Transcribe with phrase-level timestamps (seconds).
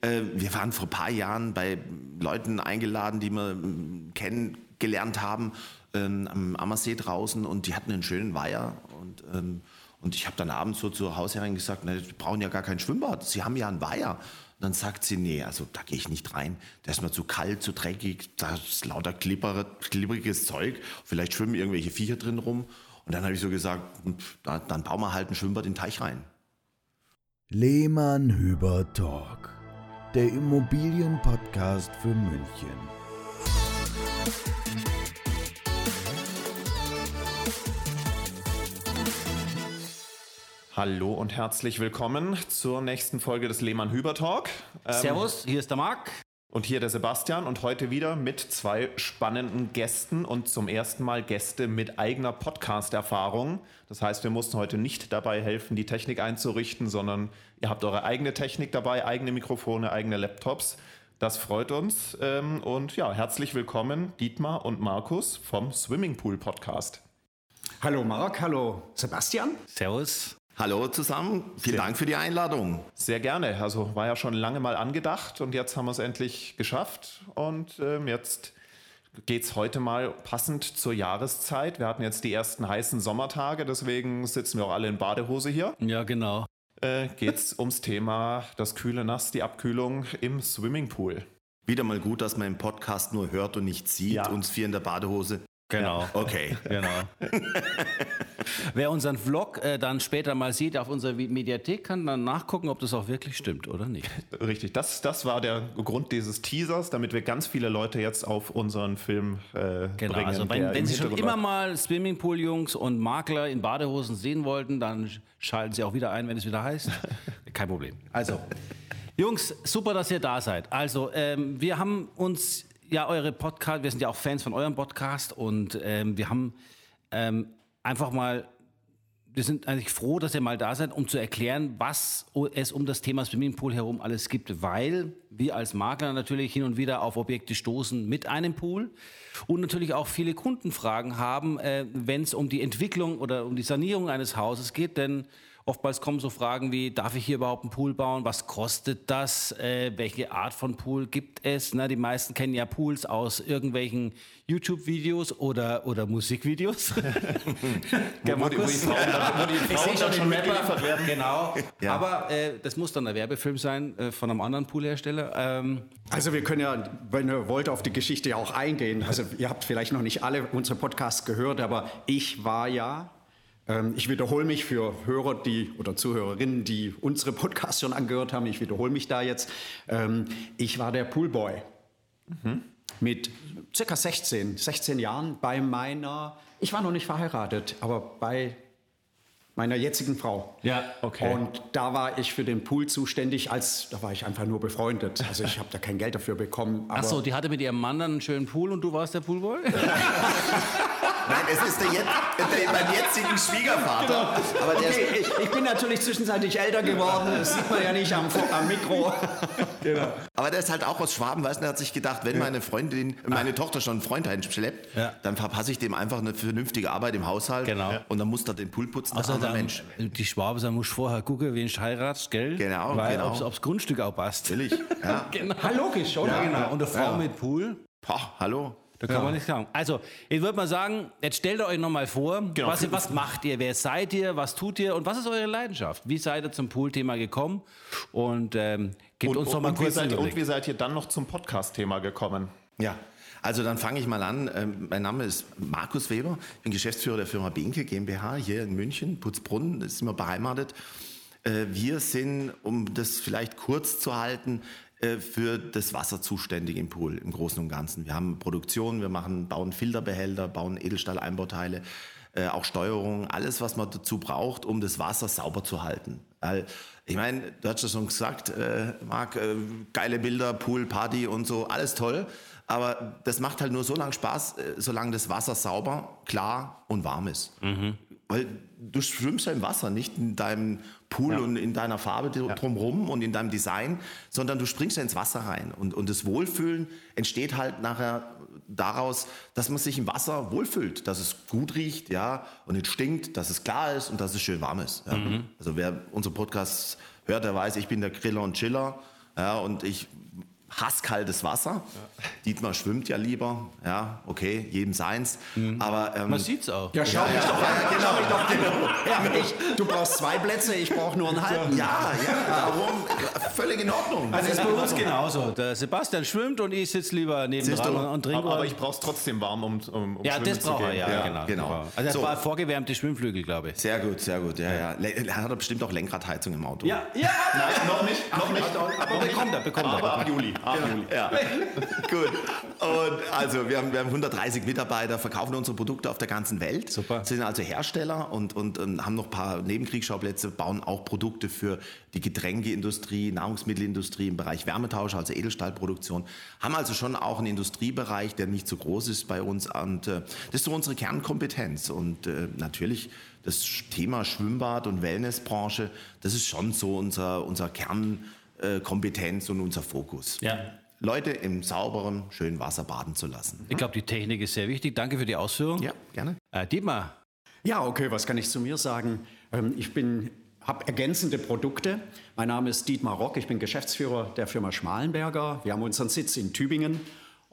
[0.00, 1.78] äh, wir waren vor ein paar Jahren bei
[2.20, 5.52] Leuten eingeladen, die wir ähm, kennengelernt haben,
[5.94, 9.62] ähm, am Ammersee draußen und die hatten einen schönen Weiher und ähm,
[10.00, 12.78] und ich habe dann abends so zur Hausherrin gesagt, na, die brauchen ja gar kein
[12.78, 14.12] Schwimmbad, sie haben ja einen Weiher.
[14.12, 16.56] Und dann sagt sie, nee, also da gehe ich nicht rein.
[16.84, 20.80] Der ist mir zu kalt, zu dreckig, da ist lauter klipper, klipperiges Zeug.
[21.04, 22.66] Vielleicht schwimmen irgendwelche Viecher drin rum.
[23.06, 24.00] Und dann habe ich so gesagt,
[24.44, 26.22] dann, dann bauen wir halt ein Schwimmbad in den Teich rein.
[27.48, 29.57] Lehmann Hüber Talk,
[30.14, 32.68] der Immobilienpodcast für München.
[40.74, 44.48] Hallo und herzlich willkommen zur nächsten Folge des Lehmann Hüber Talk.
[44.86, 46.10] Ähm, Servus, hier ist der Marc.
[46.50, 51.22] Und hier der Sebastian und heute wieder mit zwei spannenden Gästen und zum ersten Mal
[51.22, 53.60] Gäste mit eigener Podcast-Erfahrung.
[53.88, 57.28] Das heißt, wir mussten heute nicht dabei helfen, die Technik einzurichten, sondern
[57.60, 60.78] ihr habt eure eigene Technik dabei, eigene Mikrofone, eigene Laptops.
[61.18, 62.16] Das freut uns.
[62.22, 67.02] Ähm, und ja, herzlich willkommen Dietmar und Markus vom Swimmingpool Podcast.
[67.82, 69.50] Hallo Marc, hallo Sebastian.
[69.66, 70.37] Servus.
[70.58, 72.84] Hallo zusammen, vielen Sehr Dank für die Einladung.
[72.92, 73.62] Sehr gerne.
[73.62, 77.20] Also war ja schon lange mal angedacht und jetzt haben wir es endlich geschafft.
[77.36, 78.54] Und ähm, jetzt
[79.24, 81.78] geht es heute mal passend zur Jahreszeit.
[81.78, 85.76] Wir hatten jetzt die ersten heißen Sommertage, deswegen sitzen wir auch alle in Badehose hier.
[85.78, 86.44] Ja, genau.
[86.80, 91.24] Äh, geht es ums Thema das kühle Nass, die Abkühlung im Swimmingpool.
[91.66, 94.28] Wieder mal gut, dass man im Podcast nur hört und nicht sieht, ja.
[94.28, 95.38] uns vier in der Badehose.
[95.68, 96.00] Genau.
[96.00, 96.56] Ja, okay.
[96.64, 96.88] Genau.
[98.74, 102.78] Wer unseren Vlog äh, dann später mal sieht auf unserer Mediathek, kann dann nachgucken, ob
[102.78, 104.08] das auch wirklich stimmt oder nicht.
[104.40, 108.50] Richtig, das, das war der Grund dieses Teasers, damit wir ganz viele Leute jetzt auf
[108.50, 110.26] unseren Film äh, genau, bringen.
[110.26, 115.10] Also wenn, wenn Sie schon immer mal Swimmingpool-Jungs und Makler in Badehosen sehen wollten, dann
[115.38, 116.90] schalten Sie auch wieder ein, wenn es wieder heißt.
[117.52, 117.94] Kein Problem.
[118.12, 118.40] Also,
[119.16, 120.72] Jungs, super, dass ihr da seid.
[120.72, 124.74] Also, ähm, wir haben uns ja eure Podcast, wir sind ja auch Fans von eurem
[124.74, 126.54] Podcast und ähm, wir haben
[127.10, 127.48] ähm,
[127.82, 128.48] einfach mal,
[129.26, 132.86] wir sind eigentlich froh, dass ihr mal da seid, um zu erklären, was es um
[132.86, 137.16] das Thema Swimmingpool herum alles gibt, weil wir als Makler natürlich hin und wieder auf
[137.16, 138.90] Objekte stoßen mit einem Pool
[139.46, 143.62] und natürlich auch viele Kundenfragen haben, äh, wenn es um die Entwicklung oder um die
[143.62, 145.26] Sanierung eines Hauses geht, denn
[145.68, 148.24] Oftmals kommen so Fragen wie, darf ich hier überhaupt einen Pool bauen?
[148.24, 149.52] Was kostet das?
[149.52, 151.74] Äh, welche Art von Pool gibt es?
[151.74, 154.14] Na, die meisten kennen ja Pools aus irgendwelchen
[154.46, 156.96] YouTube-Videos oder, oder Musikvideos.
[156.96, 158.96] wo, wo, die, wo die Frauen,
[159.36, 161.06] wo die Frauen dann schon mitgeliefert werden.
[161.06, 161.54] Genau.
[161.82, 161.96] Ja.
[161.96, 165.32] Aber äh, das muss dann ein Werbefilm sein äh, von einem anderen Poolhersteller.
[165.36, 169.02] Ähm, also wir können ja, wenn ihr wollt, auf die Geschichte ja auch eingehen.
[169.02, 173.10] Also ihr habt vielleicht noch nicht alle unsere Podcasts gehört, aber ich war ja
[173.96, 178.46] ich wiederhole mich für Hörer, die oder Zuhörerinnen, die unsere Podcasts schon angehört haben.
[178.46, 179.50] Ich wiederhole mich da jetzt.
[179.88, 180.24] Ähm,
[180.56, 181.62] ich war der Poolboy
[182.42, 182.62] mhm.
[183.00, 183.30] mit
[183.74, 186.38] circa 16, 16 Jahren bei meiner.
[186.60, 188.56] Ich war noch nicht verheiratet, aber bei
[189.58, 190.54] meiner jetzigen Frau.
[190.62, 191.34] Ja, okay.
[191.34, 195.24] Und da war ich für den Pool zuständig, als da war ich einfach nur befreundet.
[195.28, 196.84] Also ich habe da kein Geld dafür bekommen.
[196.88, 199.20] Ach so, die hatte mit ihrem Mann dann einen schönen Pool und du warst der
[199.20, 199.58] Poolboy?
[201.28, 202.04] Nein, es ist der, Jet,
[202.38, 204.40] der mein jetzigen Schwiegervater.
[204.52, 204.64] Genau.
[204.64, 207.34] Aber okay, ich, ich, bin natürlich zwischenzeitlich älter geworden.
[207.38, 209.12] Das sieht man ja nicht am, am Mikro.
[209.80, 210.12] Genau.
[210.34, 212.60] Aber der ist halt auch aus Schwaben, weißt du, der hat sich gedacht, wenn meine
[212.60, 215.14] Freundin, meine Tochter schon einen Freund einschleppt, ja.
[215.22, 217.66] dann verpasse ich dem einfach eine vernünftige Arbeit im Haushalt.
[217.66, 217.92] Genau.
[218.08, 219.16] Und dann muss er den Pool putzen.
[219.16, 219.82] Also der Mensch.
[219.98, 222.56] Die Schwaben sagen, muss vorher gucken, wen du heiratst, gell?
[222.56, 222.96] Genau.
[222.96, 223.28] Weil genau.
[223.28, 224.50] Ob's, ob's Grundstück auch passt.
[224.50, 224.72] Natürlich.
[225.02, 225.26] Ja.
[225.30, 225.54] genau.
[225.62, 226.32] Ja, logisch, oder?
[226.32, 226.72] Ja, genau.
[226.72, 227.76] Und eine Frau mit Pool.
[228.04, 228.74] Boah, hallo.
[228.98, 229.22] Da kann ja.
[229.22, 229.66] man nicht sagen.
[229.72, 232.66] Also, ich würde mal sagen, jetzt stellt ihr euch nochmal vor, genau.
[232.66, 236.02] was, was, macht ihr, wer seid ihr, was tut ihr und was ist eure Leidenschaft?
[236.04, 237.62] Wie seid ihr zum Pool-Thema gekommen?
[238.10, 241.06] Und ähm, gebt und, uns doch mal kurz seid, Und wie seid ihr dann noch
[241.06, 242.48] zum Podcast-Thema gekommen?
[242.80, 242.96] Ja,
[243.42, 244.50] also dann fange ich mal an.
[244.54, 248.74] Ähm, mein Name ist Markus Weber, ich bin Geschäftsführer der Firma Binke GmbH hier in
[248.74, 250.74] München, Putzbrunn, ist immer beheimatet.
[251.44, 254.62] Äh, wir sind, um das vielleicht kurz zu halten,
[255.00, 258.04] äh, für das Wasser zuständig im Pool im Großen und Ganzen.
[258.04, 261.82] Wir haben Produktion, wir machen, bauen Filterbehälter, bauen Edelstahl-Einbauteile,
[262.32, 266.20] äh, auch Steuerung, alles, was man dazu braucht, um das Wasser sauber zu halten.
[266.40, 266.66] Weil,
[267.06, 269.54] ich meine, du hast ja schon gesagt, äh, Marc, äh,
[269.92, 272.26] geile Bilder, Pool, Party und so, alles toll.
[272.68, 277.02] Aber das macht halt nur so lange Spaß, äh, solange das Wasser sauber, klar und
[277.02, 277.52] warm ist.
[277.62, 277.96] Mhm.
[278.28, 278.46] Weil
[278.78, 281.38] du schwimmst ja im Wasser, nicht in deinem Pool ja.
[281.40, 283.12] und in deiner Farbe drumherum ja.
[283.12, 283.98] und in deinem Design,
[284.28, 285.72] sondern du springst ja ins Wasser rein.
[285.72, 288.34] Und, und das Wohlfühlen entsteht halt nachher
[288.68, 293.38] daraus, dass man sich im Wasser wohlfühlt, dass es gut riecht, ja, und nicht stinkt,
[293.38, 295.04] dass es klar ist und dass es schön warm ist.
[295.06, 295.16] Ja.
[295.16, 295.44] Mhm.
[295.58, 298.98] Also wer unsere Podcasts hört, der weiß, ich bin der Griller und Chiller.
[299.38, 300.08] Ja, und ich
[300.80, 301.82] hasse kaltes Wasser.
[302.44, 303.66] Dietmar schwimmt ja lieber.
[303.84, 305.38] Ja, okay, jedem seins.
[305.78, 306.94] Aber ähm, Man sieht's auch.
[306.94, 307.64] Ja, schau mich doch an.
[308.00, 309.24] Schau mich doch an.
[309.34, 311.76] Ja, ich, du brauchst zwei Plätze, ich brauche nur einen halben.
[311.76, 313.04] ja, ja, warum?
[313.54, 314.32] Völlig in Ordnung.
[314.32, 315.50] Also ist bei uns genauso.
[315.50, 318.38] Der Sebastian schwimmt und ich sitze lieber neben dran und, und trinke.
[318.38, 320.82] Aber, aber ich brauche es trotzdem warm, um, um, um ja, schwimmen das zu braucht
[320.84, 320.98] er, gehen.
[320.98, 321.46] ja, genau.
[321.46, 321.80] genau.
[321.96, 322.22] Also das So.
[322.22, 323.78] war vorgewärmte Schwimmflügel, glaube ich.
[323.78, 324.58] Sehr gut, sehr gut.
[324.58, 324.92] Ja, ja.
[325.00, 326.86] Er hat bestimmt auch Lenkradheizung im Auto.
[326.86, 327.30] Ja, ja.
[327.54, 328.64] Nein, noch nicht, noch nicht.
[329.00, 330.18] Aber bekommt er, bekommt Aber er.
[330.18, 330.54] ab Juli.
[330.76, 331.06] Juli.
[331.12, 331.30] Ja,
[332.10, 332.30] gut.
[332.80, 336.90] Und also wir haben, wir haben 130 Mitarbeiter, verkaufen unsere Produkte auf der ganzen Welt.
[336.92, 337.24] Super.
[337.24, 341.78] Sind also Hersteller und, und, ähm, haben noch ein paar Nebenkriegsschauplätze, bauen auch Produkte für
[342.14, 346.24] die Getränkeindustrie, Nahrungsmittelindustrie im Bereich Wärmetausch, also Edelstahlproduktion.
[346.60, 349.68] Haben also schon auch einen Industriebereich, der nicht so groß ist bei uns.
[349.72, 351.90] Und äh, das ist so unsere Kernkompetenz.
[351.90, 353.10] Und äh, natürlich
[353.44, 355.90] das Thema Schwimmbad und Wellnessbranche,
[356.20, 357.68] das ist schon so unser, unser
[358.60, 360.38] Kernkompetenz und unser Fokus.
[360.40, 360.58] Ja.
[361.00, 363.64] Leute im sauberen, schönen Wasser baden zu lassen.
[363.68, 364.96] Ich glaube, die Technik ist sehr wichtig.
[364.96, 365.80] Danke für die Ausführung.
[365.80, 366.36] Ja, gerne.
[366.50, 367.14] Äh, Dietmar,
[367.62, 369.20] Ja, okay, was kann ich zu mir sagen?
[369.52, 370.30] Ähm, Ich bin
[370.62, 371.98] habe ergänzende Produkte.
[372.36, 375.60] Mein Name ist Dietmar Rock, ich bin Geschäftsführer der Firma Schmalenberger.
[375.64, 377.00] Wir haben unseren Sitz in Tübingen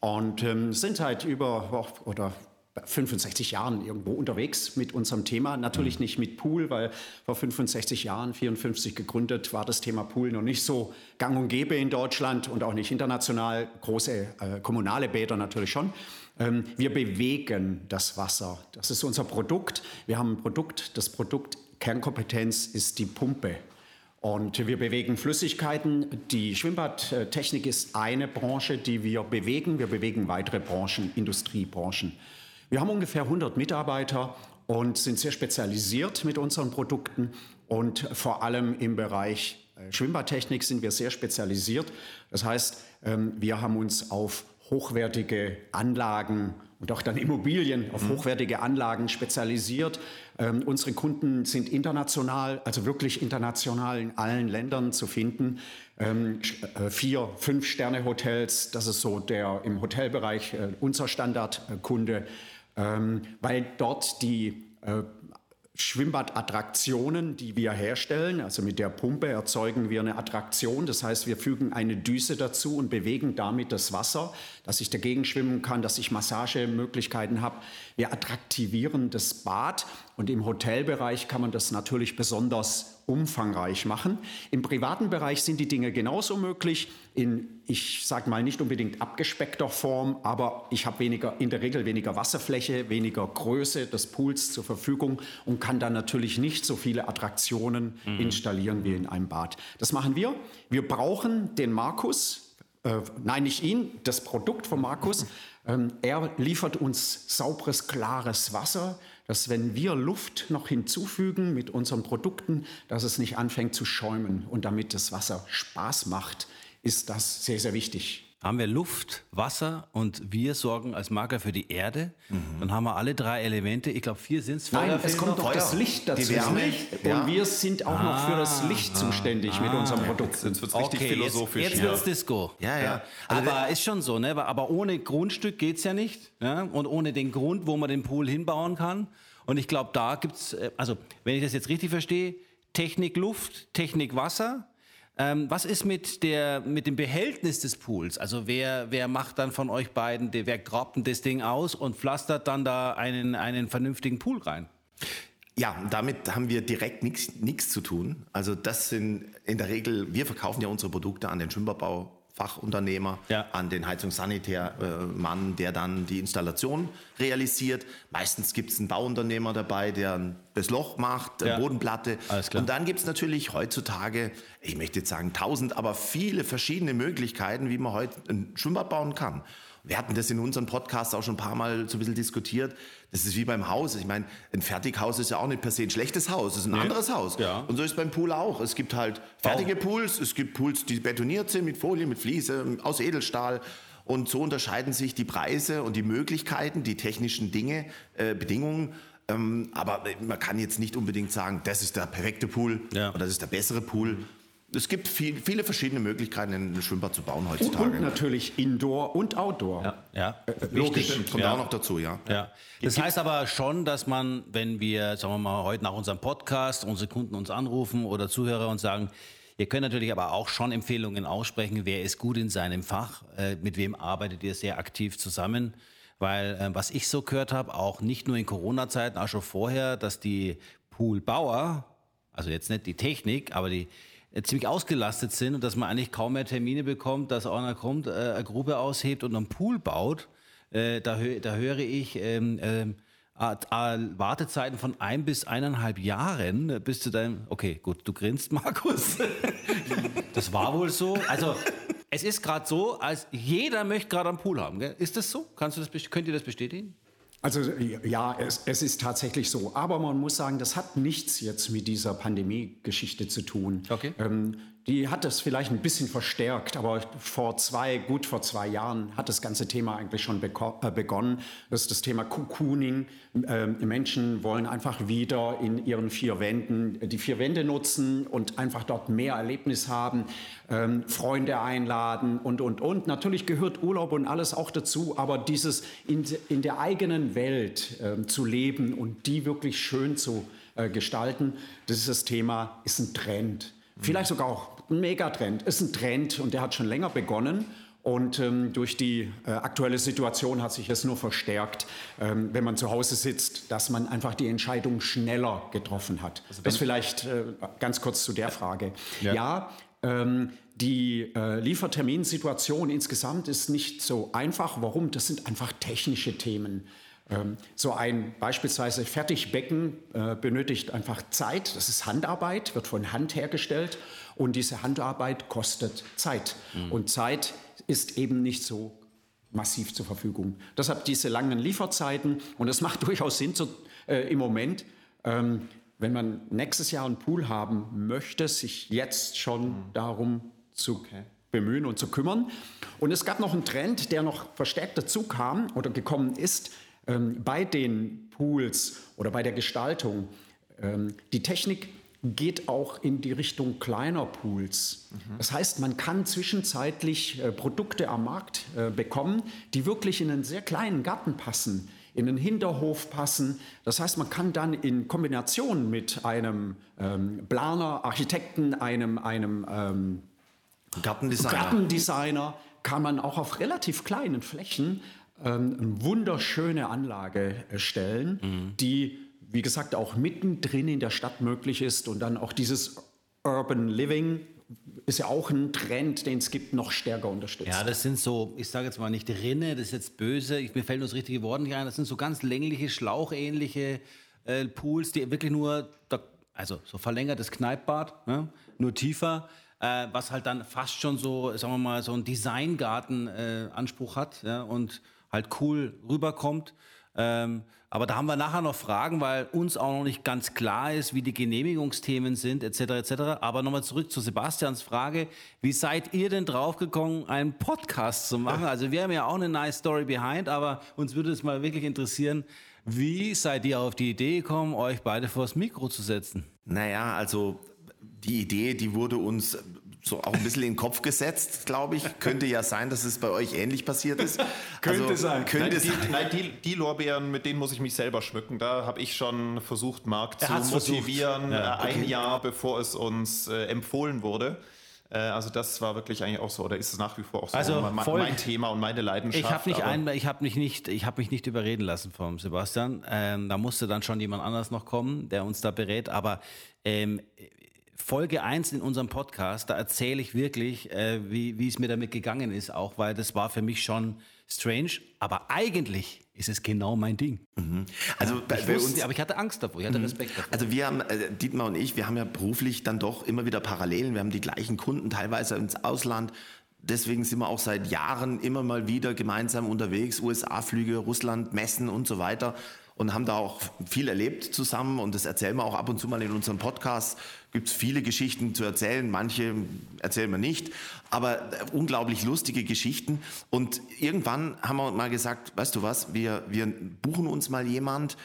[0.01, 2.34] und ähm, sind seit über oder
[2.83, 5.56] 65 Jahren irgendwo unterwegs mit unserem Thema.
[5.56, 6.92] Natürlich nicht mit Pool, weil
[7.25, 11.75] vor 65 Jahren, 54 gegründet, war das Thema Pool noch nicht so gang und gäbe
[11.75, 13.69] in Deutschland und auch nicht international.
[13.81, 15.94] Große äh, kommunale Bäder natürlich schon.
[16.38, 18.60] Ähm, wir bewegen das Wasser.
[18.74, 19.81] Das ist unser Produkt.
[20.06, 20.98] Wir haben ein Produkt.
[20.98, 23.56] Das Produkt Kernkompetenz ist die Pumpe.
[24.19, 26.07] Und wir bewegen Flüssigkeiten.
[26.31, 29.80] Die Schwimmbadtechnik ist eine Branche, die wir bewegen.
[29.80, 32.12] Wir bewegen weitere Branchen, Industriebranchen.
[32.70, 34.36] Wir haben ungefähr 100 Mitarbeiter
[34.68, 37.32] und sind sehr spezialisiert mit unseren Produkten.
[37.68, 41.92] Und vor allem im Bereich äh, Schwimmbadtechnik sind wir sehr spezialisiert.
[42.32, 48.60] Das heißt, ähm, wir haben uns auf hochwertige Anlagen und auch dann Immobilien auf hochwertige
[48.60, 50.00] Anlagen spezialisiert.
[50.38, 55.60] Ähm, unsere Kunden sind international, also wirklich international in allen Ländern zu finden.
[55.98, 56.42] Ähm,
[56.76, 62.28] äh, vier, fünf Sterne Hotels, das ist so der im Hotelbereich äh, unser Standardkunde,
[62.77, 65.04] ähm, weil dort die äh,
[65.77, 68.39] Schwimmbadattraktionen, die wir herstellen.
[68.39, 70.86] Also mit der Pumpe erzeugen wir eine Attraktion.
[70.86, 74.33] Das heißt, wir fügen eine Düse dazu und bewegen damit das Wasser,
[74.63, 77.57] dass ich dagegen schwimmen kann, dass ich Massagemöglichkeiten habe.
[77.98, 79.86] Wir attraktivieren das Bad
[80.16, 84.18] und im Hotelbereich kann man das natürlich besonders umfangreich machen.
[84.52, 86.92] Im privaten Bereich sind die Dinge genauso möglich.
[87.13, 91.86] In, ich sage mal, nicht unbedingt abgespeckter Form, aber ich habe weniger, in der Regel
[91.86, 97.07] weniger Wasserfläche, weniger Größe des Pools zur Verfügung und kann dann natürlich nicht so viele
[97.07, 99.58] Attraktionen installieren wie in einem Bad.
[99.78, 100.36] Das machen wir.
[100.69, 105.25] Wir brauchen den Markus, äh, nein, nicht ihn, das Produkt von Markus.
[105.68, 112.04] Ähm, er liefert uns sauberes, klares Wasser, dass wenn wir Luft noch hinzufügen mit unseren
[112.04, 114.45] Produkten, dass es nicht anfängt zu schäumen.
[114.50, 116.48] Und damit das Wasser Spaß macht,
[116.83, 118.25] ist das sehr, sehr wichtig.
[118.46, 122.14] Haben wir Luft, Wasser und wir sorgen als Makler für die Erde.
[122.60, 123.90] Dann haben wir alle drei Elemente.
[123.90, 124.72] Ich glaube, vier sind es.
[124.72, 126.22] Nein, es kommt noch Feuer, das Licht dazu.
[126.22, 126.62] die Wärme,
[127.04, 127.22] ja.
[127.22, 130.36] Und wir sind auch noch für das Licht zuständig mit unserem Produkt.
[130.44, 131.90] Jetzt wird es richtig philosophisch Jetzt, jetzt hier.
[131.90, 132.52] wird's Disco.
[132.60, 133.02] Ja, ja.
[133.28, 134.36] Also aber ist schon so, ne?
[134.36, 136.32] Aber- ohne Grundstück geht's ja nicht.
[136.40, 136.62] Ja?
[136.62, 139.08] Und ohne den Grund, wo man den Pool hinbauen kann.
[139.48, 142.36] Und ich glaube, da gibt's, äh, also wenn ich das jetzt richtig verstehe,
[142.74, 144.68] Technik Luft, Technik Wasser.
[145.17, 148.17] Ähm, was ist mit, der, mit dem Behältnis des Pools?
[148.17, 151.95] Also wer, wer macht dann von euch beiden, wer grabt denn das Ding aus und
[151.95, 154.67] pflastert dann da einen, einen vernünftigen Pool rein?
[155.57, 158.25] Ja, damit haben wir direkt nichts zu tun.
[158.34, 163.45] Also das sind in der Regel, wir verkaufen ja unsere Produkte an den Schwimmbadbaufachunternehmer, Ja.
[163.53, 167.86] an den Heizungssanitärmann, der dann die Installation realisiert.
[168.12, 171.60] Meistens gibt es einen Bauunternehmer dabei, der das Loch macht, eine Ja.
[171.60, 172.18] Bodenplatte.
[172.30, 172.62] Alles klar.
[172.62, 174.32] Und dann gibt es natürlich heutzutage,
[174.62, 179.14] ich möchte jetzt sagen tausend, aber viele verschiedene Möglichkeiten, wie man heute ein Schwimmbad bauen
[179.14, 179.44] kann.
[179.84, 182.76] Wir hatten das in unseren Podcasts auch schon ein paar Mal so ein bisschen diskutiert.
[183.12, 183.96] Das ist wie beim Haus.
[183.96, 186.66] Ich meine, ein Fertighaus ist ja auch nicht per se ein schlechtes Haus, es ist
[186.66, 187.38] ein anderes Haus.
[187.38, 187.60] Ja.
[187.60, 188.62] Und so ist es beim Pool auch.
[188.62, 192.78] Es gibt halt fertige Pools, es gibt Pools, die betoniert sind mit Folie, mit Fliese,
[192.82, 193.62] aus Edelstahl.
[194.06, 197.86] Und so unterscheiden sich die Preise und die Möglichkeiten, die technischen Dinge,
[198.18, 198.94] äh, Bedingungen.
[199.27, 203.10] Ähm, aber man kann jetzt nicht unbedingt sagen, das ist der perfekte Pool Ja.
[203.10, 204.17] oder das ist der bessere Pool.
[204.74, 208.00] Es gibt viel, viele verschiedene Möglichkeiten, ein Schwimmbad zu bauen Und heutzutage.
[208.01, 209.96] natürlich Indoor und Outdoor.
[210.13, 210.36] Ja,
[210.72, 211.12] logisch.
[211.12, 211.53] Stimmt, kommt Ja.
[211.53, 212.20] auch noch dazu, ja.
[212.27, 212.51] Ja.
[212.82, 216.84] Das heißt aber schon, dass man, wenn wir, sagen wir mal, heute nach unserem Podcast
[216.84, 219.10] unsere Kunden uns anrufen oder Zuhörer und sagen,
[219.58, 223.55] Ihr könnt natürlich aber auch schon Empfehlungen aussprechen, wer ist gut in seinem Fach, äh,
[223.55, 225.74] mit wem arbeitet ihr sehr aktiv zusammen.
[226.19, 229.98] Weil äh, was ich so gehört habe, auch nicht nur in Corona-Zeiten, auch schon vorher,
[229.98, 230.57] dass die
[230.89, 231.86] Poolbauer,
[232.31, 233.88] also jetzt nicht die Technik, aber die
[234.31, 238.07] äh, ziemlich ausgelastet sind und dass man eigentlich kaum mehr Termine bekommt, dass einer kommt,
[238.07, 240.27] äh, eine Grube aushebt und einen Pool baut.
[240.72, 242.95] Äh, da, hö da höre ich ähm, ähm,
[243.38, 247.48] Wartezeiten von ein bis eineinhalb Jahren bis zu deinem.
[247.50, 249.17] Okay, gut, du grinst, Markus.
[250.34, 251.17] das war wohl so.
[251.27, 251.55] Also
[252.15, 254.79] es ist gerade so, als jeder möchte gerade einen Pool haben.
[254.79, 254.95] Gell?
[255.00, 255.48] Ist das so?
[255.55, 256.95] Kannst du das, könnt ihr das bestätigen?
[257.41, 257.62] Also
[258.03, 259.75] ja, es, es, ist tatsächlich so.
[259.75, 263.84] Aber man muss sagen, das hat nichts jetzt mit dieser Pandemie-Geschichte zu tun.
[263.89, 264.13] Okay.
[264.17, 264.57] Ähm,
[264.88, 269.30] die hat das vielleicht ein bisschen verstärkt, aber vor zwei, gut vor zwei Jahren hat
[269.30, 271.39] das ganze Thema eigentlich schon äh, begonnen.
[271.72, 273.08] Das ist das Thema Cocooning.
[273.48, 278.84] Ähm, Menschen wollen einfach wieder in ihren vier Wänden die vier Wände nutzen und einfach
[278.84, 280.25] dort mehr Erlebnis haben,
[280.70, 283.08] ähm, Freunde einladen und, und, und.
[283.08, 288.25] Natürlich gehört Urlaub und alles auch dazu, aber dieses in, in der eigenen Welt äh,
[288.27, 291.54] zu leben und die wirklich schön zu äh, gestalten,
[291.88, 293.74] das ist das Thema, ist ein Trend.
[294.00, 297.66] Vielleicht sogar auch ein Megatrend, ist ein Trend und der hat schon länger begonnen.
[298.04, 301.88] Und ähm, durch die äh, aktuelle Situation hat sich es nur verstärkt,
[302.22, 306.44] ähm, wenn man zu Hause sitzt, dass man einfach die Entscheidung schneller getroffen hat.
[306.48, 307.46] Also das vielleicht äh,
[307.80, 308.92] ganz kurz zu der Frage.
[309.22, 309.70] Ja, ja
[310.04, 314.82] ähm, die äh, Lieferterminsituation insgesamt ist nicht so einfach.
[314.82, 315.10] Warum?
[315.10, 316.88] Das sind einfach technische Themen.
[317.29, 321.75] Ähm, so ein beispielsweise Fertigbecken äh, benötigt einfach Zeit.
[321.75, 323.98] Das ist Handarbeit, wird von Hand hergestellt.
[324.36, 326.55] Und diese Handarbeit kostet Zeit.
[326.74, 326.91] Mhm.
[326.91, 327.53] Und Zeit
[327.88, 329.00] ist eben nicht so
[329.51, 330.58] massiv zur Verfügung.
[330.77, 332.41] Deshalb diese langen Lieferzeiten.
[332.58, 333.70] Und es macht durchaus Sinn zu,
[334.08, 334.86] äh, im Moment,
[335.24, 335.67] ähm,
[335.98, 339.84] wenn man nächstes Jahr einen Pool haben möchte, sich jetzt schon mhm.
[339.94, 341.24] darum zu okay.
[341.51, 342.51] bemühen und zu kümmern.
[343.00, 346.72] Und es gab noch einen Trend, der noch verstärkt dazu kam oder gekommen ist
[347.08, 350.28] ähm, bei den Pools oder bei der Gestaltung.
[350.82, 351.90] Ähm, die Technik
[352.24, 355.10] geht auch in die Richtung kleiner Pools.
[355.12, 355.38] Mhm.
[355.38, 359.44] Das heißt, man kann zwischenzeitlich äh, Produkte am Markt äh, bekommen,
[359.74, 363.60] die wirklich in einen sehr kleinen Garten passen, in einen Hinterhof passen.
[363.84, 370.24] Das heißt, man kann dann in Kombination mit einem ähm, Planer, Architekten, einem, einem ähm,
[371.02, 371.52] Gartendesigner.
[371.52, 375.02] Gartendesigner kann man auch auf relativ kleinen Flächen
[375.44, 378.77] ähm, eine wunderschöne Anlage stellen, mhm.
[378.77, 379.25] die
[379.56, 382.98] wie gesagt, auch mittendrin in der Stadt möglich ist und dann auch dieses
[383.44, 384.42] Urban Living
[385.06, 387.70] ist ja auch ein Trend, den es gibt, noch stärker unterstützt.
[387.70, 390.75] Ja, das sind so, ich sage jetzt mal nicht Rinne, das ist jetzt böse, ich,
[390.75, 394.01] mir fällt nur das richtige Wort nicht ein, das sind so ganz längliche, schlauchähnliche
[394.44, 395.89] äh, Pools, die wirklich nur,
[396.54, 398.50] also so verlängertes Kneippbad, ne?
[398.77, 399.48] nur tiefer,
[399.80, 404.44] äh, was halt dann fast schon so, sagen wir mal, so einen Designgarten-Anspruch äh, hat
[404.44, 404.63] ja?
[404.63, 405.01] und
[405.32, 406.74] halt cool rüberkommt.
[407.15, 410.94] Ähm, aber da haben wir nachher noch Fragen, weil uns auch noch nicht ganz klar
[410.94, 412.82] ist, wie die Genehmigungsthemen sind, etc.
[412.82, 413.12] etc.
[413.39, 415.27] Aber nochmal zurück zu Sebastians Frage.
[415.62, 418.65] Wie seid ihr denn draufgekommen, einen Podcast zu machen?
[418.65, 421.86] Also wir haben ja auch eine nice Story behind, aber uns würde es mal wirklich
[421.86, 422.44] interessieren,
[422.84, 426.44] wie seid ihr auf die Idee gekommen, euch beide vors Mikro zu setzen?
[426.65, 427.60] Naja, also
[428.01, 429.58] die Idee, die wurde uns
[430.08, 432.04] so auch ein bisschen in den Kopf gesetzt, glaube ich.
[432.20, 434.40] Könnte ja sein, dass es bei euch ähnlich passiert ist.
[434.82, 435.46] könnte also, sein.
[435.46, 435.94] Könnte nein, sein.
[436.06, 438.60] Die, nein, die, die, Lorbeeren, mit denen muss ich mich selber schmücken.
[438.60, 441.94] Da habe ich schon versucht, Marc zu motivieren, ja, okay.
[441.94, 444.58] ein Jahr bevor es uns äh, empfohlen wurde.
[445.10, 447.50] Äh, also das war wirklich eigentlich auch so, oder ist es nach wie vor auch
[447.50, 449.44] so also mein, mein Thema und meine Leidenschaft?
[449.44, 452.38] Ich habe nicht ein, ich habe mich nicht, ich habe mich nicht überreden lassen vom
[452.38, 453.04] Sebastian.
[453.10, 456.10] Ähm, da musste dann schon jemand anders noch kommen, der uns da berät.
[456.10, 456.42] Aber
[456.84, 457.22] ähm,
[458.08, 462.12] Folge 1 in unserem Podcast, da erzähle ich wirklich, äh, wie, wie es mir damit
[462.12, 466.96] gegangen ist, auch weil das war für mich schon strange, aber eigentlich ist es genau
[466.96, 467.40] mein Ding.
[467.56, 467.88] Mhm.
[468.20, 470.04] Also bei, ich wusste, uns, aber ich hatte Angst davor, ich hatte mhm.
[470.04, 470.54] Respekt davor.
[470.54, 473.60] Also wir haben, äh, Dietmar und ich, wir haben ja beruflich dann doch immer wieder
[473.60, 476.32] Parallelen, wir haben die gleichen Kunden, teilweise ins Ausland,
[476.88, 482.06] Deswegen sind wir auch seit Jahren immer mal wieder gemeinsam unterwegs, USA-Flüge, Russland, Messen und
[482.06, 482.54] so weiter
[482.96, 486.08] und haben da auch viel erlebt zusammen und das erzählen wir auch ab und zu
[486.08, 487.18] mal in unserem Podcast.
[487.52, 489.54] Gibt es viele Geschichten zu erzählen, manche
[490.02, 490.72] erzählen wir nicht,
[491.10, 493.20] aber äh, unglaublich lustige Geschichten.
[493.50, 496.68] Und irgendwann haben wir mal gesagt, weißt du was, wir, wir
[497.02, 498.16] buchen uns mal jemand,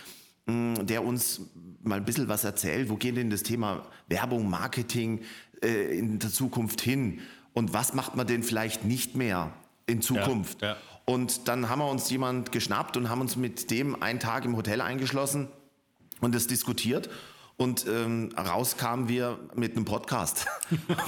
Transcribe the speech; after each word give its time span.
mm, 0.46 0.86
der 0.86 1.04
uns 1.04 1.42
mal 1.82 1.96
ein 1.96 2.04
bisschen 2.04 2.28
was 2.28 2.44
erzählt. 2.44 2.90
Wo 2.90 2.96
geht 2.96 3.16
denn 3.16 3.30
das 3.30 3.42
Thema 3.42 3.86
Werbung, 4.08 4.48
Marketing 4.48 5.22
äh, 5.62 5.98
in 5.98 6.20
der 6.20 6.30
Zukunft 6.30 6.80
hin? 6.80 7.20
Und 7.54 7.72
was 7.72 7.94
macht 7.94 8.14
man 8.14 8.28
denn 8.28 8.44
vielleicht 8.44 8.84
nicht 8.84 9.16
mehr 9.16 9.52
in 9.86 10.00
Zukunft? 10.00 10.62
Ja, 10.62 10.68
ja. 10.68 10.76
Und 11.04 11.48
dann 11.48 11.68
haben 11.68 11.80
wir 11.80 11.90
uns 11.90 12.08
jemand 12.10 12.52
geschnappt 12.52 12.96
und 12.96 13.08
haben 13.08 13.20
uns 13.20 13.36
mit 13.36 13.70
dem 13.70 14.00
einen 14.02 14.20
Tag 14.20 14.44
im 14.44 14.56
Hotel 14.56 14.80
eingeschlossen 14.80 15.48
und 16.20 16.34
das 16.34 16.46
diskutiert. 16.46 17.08
und 17.56 17.86
ähm, 17.86 18.30
raus 18.38 18.78
kamen 18.78 19.08
wir 19.08 19.38
mit 19.54 19.76
einem 19.76 19.84
Podcast. 19.84 20.46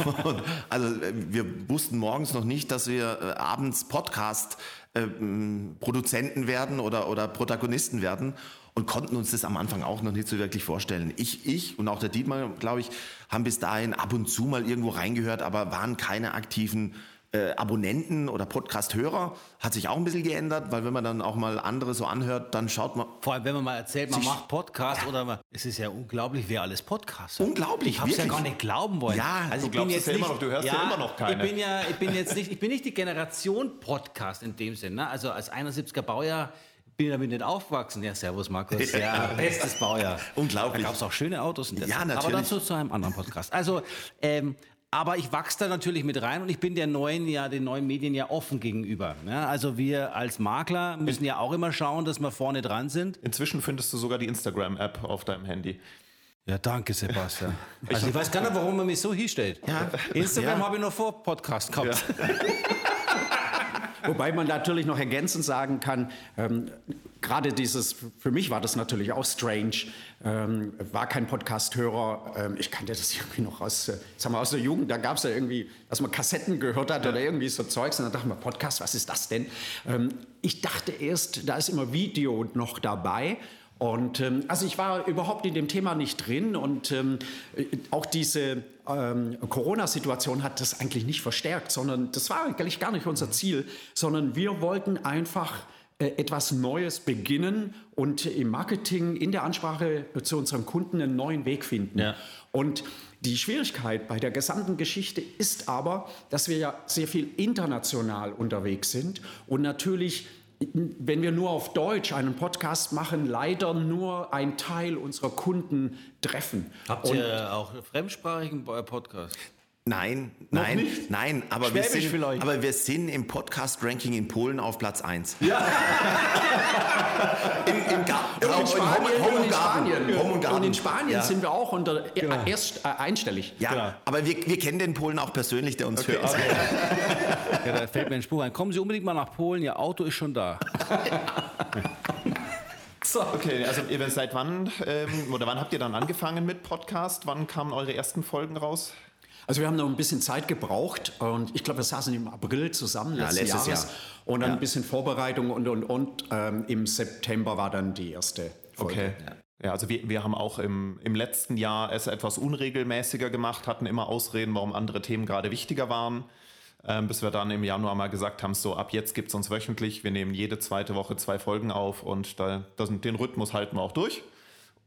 also 0.68 0.86
äh, 1.00 1.14
wir 1.14 1.68
wussten 1.68 1.96
morgens 1.96 2.34
noch 2.34 2.44
nicht, 2.44 2.70
dass 2.70 2.88
wir 2.88 3.18
äh, 3.22 3.38
abends 3.38 3.84
Podcast 3.84 4.58
äh, 4.92 5.06
werden 5.08 6.78
oder, 6.78 7.08
oder 7.08 7.26
Protagonisten 7.26 8.02
werden 8.02 8.34
und 8.74 8.86
konnten 8.86 9.16
uns 9.16 9.30
das 9.30 9.44
am 9.44 9.56
Anfang 9.56 9.82
auch 9.82 10.02
noch 10.02 10.12
nicht 10.12 10.28
so 10.28 10.38
wirklich 10.38 10.64
vorstellen. 10.64 11.14
Ich, 11.16 11.46
ich 11.46 11.78
und 11.78 11.88
auch 11.88 11.98
der 11.98 12.08
Dietmar, 12.08 12.50
glaube 12.58 12.80
ich, 12.80 12.90
haben 13.30 13.44
bis 13.44 13.58
dahin 13.58 13.94
ab 13.94 14.12
und 14.12 14.28
zu 14.28 14.44
mal 14.44 14.68
irgendwo 14.68 14.90
reingehört, 14.90 15.42
aber 15.42 15.70
waren 15.70 15.96
keine 15.96 16.34
aktiven 16.34 16.94
äh, 17.32 17.52
Abonnenten 17.52 18.28
oder 18.28 18.44
Podcast-Hörer. 18.44 19.34
Hat 19.58 19.72
sich 19.72 19.88
auch 19.88 19.96
ein 19.96 20.04
bisschen 20.04 20.22
geändert, 20.22 20.70
weil 20.70 20.84
wenn 20.84 20.92
man 20.92 21.02
dann 21.02 21.22
auch 21.22 21.34
mal 21.34 21.58
andere 21.58 21.94
so 21.94 22.04
anhört, 22.04 22.54
dann 22.54 22.68
schaut 22.68 22.94
man. 22.94 23.06
Vor 23.20 23.32
allem, 23.32 23.44
wenn 23.44 23.54
man 23.54 23.64
mal 23.64 23.76
erzählt, 23.76 24.10
man 24.10 24.22
macht 24.22 24.48
Podcast 24.48 25.02
ja. 25.02 25.08
oder 25.08 25.24
man, 25.24 25.38
es 25.50 25.64
ist 25.64 25.78
ja 25.78 25.88
unglaublich, 25.88 26.44
wer 26.48 26.62
alles 26.62 26.82
Podcast 26.82 27.40
hat. 27.40 27.46
Unglaublich, 27.46 27.94
Ich 27.94 28.00
habe 28.00 28.10
es 28.10 28.18
ja 28.18 28.26
gar 28.26 28.42
nicht 28.42 28.58
glauben 28.58 29.00
wollen. 29.00 29.16
Ja, 29.16 29.46
also 29.50 29.66
ich 29.66 29.72
bin 29.72 29.88
jetzt 29.88 30.06
ja 30.06 30.12
nicht, 30.12 30.28
noch, 30.28 30.38
du 30.38 30.46
hörst 30.50 30.66
ja, 30.66 30.74
ja, 30.74 30.82
immer 30.82 30.98
noch 30.98 31.16
keine. 31.16 31.42
Ich 31.42 31.50
bin 31.50 31.58
ja, 31.58 31.80
ich 31.88 31.96
bin 31.96 32.14
jetzt 32.14 32.36
nicht, 32.36 32.52
ich 32.52 32.60
bin 32.60 32.70
nicht 32.70 32.84
die 32.84 32.94
Generation 32.94 33.80
Podcast 33.80 34.42
in 34.42 34.54
dem 34.56 34.76
Sinn. 34.76 34.94
Ne? 34.96 35.08
Also 35.08 35.30
als 35.30 35.50
71er 35.50 36.02
Baujahr 36.02 36.52
bin 36.96 37.10
damit 37.10 37.30
nicht 37.30 37.42
aufgewachsen. 37.42 38.02
Ja, 38.02 38.14
servus 38.14 38.50
Markus. 38.50 38.92
Ja, 38.92 39.28
bestes 39.36 39.78
Baujahr. 39.78 40.20
Unglaublich. 40.34 40.82
Da 40.82 40.88
gab 40.88 40.96
es 40.96 41.02
auch 41.02 41.12
schöne 41.12 41.42
Autos. 41.42 41.70
Und 41.70 41.78
ja, 41.86 42.04
natürlich. 42.04 42.18
Aber 42.18 42.30
dazu 42.30 42.60
zu 42.60 42.74
einem 42.74 42.92
anderen 42.92 43.14
Podcast. 43.14 43.52
Also, 43.52 43.82
ähm, 44.20 44.56
aber 44.92 45.16
ich 45.16 45.32
wachse 45.32 45.58
da 45.60 45.68
natürlich 45.68 46.04
mit 46.04 46.20
rein 46.20 46.42
und 46.42 46.50
ich 46.50 46.58
bin 46.58 46.74
der 46.74 46.86
neuen, 46.86 47.26
ja, 47.26 47.48
den 47.48 47.64
neuen 47.64 47.86
Medien 47.86 48.14
ja 48.14 48.28
offen 48.28 48.60
gegenüber. 48.60 49.16
Ja, 49.26 49.48
also 49.48 49.78
wir 49.78 50.14
als 50.14 50.38
Makler 50.38 50.98
müssen 50.98 51.24
ja 51.24 51.38
auch 51.38 51.52
immer 51.52 51.72
schauen, 51.72 52.04
dass 52.04 52.20
wir 52.20 52.30
vorne 52.30 52.60
dran 52.60 52.90
sind. 52.90 53.16
Inzwischen 53.16 53.62
findest 53.62 53.90
du 53.94 53.96
sogar 53.96 54.18
die 54.18 54.26
Instagram-App 54.26 55.02
auf 55.02 55.24
deinem 55.24 55.46
Handy. 55.46 55.80
Ja, 56.44 56.58
danke, 56.58 56.92
Sebastian. 56.92 57.54
Also 57.88 58.06
ich 58.08 58.14
weiß 58.14 58.30
gar 58.30 58.42
nicht, 58.42 58.54
warum 58.54 58.76
man 58.76 58.84
mich 58.86 59.00
so 59.00 59.14
hinstellt. 59.14 59.60
Ja. 59.66 59.90
Instagram 60.12 60.58
ja. 60.58 60.66
habe 60.66 60.76
ich 60.76 60.82
noch 60.82 60.92
vor 60.92 61.22
Podcast 61.22 61.72
gehabt. 61.72 62.04
Ja. 62.18 62.28
Wobei 64.06 64.32
man 64.32 64.46
natürlich 64.46 64.86
noch 64.86 64.98
ergänzend 64.98 65.44
sagen 65.44 65.80
kann, 65.80 66.10
ähm, 66.36 66.70
gerade 67.20 67.52
dieses, 67.52 67.96
für 68.18 68.30
mich 68.30 68.50
war 68.50 68.60
das 68.60 68.76
natürlich 68.76 69.12
auch 69.12 69.24
strange, 69.24 69.86
ähm, 70.24 70.72
war 70.92 71.08
kein 71.08 71.26
Podcast-Hörer, 71.26 72.34
ähm, 72.36 72.56
ich 72.58 72.70
kannte 72.70 72.92
das 72.92 73.14
irgendwie 73.14 73.42
noch 73.42 73.60
aus, 73.60 73.88
äh, 73.88 73.96
sagen 74.16 74.34
wir, 74.34 74.40
aus 74.40 74.50
der 74.50 74.60
Jugend, 74.60 74.90
da 74.90 74.96
gab 74.96 75.16
es 75.16 75.22
ja 75.22 75.30
irgendwie, 75.30 75.70
dass 75.88 76.00
man 76.00 76.10
Kassetten 76.10 76.60
gehört 76.60 76.90
hat 76.90 77.06
oder 77.06 77.20
irgendwie 77.20 77.48
so 77.48 77.62
Zeugs 77.64 77.98
und 77.98 78.06
dann 78.06 78.12
dachte 78.12 78.28
man, 78.28 78.40
Podcast, 78.40 78.80
was 78.80 78.94
ist 78.94 79.08
das 79.08 79.28
denn? 79.28 79.46
Ähm, 79.86 80.10
ich 80.42 80.60
dachte 80.60 80.92
erst, 80.92 81.48
da 81.48 81.56
ist 81.56 81.68
immer 81.68 81.92
Video 81.92 82.44
noch 82.54 82.78
dabei 82.78 83.38
und 83.82 84.20
ähm, 84.20 84.44
also 84.46 84.64
ich 84.64 84.78
war 84.78 85.08
überhaupt 85.08 85.44
in 85.44 85.54
dem 85.54 85.66
Thema 85.66 85.96
nicht 85.96 86.28
drin 86.28 86.54
und 86.54 86.92
ähm, 86.92 87.18
auch 87.90 88.06
diese 88.06 88.62
ähm, 88.86 89.36
Corona-Situation 89.48 90.44
hat 90.44 90.60
das 90.60 90.78
eigentlich 90.78 91.04
nicht 91.04 91.20
verstärkt, 91.20 91.72
sondern 91.72 92.12
das 92.12 92.30
war 92.30 92.44
eigentlich 92.44 92.78
gar 92.78 92.92
nicht 92.92 93.08
unser 93.08 93.32
Ziel, 93.32 93.66
sondern 93.92 94.36
wir 94.36 94.60
wollten 94.60 94.98
einfach 94.98 95.64
äh, 95.98 96.12
etwas 96.16 96.52
Neues 96.52 97.00
beginnen 97.00 97.74
und 97.96 98.24
im 98.24 98.50
Marketing, 98.50 99.16
in 99.16 99.32
der 99.32 99.42
Ansprache 99.42 100.04
zu 100.22 100.38
unseren 100.38 100.64
Kunden 100.64 101.02
einen 101.02 101.16
neuen 101.16 101.44
Weg 101.44 101.64
finden. 101.64 101.98
Ja. 101.98 102.14
Und 102.52 102.84
die 103.22 103.36
Schwierigkeit 103.36 104.06
bei 104.06 104.20
der 104.20 104.30
gesamten 104.30 104.76
Geschichte 104.76 105.20
ist 105.38 105.68
aber, 105.68 106.08
dass 106.30 106.48
wir 106.48 106.56
ja 106.56 106.78
sehr 106.86 107.08
viel 107.08 107.30
international 107.36 108.32
unterwegs 108.32 108.92
sind 108.92 109.22
und 109.48 109.60
natürlich 109.60 110.28
wenn 110.72 111.22
wir 111.22 111.32
nur 111.32 111.50
auf 111.50 111.72
Deutsch 111.72 112.12
einen 112.12 112.34
Podcast 112.34 112.92
machen, 112.92 113.26
leider 113.26 113.74
nur 113.74 114.32
ein 114.34 114.56
Teil 114.56 114.96
unserer 114.96 115.30
Kunden 115.30 115.98
treffen. 116.20 116.70
Habt 116.88 117.12
ihr 117.12 117.52
auch 117.52 117.72
fremdsprachigen 117.82 118.64
Podcast? 118.64 119.36
Nein, 119.84 120.30
nein, 120.52 120.76
nicht? 120.76 121.10
nein, 121.10 121.42
aber 121.50 121.74
wir, 121.74 121.82
sind, 121.82 122.14
aber 122.22 122.62
wir 122.62 122.72
sind 122.72 123.08
im 123.08 123.26
Podcast-Ranking 123.26 124.12
in 124.12 124.28
Polen 124.28 124.60
auf 124.60 124.78
Platz 124.78 125.02
1. 125.02 125.38
Ja. 125.40 125.58
Im, 127.66 127.76
im 127.98 128.04
Garten. 128.04 128.44
Und 128.44 128.60
in 128.60 128.66
Spanien, 128.66 129.24
Home, 129.24 129.38
und 129.38 129.44
in 129.44 129.52
Spanien. 129.52 130.18
Home 130.18 130.32
und, 130.34 130.46
und 130.46 130.62
in 130.64 130.74
Spanien 130.74 131.10
ja. 131.10 131.22
sind 131.22 131.42
wir 131.42 131.50
auch 131.50 131.72
unter, 131.72 132.02
genau. 132.14 132.44
erst 132.44 132.84
äh, 132.84 132.88
einstellig. 132.96 133.54
Ja, 133.58 133.70
genau. 133.70 133.94
aber 134.04 134.24
wir, 134.24 134.46
wir 134.46 134.58
kennen 134.58 134.78
den 134.78 134.94
Polen 134.94 135.18
auch 135.18 135.32
persönlich, 135.32 135.76
der 135.76 135.88
uns 135.88 136.02
okay, 136.02 136.12
hört. 136.12 136.30
Okay. 136.30 136.42
ja, 137.66 137.72
da 137.80 137.86
fällt 137.88 138.08
mir 138.08 138.16
ein 138.16 138.22
Spruch 138.22 138.42
ein. 138.42 138.52
Kommen 138.52 138.72
Sie 138.72 138.78
unbedingt 138.78 139.04
mal 139.04 139.14
nach 139.14 139.32
Polen, 139.32 139.62
Ihr 139.62 139.78
Auto 139.78 140.04
ist 140.04 140.14
schon 140.14 140.32
da. 140.32 140.60
So. 143.04 143.20
Okay, 143.20 143.64
also 143.64 143.82
seit 144.08 144.32
wann 144.32 144.70
ähm, 144.86 145.34
oder 145.34 145.44
wann 145.46 145.58
habt 145.58 145.72
ihr 145.72 145.80
dann 145.80 145.94
angefangen 145.96 146.46
mit 146.46 146.62
Podcast? 146.62 147.26
Wann 147.26 147.48
kamen 147.48 147.72
eure 147.72 147.92
ersten 147.92 148.22
Folgen 148.22 148.56
raus? 148.56 148.92
Also 149.46 149.60
wir 149.60 149.68
haben 149.68 149.76
noch 149.76 149.88
ein 149.88 149.96
bisschen 149.96 150.20
Zeit 150.20 150.48
gebraucht 150.48 151.12
und 151.18 151.54
ich 151.54 151.64
glaube, 151.64 151.78
wir 151.78 151.84
saßen 151.84 152.14
im 152.14 152.28
April 152.28 152.70
zusammen 152.70 153.14
letztes, 153.16 153.36
ja, 153.36 153.42
letztes 153.42 153.66
Jahres 153.66 153.84
Jahr. 153.84 153.92
und 154.26 154.40
dann 154.40 154.50
ja. 154.50 154.54
ein 154.54 154.60
bisschen 154.60 154.84
Vorbereitung 154.84 155.50
und 155.50 155.66
und 155.68 155.84
und 155.84 156.24
ähm, 156.30 156.64
im 156.68 156.86
September 156.86 157.56
war 157.56 157.70
dann 157.70 157.94
die 157.94 158.12
erste 158.12 158.50
Folge. 158.74 158.92
Okay. 158.94 159.12
Ja. 159.26 159.36
Ja, 159.64 159.70
also 159.70 159.88
wir, 159.88 160.08
wir 160.08 160.24
haben 160.24 160.34
auch 160.34 160.58
im, 160.58 160.98
im 161.04 161.14
letzten 161.14 161.56
Jahr 161.56 161.92
es 161.92 162.08
etwas 162.08 162.36
unregelmäßiger 162.36 163.30
gemacht, 163.30 163.68
hatten 163.68 163.86
immer 163.86 164.08
Ausreden, 164.08 164.54
warum 164.56 164.72
andere 164.72 165.02
Themen 165.02 165.24
gerade 165.24 165.52
wichtiger 165.52 165.88
waren, 165.88 166.24
ähm, 166.84 167.06
bis 167.06 167.22
wir 167.22 167.30
dann 167.30 167.48
im 167.52 167.62
Januar 167.62 167.94
mal 167.94 168.08
gesagt 168.08 168.42
haben, 168.42 168.54
so 168.54 168.74
ab 168.74 168.92
jetzt 168.92 169.14
gibt 169.14 169.28
es 169.28 169.34
uns 169.36 169.50
wöchentlich, 169.50 170.02
wir 170.02 170.10
nehmen 170.10 170.34
jede 170.34 170.58
zweite 170.58 170.96
Woche 170.96 171.14
zwei 171.14 171.38
Folgen 171.38 171.70
auf 171.70 172.02
und 172.02 172.40
da, 172.40 172.64
das, 172.76 172.90
den 172.90 173.14
Rhythmus 173.14 173.52
halten 173.52 173.76
wir 173.76 173.82
auch 173.82 173.92
durch. 173.92 174.24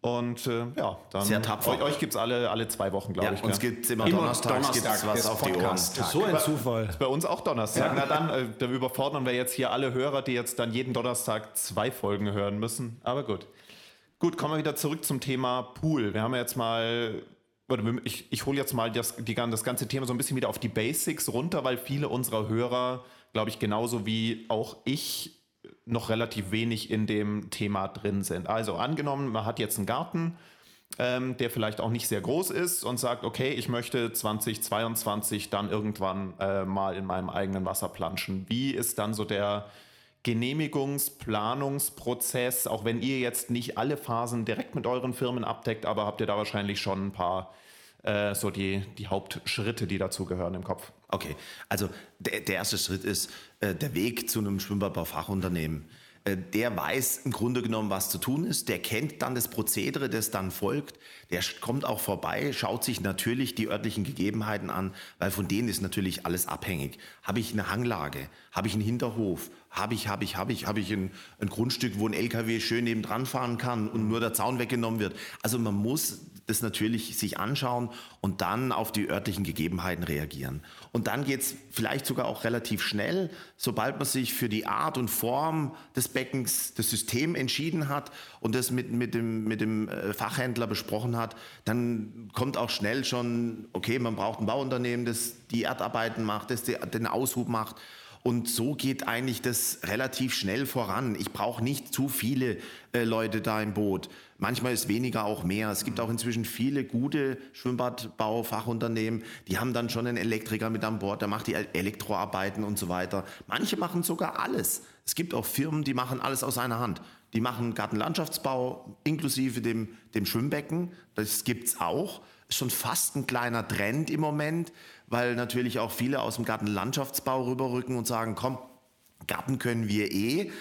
Und 0.06 0.46
äh, 0.46 0.68
ja, 0.78 1.00
dann 1.10 1.26
Sehr 1.26 1.41
tapfer. 1.41 1.72
euch, 1.72 1.82
euch 1.82 1.98
gibt 1.98 2.13
es 2.13 2.18
alle, 2.18 2.52
alle 2.52 2.68
zwei 2.68 2.91
Wochen, 2.91 3.12
glaube 3.12 3.30
ja, 3.30 3.34
ich. 3.34 3.44
Uns 3.44 3.60
gibt 3.60 3.86
es 3.86 3.89
immer, 3.89 4.06
immer 4.06 4.20
Donnerstags 4.20 4.70
Donnerstag 4.70 5.08
was 5.08 5.26
auf 5.26 5.41
die 5.41 5.56
Ohren. 5.56 5.78
So 5.78 6.24
ein 6.24 6.38
Zufall. 6.38 6.86
Ist 6.89 7.00
bei 7.00 7.08
uns 7.08 7.26
auch 7.26 7.41
Donnerstag. 7.41 7.98
Ja. 7.98 8.06
Na 8.06 8.06
dann, 8.06 8.30
äh, 8.30 8.46
dann 8.56 8.72
überfordern 8.72 9.26
wir 9.26 9.34
jetzt 9.34 9.54
hier 9.54 9.72
alle 9.72 9.94
Hörer, 9.94 10.22
die 10.22 10.34
jetzt 10.34 10.60
dann 10.60 10.72
jeden 10.72 10.94
Donnerstag 10.94 11.58
zwei 11.58 11.89
Folgen 11.89 12.32
hören 12.32 12.60
müssen. 12.60 13.02
Aber 13.04 13.24
gut. 13.24 13.48
Gut, 14.20 14.38
kommen 14.38 14.54
wir 14.54 14.60
wieder 14.60 14.76
zurück 14.76 15.04
zum 15.04 15.22
Thema 15.22 15.63
Pool. 15.63 16.13
Wir 16.13 16.22
haben 16.22 16.36
jetzt 16.36 16.56
mal 16.56 17.24
ich, 18.04 18.32
ich 18.32 18.46
hole 18.46 18.58
jetzt 18.58 18.76
mal 18.76 18.91
das, 18.91 19.15
die, 19.15 19.34
das 19.34 19.63
ganze 19.63 19.88
Thema 19.88 20.06
so 20.06 20.13
ein 20.13 20.18
bisschen 20.18 20.38
wieder 20.38 20.50
auf 20.50 20.60
die 20.60 20.68
Basics 20.68 21.34
runter, 21.34 21.63
weil 21.63 21.80
viele 21.80 22.10
unserer 22.10 22.48
Hörer, 22.48 23.04
glaube 23.34 23.50
ich, 23.50 23.58
genauso 23.58 24.06
wie 24.06 24.46
auch 24.50 24.78
ich 24.86 25.35
noch 25.86 26.10
relativ 26.10 26.52
wenig 26.52 26.89
in 26.89 27.08
dem 27.08 27.50
Thema 27.52 27.88
drin 27.88 28.24
sind. 28.24 28.48
Also 28.48 28.76
angenommen, 28.76 29.32
man 29.32 29.45
hat 29.45 29.60
jetzt 29.60 29.78
einen 29.78 29.86
Garten, 29.86 30.36
ähm, 30.98 31.36
der 31.38 31.50
vielleicht 31.50 31.82
auch 31.82 31.89
nicht 31.89 32.08
sehr 32.08 32.21
groß 32.21 32.52
ist 32.52 32.84
und 32.84 33.00
sagt, 33.00 33.24
okay, 33.24 33.52
ich 33.52 33.69
möchte 33.69 34.12
2022 34.12 35.50
dann 35.50 35.69
irgendwann 35.69 36.34
äh, 36.39 36.65
mal 36.65 36.95
in 36.95 37.06
meinem 37.06 37.30
eigenen 37.30 37.63
Wasser 37.65 37.89
planschen. 37.89 38.45
Wie 38.50 38.71
ist 38.71 38.98
dann 38.98 39.13
so 39.13 39.26
der 39.26 39.67
Genehmigungsplanungsprozess, 40.24 42.65
auch 42.65 42.84
wenn 42.84 43.02
ihr 43.02 43.19
jetzt 43.19 43.52
nicht 43.52 43.78
alle 43.78 43.95
Phasen 43.95 44.43
direkt 44.43 44.74
mit 44.74 44.88
euren 44.88 45.13
Firmen 45.13 45.43
abdeckt, 45.43 45.86
aber 45.86 46.08
habt 46.08 46.19
ihr 46.19 46.28
da 46.28 46.36
wahrscheinlich 46.36 46.82
schon 46.82 47.08
ein 47.08 47.12
paar 47.12 47.54
äh, 48.02 48.34
so 48.34 48.50
die, 48.50 48.84
die 48.98 49.08
Hauptschritte, 49.08 49.86
die 49.86 50.00
dazu 50.00 50.26
gehören 50.26 50.56
im 50.56 50.63
Kopf? 50.63 50.91
Okay, 51.08 51.36
also 51.70 51.89
der, 52.20 52.41
der 52.41 52.56
erste 52.56 52.78
Schritt 52.78 53.04
ist 53.04 53.30
äh, 53.60 53.76
der 53.76 53.94
Weg 53.94 54.30
zu 54.30 54.39
einem 54.39 54.60
Schwimmbadbaufachunternehmen. 54.60 55.86
Äh, 56.26 56.38
der 56.54 56.76
weiß 56.76 57.22
im 57.24 57.32
Grunde 57.32 57.62
genommen, 57.62 57.89
was 57.89 58.10
zu 58.10 58.18
tun 58.18 58.46
ist. 58.46 58.68
Der 58.68 58.80
kennt 58.80 59.22
dann 59.22 59.36
das 59.36 59.48
Prozedere, 59.48 60.10
das 60.10 60.32
dann 60.32 60.52
folgt. 60.52 61.00
Der 61.30 61.41
kommt 61.62 61.86
auch 61.86 62.00
vorbei, 62.00 62.52
schaut 62.52 62.84
sich 62.84 63.00
natürlich 63.00 63.56
die 63.56 63.70
örtlichen 63.70 64.04
Gegebenheiten 64.04 64.70
an, 64.70 64.94
weil 65.20 65.32
von 65.32 65.48
denen 65.48 65.70
ist 65.70 65.82
natürlich 65.82 66.26
alles 66.26 66.48
abhängig. 66.48 66.98
Habe 67.24 67.39
ich 67.39 67.54
eine 67.54 67.70
Hanglage? 67.70 68.28
Habe 68.52 68.68
ich 68.68 68.74
einen 68.74 68.84
Hinterhof? 68.84 69.52
Habe 69.70 69.94
ich, 69.94 70.08
habe 70.08 70.24
ich, 70.24 70.36
habe 70.36 70.52
ich, 70.52 70.65
habe 70.65 70.80
ich 70.80 70.91
ein, 70.91 71.12
ein 71.39 71.50
Grundstück, 71.50 72.00
wo 72.00 72.08
ein 72.08 72.13
LKW 72.13 72.60
schön 72.60 72.86
nebendran 72.86 73.26
fahren 73.26 73.58
kann 73.58 73.88
und 73.88 74.08
nur 74.08 74.20
der 74.20 74.34
Zaun 74.34 74.58
weggenommen 74.58 75.00
wird? 75.00 75.15
Also 75.44 75.60
man 75.60 75.76
muss 75.76 76.22
das 76.47 76.62
natürlich 76.62 77.17
sich 77.17 77.39
anschauen 77.39 77.89
und 78.21 78.41
dann 78.41 78.71
auf 78.71 78.91
die 78.91 79.10
örtlichen 79.10 79.43
Gegebenheiten 79.43 80.03
reagieren. 80.03 80.62
Und 80.91 81.08
dann 81.08 81.23
geht 81.23 81.41
es 81.41 81.55
vielleicht 81.71 82.05
sogar 82.05 82.25
auch 82.25 82.43
relativ 82.43 82.84
schnell, 82.84 83.31
sobald 83.58 83.97
man 83.97 84.05
sich 84.05 84.34
für 84.34 84.47
die 84.47 84.67
Art 84.67 84.97
und 84.97 85.10
Form 85.10 85.75
des 85.95 86.08
Beckens, 86.08 86.73
das 86.75 86.89
System 86.89 87.36
entschieden 87.36 87.89
hat 87.89 88.12
und 88.39 88.53
das 88.53 88.69
mit, 88.69 88.91
mit, 88.91 89.15
dem, 89.15 89.45
mit 89.45 89.60
dem 89.60 89.89
äh, 89.89 90.13
Fachhändler 90.13 90.67
besprochen 90.67 91.17
hat, 91.17 91.36
dann 91.65 92.29
kommt 92.34 92.58
auch 92.58 92.69
schnell 92.69 93.03
schon, 93.05 93.67
okay, 93.73 93.97
man 93.97 94.15
braucht 94.15 94.39
ein 94.39 94.45
Bauunternehmen, 94.45 95.05
das 95.05 95.47
die 95.49 95.63
Erdarbeiten 95.63 96.23
macht, 96.23 96.51
das 96.51 96.63
den 96.63 97.08
Aushub 97.08 97.47
macht. 97.47 97.75
Und 98.25 98.49
so 98.49 98.73
geht 98.73 99.07
eigentlich 99.07 99.43
das 99.43 99.81
relativ 99.83 100.33
schnell 100.33 100.65
voran. 100.65 101.13
Ich 101.13 101.31
brauche 101.31 101.63
nicht 101.63 101.93
zu 101.93 102.09
viele 102.09 102.57
äh, 102.91 103.03
Leute 103.03 103.39
da 103.39 103.61
im 103.61 103.75
Boot. 103.75 104.09
Manchmal 104.39 104.73
ist 104.73 104.88
weniger 104.88 105.25
auch 105.25 105.43
mehr. 105.43 105.69
Es 105.69 105.85
gibt 105.85 105.99
auch 105.99 106.09
inzwischen 106.09 106.43
viele 106.43 106.83
gute 106.85 107.38
Schwimmbadbaufachunternehmen, 107.53 109.21
die 109.47 109.59
haben 109.59 109.73
dann 109.73 109.91
schon 109.91 110.07
einen 110.07 110.17
Elektriker 110.17 110.71
mit 110.71 110.83
an 110.83 110.97
Bord, 110.97 111.21
der 111.21 111.27
macht 111.27 111.45
die 111.45 111.53
Elektroarbeiten 111.53 112.63
und 112.63 112.79
so 112.79 112.89
weiter. 112.89 113.25
Manche 113.45 113.77
machen 113.77 114.01
sogar 114.01 114.39
alles. 114.39 114.81
Es 115.05 115.13
gibt 115.13 115.35
auch 115.35 115.45
Firmen, 115.45 115.83
die 115.83 115.93
machen 115.93 116.19
alles 116.19 116.43
aus 116.43 116.57
einer 116.57 116.79
Hand. 116.79 117.03
Die 117.33 117.41
machen 117.41 117.75
Gartenlandschaftsbau 117.75 118.97
inklusive 119.03 119.61
dem, 119.61 119.89
dem 120.15 120.25
Schwimmbecken. 120.25 120.93
Das 121.13 121.43
gibt's 121.43 121.79
auch. 121.79 122.21
Ist 122.49 122.57
schon 122.57 122.71
fast 122.71 123.15
ein 123.15 123.27
kleiner 123.27 123.67
Trend 123.67 124.09
im 124.09 124.21
Moment 124.21 124.71
weil 125.08 125.36
natürlich 125.36 125.80
auch 125.80 125.91
viele 125.91 126.22
aus 126.22 126.36
dem 126.36 126.46
Gartenlandschaftsbau 126.46 127.44
rüberrücken 127.44 127.98
und 127.98 128.08
sagen, 128.08 128.36
komm, 128.36 128.58
Garten 129.28 129.60
können 129.60 129.88
wir 129.88 130.12
eh. 130.12 130.52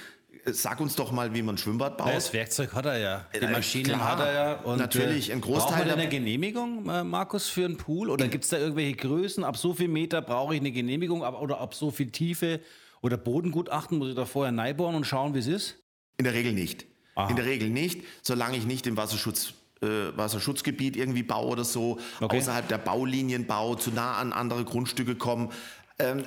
Sag 0.47 0.81
uns 0.81 0.95
doch 0.95 1.11
mal, 1.11 1.33
wie 1.33 1.41
man 1.41 1.55
ein 1.55 1.59
Schwimmbad 1.59 1.97
baut. 1.97 2.13
Das 2.13 2.35
Werkzeug 2.35 2.75
hat 2.75 2.85
er 2.85 2.99
ja. 2.99 3.27
Die 3.35 3.39
Äh, 3.39 3.51
Maschinen 3.51 3.85
klar, 3.85 4.13
hat 4.13 4.21
er 4.21 4.33
ja. 4.33 4.55
Und 4.61 4.79
natürlich, 4.79 5.33
ein 5.33 5.41
Großteil 5.41 5.77
Braucht 5.77 5.87
man 5.87 5.99
eine 5.99 6.09
Genehmigung, 6.09 6.87
äh, 6.89 7.03
Markus, 7.03 7.49
für 7.49 7.65
einen 7.65 7.79
Pool? 7.79 8.11
Oder 8.11 8.29
gibt 8.29 8.45
es 8.45 8.51
da 8.51 8.59
irgendwelche 8.59 8.95
Größen? 8.95 9.43
Ab 9.43 9.57
so 9.57 9.73
viel 9.73 9.89
Meter 9.89 10.21
brauche 10.21 10.55
ich 10.55 10.61
eine 10.61 10.71
Genehmigung? 10.71 11.23
Oder 11.23 11.61
ab 11.61 11.75
so 11.75 11.91
viel 11.91 12.11
Tiefe 12.11 12.61
oder 13.01 13.17
Bodengutachten 13.17 13.97
muss 13.99 14.11
ich 14.11 14.15
da 14.15 14.27
vorher 14.27 14.53
neibohren 14.53 14.95
und 14.95 15.07
schauen, 15.07 15.35
wie 15.35 15.39
es 15.39 15.47
ist? 15.47 15.77
In 16.19 16.25
der 16.25 16.35
Regel 16.35 16.53
nicht. 16.53 16.85
Aha. 17.15 17.31
In 17.31 17.37
der 17.37 17.47
Regel 17.47 17.71
nicht, 17.71 18.03
solange 18.23 18.57
ich 18.57 18.67
nicht 18.67 18.87
im 18.87 18.97
Wasserschutz, 18.97 19.55
äh, 19.83 20.17
Wasserschutzgebiet 20.17 20.97
irgendwie 20.97 21.23
baue 21.23 21.47
oder 21.49 21.65
so, 21.65 21.99
Okay. 22.21 22.39
außerhalb 22.39 22.69
der 22.69 22.79
Baulinien 22.79 23.47
baue, 23.47 23.77
zu 23.79 23.91
nah 23.91 24.15
an 24.17 24.33
andere 24.33 24.65
Grundstücke 24.65 25.15
komme. 25.15 25.49
Ähm, 25.99 26.25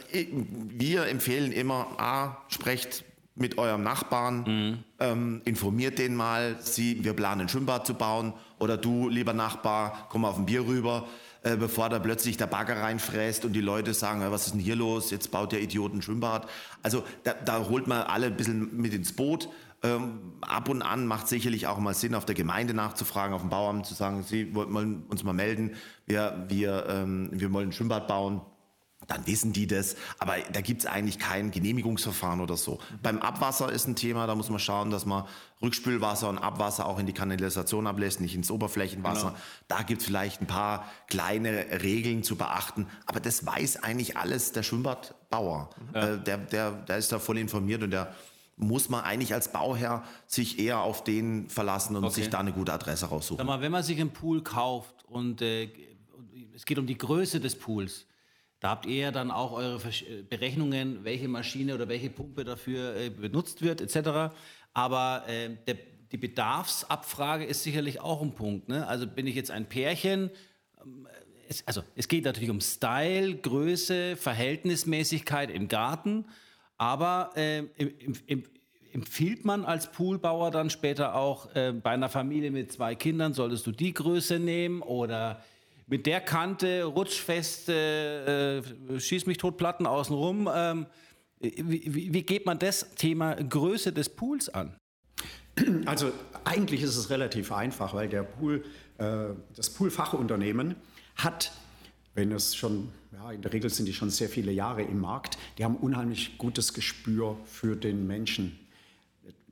wir 0.70 1.08
empfehlen 1.08 1.52
immer, 1.52 1.88
A, 1.98 2.38
sprecht 2.48 3.04
mit 3.36 3.58
eurem 3.58 3.84
Nachbarn, 3.84 4.44
Mhm. 4.48 4.78
ähm, 5.00 5.42
informiert 5.46 6.00
den 6.00 6.16
mal, 6.16 6.56
Sie, 6.60 7.04
wir 7.04 7.14
planen 7.14 7.42
ein 7.42 7.50
Schwimmbad 7.50 7.86
zu 7.86 7.94
bauen 7.94 8.34
oder 8.60 8.78
du, 8.78 9.10
lieber 9.10 9.34
Nachbar, 9.34 10.08
komm 10.10 10.26
auf 10.26 10.38
ein 10.38 10.46
Bier 10.48 10.66
rüber, 10.66 11.06
äh, 11.44 11.56
bevor 11.56 11.90
da 11.90 12.00
plötzlich 12.00 12.38
der 12.38 12.48
Bagger 12.48 12.78
reinfräst 12.82 13.46
und 13.46 13.54
die 13.54 13.62
Leute 13.62 13.94
sagen, 13.94 14.22
"Ja, 14.22 14.32
was 14.32 14.48
ist 14.48 14.54
denn 14.54 14.60
hier 14.62 14.76
los, 14.76 15.12
jetzt 15.12 15.30
baut 15.30 15.52
der 15.52 15.62
Idiot 15.62 15.94
ein 15.94 16.02
Schwimmbad. 16.02 16.48
Also 16.82 17.04
da, 17.26 17.34
da 17.34 17.68
holt 17.70 17.86
man 17.86 18.02
alle 18.02 18.26
ein 18.28 18.38
bisschen 18.38 18.76
mit 18.76 18.94
ins 18.94 19.14
Boot. 19.14 19.50
Ähm, 19.84 20.34
ab 20.42 20.70
und 20.70 20.82
an 20.82 21.06
macht 21.06 21.28
sicherlich 21.28 21.68
auch 21.68 21.78
mal 21.78 21.94
Sinn, 21.94 22.16
auf 22.16 22.26
der 22.26 22.36
Gemeinde 22.36 22.74
nachzufragen, 22.74 23.36
auf 23.36 23.42
dem 23.42 23.50
Bauamt 23.50 23.86
zu 23.86 23.94
sagen, 23.94 24.24
Sie 24.24 24.56
wollen 24.56 25.04
uns 25.04 25.24
mal 25.24 25.34
melden, 25.34 25.76
wir, 26.08 26.46
wir, 26.48 26.88
ähm, 26.90 27.30
wir 27.32 27.54
wollen 27.54 27.70
ein 27.70 27.72
Schwimmbad 27.72 28.08
bauen. 28.08 28.42
Dann 29.06 29.26
wissen 29.28 29.54
die 29.54 29.68
das. 29.68 29.96
Aber 30.18 30.36
da 30.52 30.60
gibt 30.62 30.82
es 30.82 30.88
eigentlich 30.88 31.20
kein 31.20 31.52
Genehmigungsverfahren 31.52 32.42
oder 32.42 32.58
so. 32.58 32.80
Beim 33.04 33.20
Abwasser 33.20 33.72
ist 33.72 33.88
ein 33.88 33.96
Thema, 33.96 34.26
da 34.26 34.34
muss 34.36 34.50
man 34.50 34.60
schauen, 34.60 34.90
dass 34.90 35.06
man 35.06 35.26
Rückspülwasser 35.62 36.28
und 36.28 36.40
Abwasser 36.40 36.88
auch 36.88 36.98
in 37.00 37.06
die 37.06 37.14
Kanalisation 37.14 37.88
ablässt, 37.88 38.20
nicht 38.20 38.36
ins 38.36 38.50
Oberflächenwasser. 38.50 39.36
Da 39.68 39.84
gibt 39.84 40.02
es 40.02 40.08
vielleicht 40.08 40.42
ein 40.42 40.48
paar 40.48 40.90
kleine 41.08 41.82
Regeln 41.84 42.24
zu 42.24 42.36
beachten. 42.36 42.88
Aber 43.06 43.20
das 43.20 43.46
weiß 43.46 43.84
eigentlich 43.84 44.18
alles 44.18 44.52
der 44.52 44.64
Schwimmbadbauer. 44.64 45.70
Äh, 45.94 46.18
der, 46.18 46.38
der, 46.38 46.72
der 46.72 46.98
ist 46.98 47.12
da 47.12 47.20
voll 47.20 47.38
informiert 47.38 47.84
und 47.84 47.92
der 47.92 48.14
muss 48.58 48.90
man 48.90 49.04
eigentlich 49.04 49.34
als 49.34 49.52
Bauherr 49.52 50.04
sich 50.26 50.60
eher 50.60 50.80
auf 50.82 51.04
den 51.04 51.48
verlassen 51.50 51.96
und 51.96 52.04
Okay. 52.04 52.16
sich 52.16 52.30
da 52.30 52.40
eine 52.40 52.52
gute 52.52 52.74
Adresse 52.74 53.06
raussuchen. 53.06 53.38
Sag 53.38 53.46
mal, 53.48 53.62
wenn 53.62 53.72
man 53.72 53.84
sich 53.84 54.00
einen 54.02 54.12
Pool 54.12 54.44
kauft 54.44 55.06
und 55.06 55.42
äh, 55.42 55.70
es 56.56 56.66
geht 56.66 56.80
um 56.80 56.88
die 56.88 56.98
Größe 56.98 57.40
des 57.40 57.56
Pools, 57.58 58.08
da 58.60 58.70
habt 58.72 58.88
ihr 58.88 58.96
ja 58.96 59.12
dann 59.12 59.30
auch 59.30 59.52
eure 59.52 59.80
äh, 59.88 60.24
Berechnungen, 60.24 61.04
welche 61.04 61.28
Maschine 61.28 61.76
oder 61.76 61.88
welche 61.88 62.10
Pumpe 62.10 62.44
dafür 62.44 62.96
äh, 62.96 63.10
benutzt 63.12 63.62
wird, 63.62 63.80
etc. 63.80 64.34
Aber 64.74 65.24
äh, 65.28 65.56
der, 65.68 65.78
die 66.12 66.18
Bedarfsabfrage 66.18 67.46
ist 67.46 67.62
sicherlich 67.62 68.00
auch 68.02 68.24
ein 68.24 68.34
Punkt. 68.34 68.70
Ne? 68.70 68.88
Also 68.88 69.06
bin 69.06 69.28
ich 69.28 69.36
jetzt 69.36 69.52
ein 69.52 69.70
Pärchen, 69.70 70.32
ähm, 70.84 71.08
es, 71.48 71.66
also 71.68 71.84
es 71.96 72.08
geht 72.08 72.26
natürlich 72.26 72.50
um 72.50 72.60
Style, 72.60 73.36
Größe, 73.38 74.16
Verhältnismäßigkeit 74.16 75.52
im 75.52 75.68
Garten, 75.68 76.26
aber 76.78 77.32
äh, 77.36 77.64
empfiehlt 78.94 79.46
man 79.46 79.66
als 79.66 79.92
Poolbauer 79.92 80.52
dann 80.52 80.70
später 80.70 81.16
auch 81.16 81.54
äh, 81.56 81.72
bei 81.72 81.92
einer 81.92 82.10
Familie 82.10 82.52
mit 82.52 82.72
zwei 82.72 82.96
Kindern, 82.96 83.34
solltest 83.34 83.66
du 83.68 83.72
die 83.72 83.94
Größe 83.94 84.40
nehmen 84.40 84.82
oder 84.82 85.44
mit 85.88 86.06
der 86.06 86.20
Kante, 86.22 86.84
rutschfeste, 86.84 88.64
äh, 88.90 89.00
schieß 89.00 89.26
mich 89.26 89.38
tot 89.38 89.58
Platten 89.58 89.86
außenrum. 89.86 90.50
Ähm, 90.54 90.86
wie, 91.40 92.14
wie 92.14 92.24
geht 92.24 92.46
man 92.46 92.60
das 92.60 92.92
Thema 92.96 93.36
Größe 93.36 93.94
des 93.94 94.10
Pools 94.10 94.50
an? 94.50 94.76
Also 95.86 96.12
eigentlich 96.44 96.82
ist 96.82 96.96
es 96.96 97.10
relativ 97.10 97.52
einfach, 97.52 97.94
weil 97.94 98.10
der 98.10 98.24
Pool, 98.24 98.64
äh, 98.98 99.30
das 99.56 99.70
Poolfachunternehmen 99.72 100.76
hat, 101.16 101.52
wenn 102.14 102.32
es 102.32 102.56
schon, 102.56 102.90
ja, 103.14 103.32
in 103.32 103.42
der 103.42 103.54
Regel 103.54 103.70
sind 103.70 103.86
die 103.86 103.94
schon 103.94 104.10
sehr 104.10 104.30
viele 104.30 104.52
Jahre 104.52 104.82
im 104.82 105.00
Markt, 105.00 105.38
die 105.58 105.64
haben 105.64 105.76
unheimlich 105.76 106.38
gutes 106.38 106.74
Gespür 106.74 107.38
für 107.46 107.76
den 107.76 108.08
Menschen. 108.08 108.60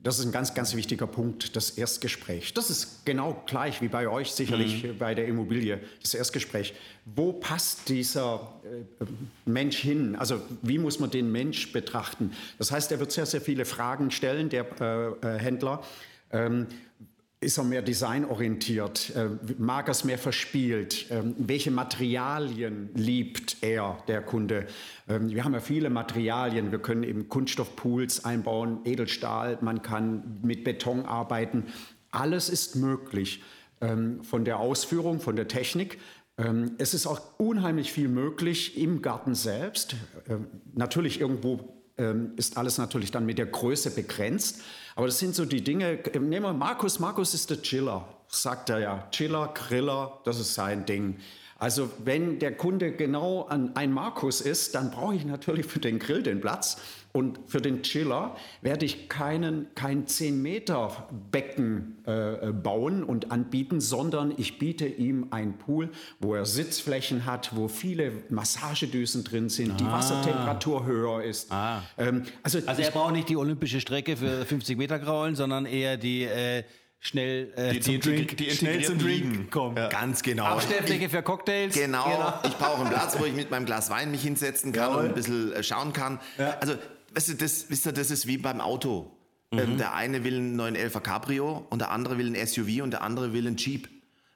Das 0.06 0.20
ist 0.20 0.26
ein 0.26 0.30
ganz, 0.30 0.54
ganz 0.54 0.76
wichtiger 0.76 1.08
Punkt, 1.08 1.56
das 1.56 1.70
Erstgespräch. 1.70 2.54
Das 2.54 2.70
ist 2.70 3.04
genau 3.04 3.42
gleich 3.46 3.82
wie 3.82 3.88
bei 3.88 4.06
euch, 4.06 4.30
sicherlich 4.30 4.86
bei 5.00 5.16
der 5.16 5.26
Immobilie, 5.26 5.80
das 6.00 6.14
Erstgespräch. 6.14 6.74
Wo 7.04 7.32
passt 7.32 7.88
dieser 7.88 8.52
äh, 8.62 9.04
Mensch 9.46 9.78
hin? 9.78 10.14
Also 10.14 10.40
wie 10.62 10.78
muss 10.78 11.00
man 11.00 11.10
den 11.10 11.32
Mensch 11.32 11.72
betrachten? 11.72 12.30
Das 12.58 12.70
heißt, 12.70 12.92
er 12.92 13.00
wird 13.00 13.10
sehr, 13.10 13.26
sehr 13.26 13.40
viele 13.40 13.64
Fragen 13.64 14.12
stellen, 14.12 14.48
der 14.48 14.66
äh, 14.80 15.26
äh, 15.26 15.38
Händler. 15.40 15.82
Ähm, 16.30 16.68
ist 17.46 17.58
er 17.58 17.64
mehr 17.64 17.80
designorientiert? 17.80 19.14
Äh, 19.14 19.28
mag 19.56 19.86
er 19.86 19.92
es 19.92 20.02
mehr 20.02 20.18
verspielt? 20.18 21.06
Ähm, 21.10 21.36
welche 21.38 21.70
Materialien 21.70 22.90
liebt 22.94 23.58
er, 23.60 23.98
der 24.08 24.20
Kunde? 24.20 24.66
Ähm, 25.08 25.30
wir 25.30 25.44
haben 25.44 25.54
ja 25.54 25.60
viele 25.60 25.88
Materialien. 25.88 26.72
Wir 26.72 26.80
können 26.80 27.04
eben 27.04 27.28
Kunststoffpools 27.28 28.24
einbauen, 28.24 28.80
Edelstahl, 28.84 29.58
man 29.60 29.80
kann 29.80 30.40
mit 30.42 30.64
Beton 30.64 31.06
arbeiten. 31.06 31.66
Alles 32.10 32.48
ist 32.48 32.74
möglich 32.74 33.44
ähm, 33.80 34.24
von 34.24 34.44
der 34.44 34.58
Ausführung, 34.58 35.20
von 35.20 35.36
der 35.36 35.48
Technik. 35.48 35.98
Es 36.76 36.92
ist 36.92 37.06
auch 37.06 37.18
unheimlich 37.38 37.90
viel 37.90 38.08
möglich 38.08 38.76
im 38.76 39.00
Garten 39.00 39.34
selbst. 39.34 39.96
Natürlich 40.74 41.18
irgendwo 41.18 41.82
ist 42.36 42.58
alles 42.58 42.76
natürlich 42.76 43.10
dann 43.10 43.24
mit 43.24 43.38
der 43.38 43.46
Größe 43.46 43.90
begrenzt. 43.90 44.60
Aber 44.96 45.06
das 45.06 45.18
sind 45.18 45.34
so 45.34 45.44
die 45.44 45.62
Dinge. 45.62 46.00
Nehmen 46.14 46.42
wir 46.42 46.52
Markus. 46.52 46.98
Markus 46.98 47.34
ist 47.34 47.50
der 47.50 47.62
Chiller, 47.62 48.08
sagt 48.28 48.70
er 48.70 48.78
ja. 48.78 49.08
Chiller, 49.10 49.48
Griller, 49.54 50.18
das 50.24 50.40
ist 50.40 50.54
sein 50.54 50.86
Ding. 50.86 51.18
Also 51.58 51.90
wenn 52.04 52.38
der 52.38 52.54
Kunde 52.56 52.92
genau 52.92 53.46
ein 53.46 53.92
Markus 53.92 54.40
ist, 54.40 54.74
dann 54.74 54.90
brauche 54.90 55.14
ich 55.14 55.24
natürlich 55.24 55.66
für 55.66 55.80
den 55.80 55.98
Grill 55.98 56.22
den 56.22 56.40
Platz. 56.40 56.78
Und 57.16 57.38
für 57.46 57.62
den 57.62 57.82
Chiller 57.82 58.36
werde 58.60 58.84
ich 58.84 59.08
keinen, 59.08 59.68
kein 59.74 60.06
10 60.06 60.42
Meter 60.42 61.08
Becken 61.32 61.96
äh, 62.04 62.52
bauen 62.52 63.02
und 63.02 63.32
anbieten, 63.32 63.80
sondern 63.80 64.34
ich 64.36 64.58
biete 64.58 64.84
ihm 64.86 65.28
einen 65.30 65.56
Pool, 65.56 65.88
wo 66.20 66.34
er 66.34 66.44
Sitzflächen 66.44 67.24
hat, 67.24 67.56
wo 67.56 67.68
viele 67.68 68.12
Massagedüsen 68.28 69.24
drin 69.24 69.48
sind, 69.48 69.80
die 69.80 69.86
Wassertemperatur 69.86 70.84
höher 70.84 71.22
ist. 71.24 71.50
Ähm, 71.96 72.24
also 72.42 72.58
Also 72.66 72.80
ich- 72.82 72.86
er 72.88 72.92
braucht 72.92 73.12
nicht 73.14 73.30
die 73.30 73.36
olympische 73.38 73.80
Strecke 73.80 74.18
für 74.18 74.44
50 74.44 74.76
Meter 74.76 74.98
Graulen, 74.98 75.34
sondern 75.36 75.64
eher 75.64 75.96
die 75.96 76.24
äh, 76.24 76.64
schnell 77.00 77.50
äh, 77.56 77.72
Die- 77.72 77.80
zum 77.80 77.94
die- 77.94 78.00
die- 78.00 78.08
Drink, 78.16 78.36
die 78.36 78.50
schnell 78.50 78.84
zum 78.84 78.94
integrierten 78.96 78.98
Drink 78.98 79.36
Liegen. 79.38 79.50
kommen. 79.50 79.76
Ganz 79.88 80.22
genau. 80.22 80.44
Abstellfläche 80.44 81.08
für 81.08 81.22
Cocktails. 81.22 81.74
Genau, 81.74 82.34
ich 82.44 82.56
brauche 82.58 82.82
einen 82.82 82.90
Platz, 82.90 83.16
wo 83.18 83.24
ich 83.24 83.32
mit 83.34 83.50
meinem 83.50 83.64
Glas 83.64 83.88
Wein 83.88 84.10
mich 84.10 84.22
hinsetzen 84.22 84.72
kann 84.72 84.94
und 84.94 85.04
ein 85.06 85.14
bisschen 85.14 85.52
äh, 85.54 85.62
schauen 85.62 85.94
kann. 85.94 86.20
Also, 86.60 86.74
weißt 87.16 87.28
du, 87.30 87.34
das, 87.34 87.70
wisst 87.70 87.86
ihr, 87.86 87.92
das 87.92 88.10
ist 88.10 88.26
wie 88.26 88.36
beim 88.36 88.60
Auto. 88.60 89.10
Mhm. 89.50 89.58
Ähm, 89.58 89.78
der 89.78 89.94
eine 89.94 90.22
will 90.22 90.36
einen 90.36 90.56
911 90.56 91.02
Cabrio 91.02 91.66
und 91.70 91.80
der 91.80 91.90
andere 91.90 92.18
will 92.18 92.34
ein 92.34 92.46
SUV 92.46 92.82
und 92.82 92.90
der 92.90 93.02
andere 93.02 93.32
will 93.32 93.46
einen 93.46 93.56
Jeep. 93.56 93.88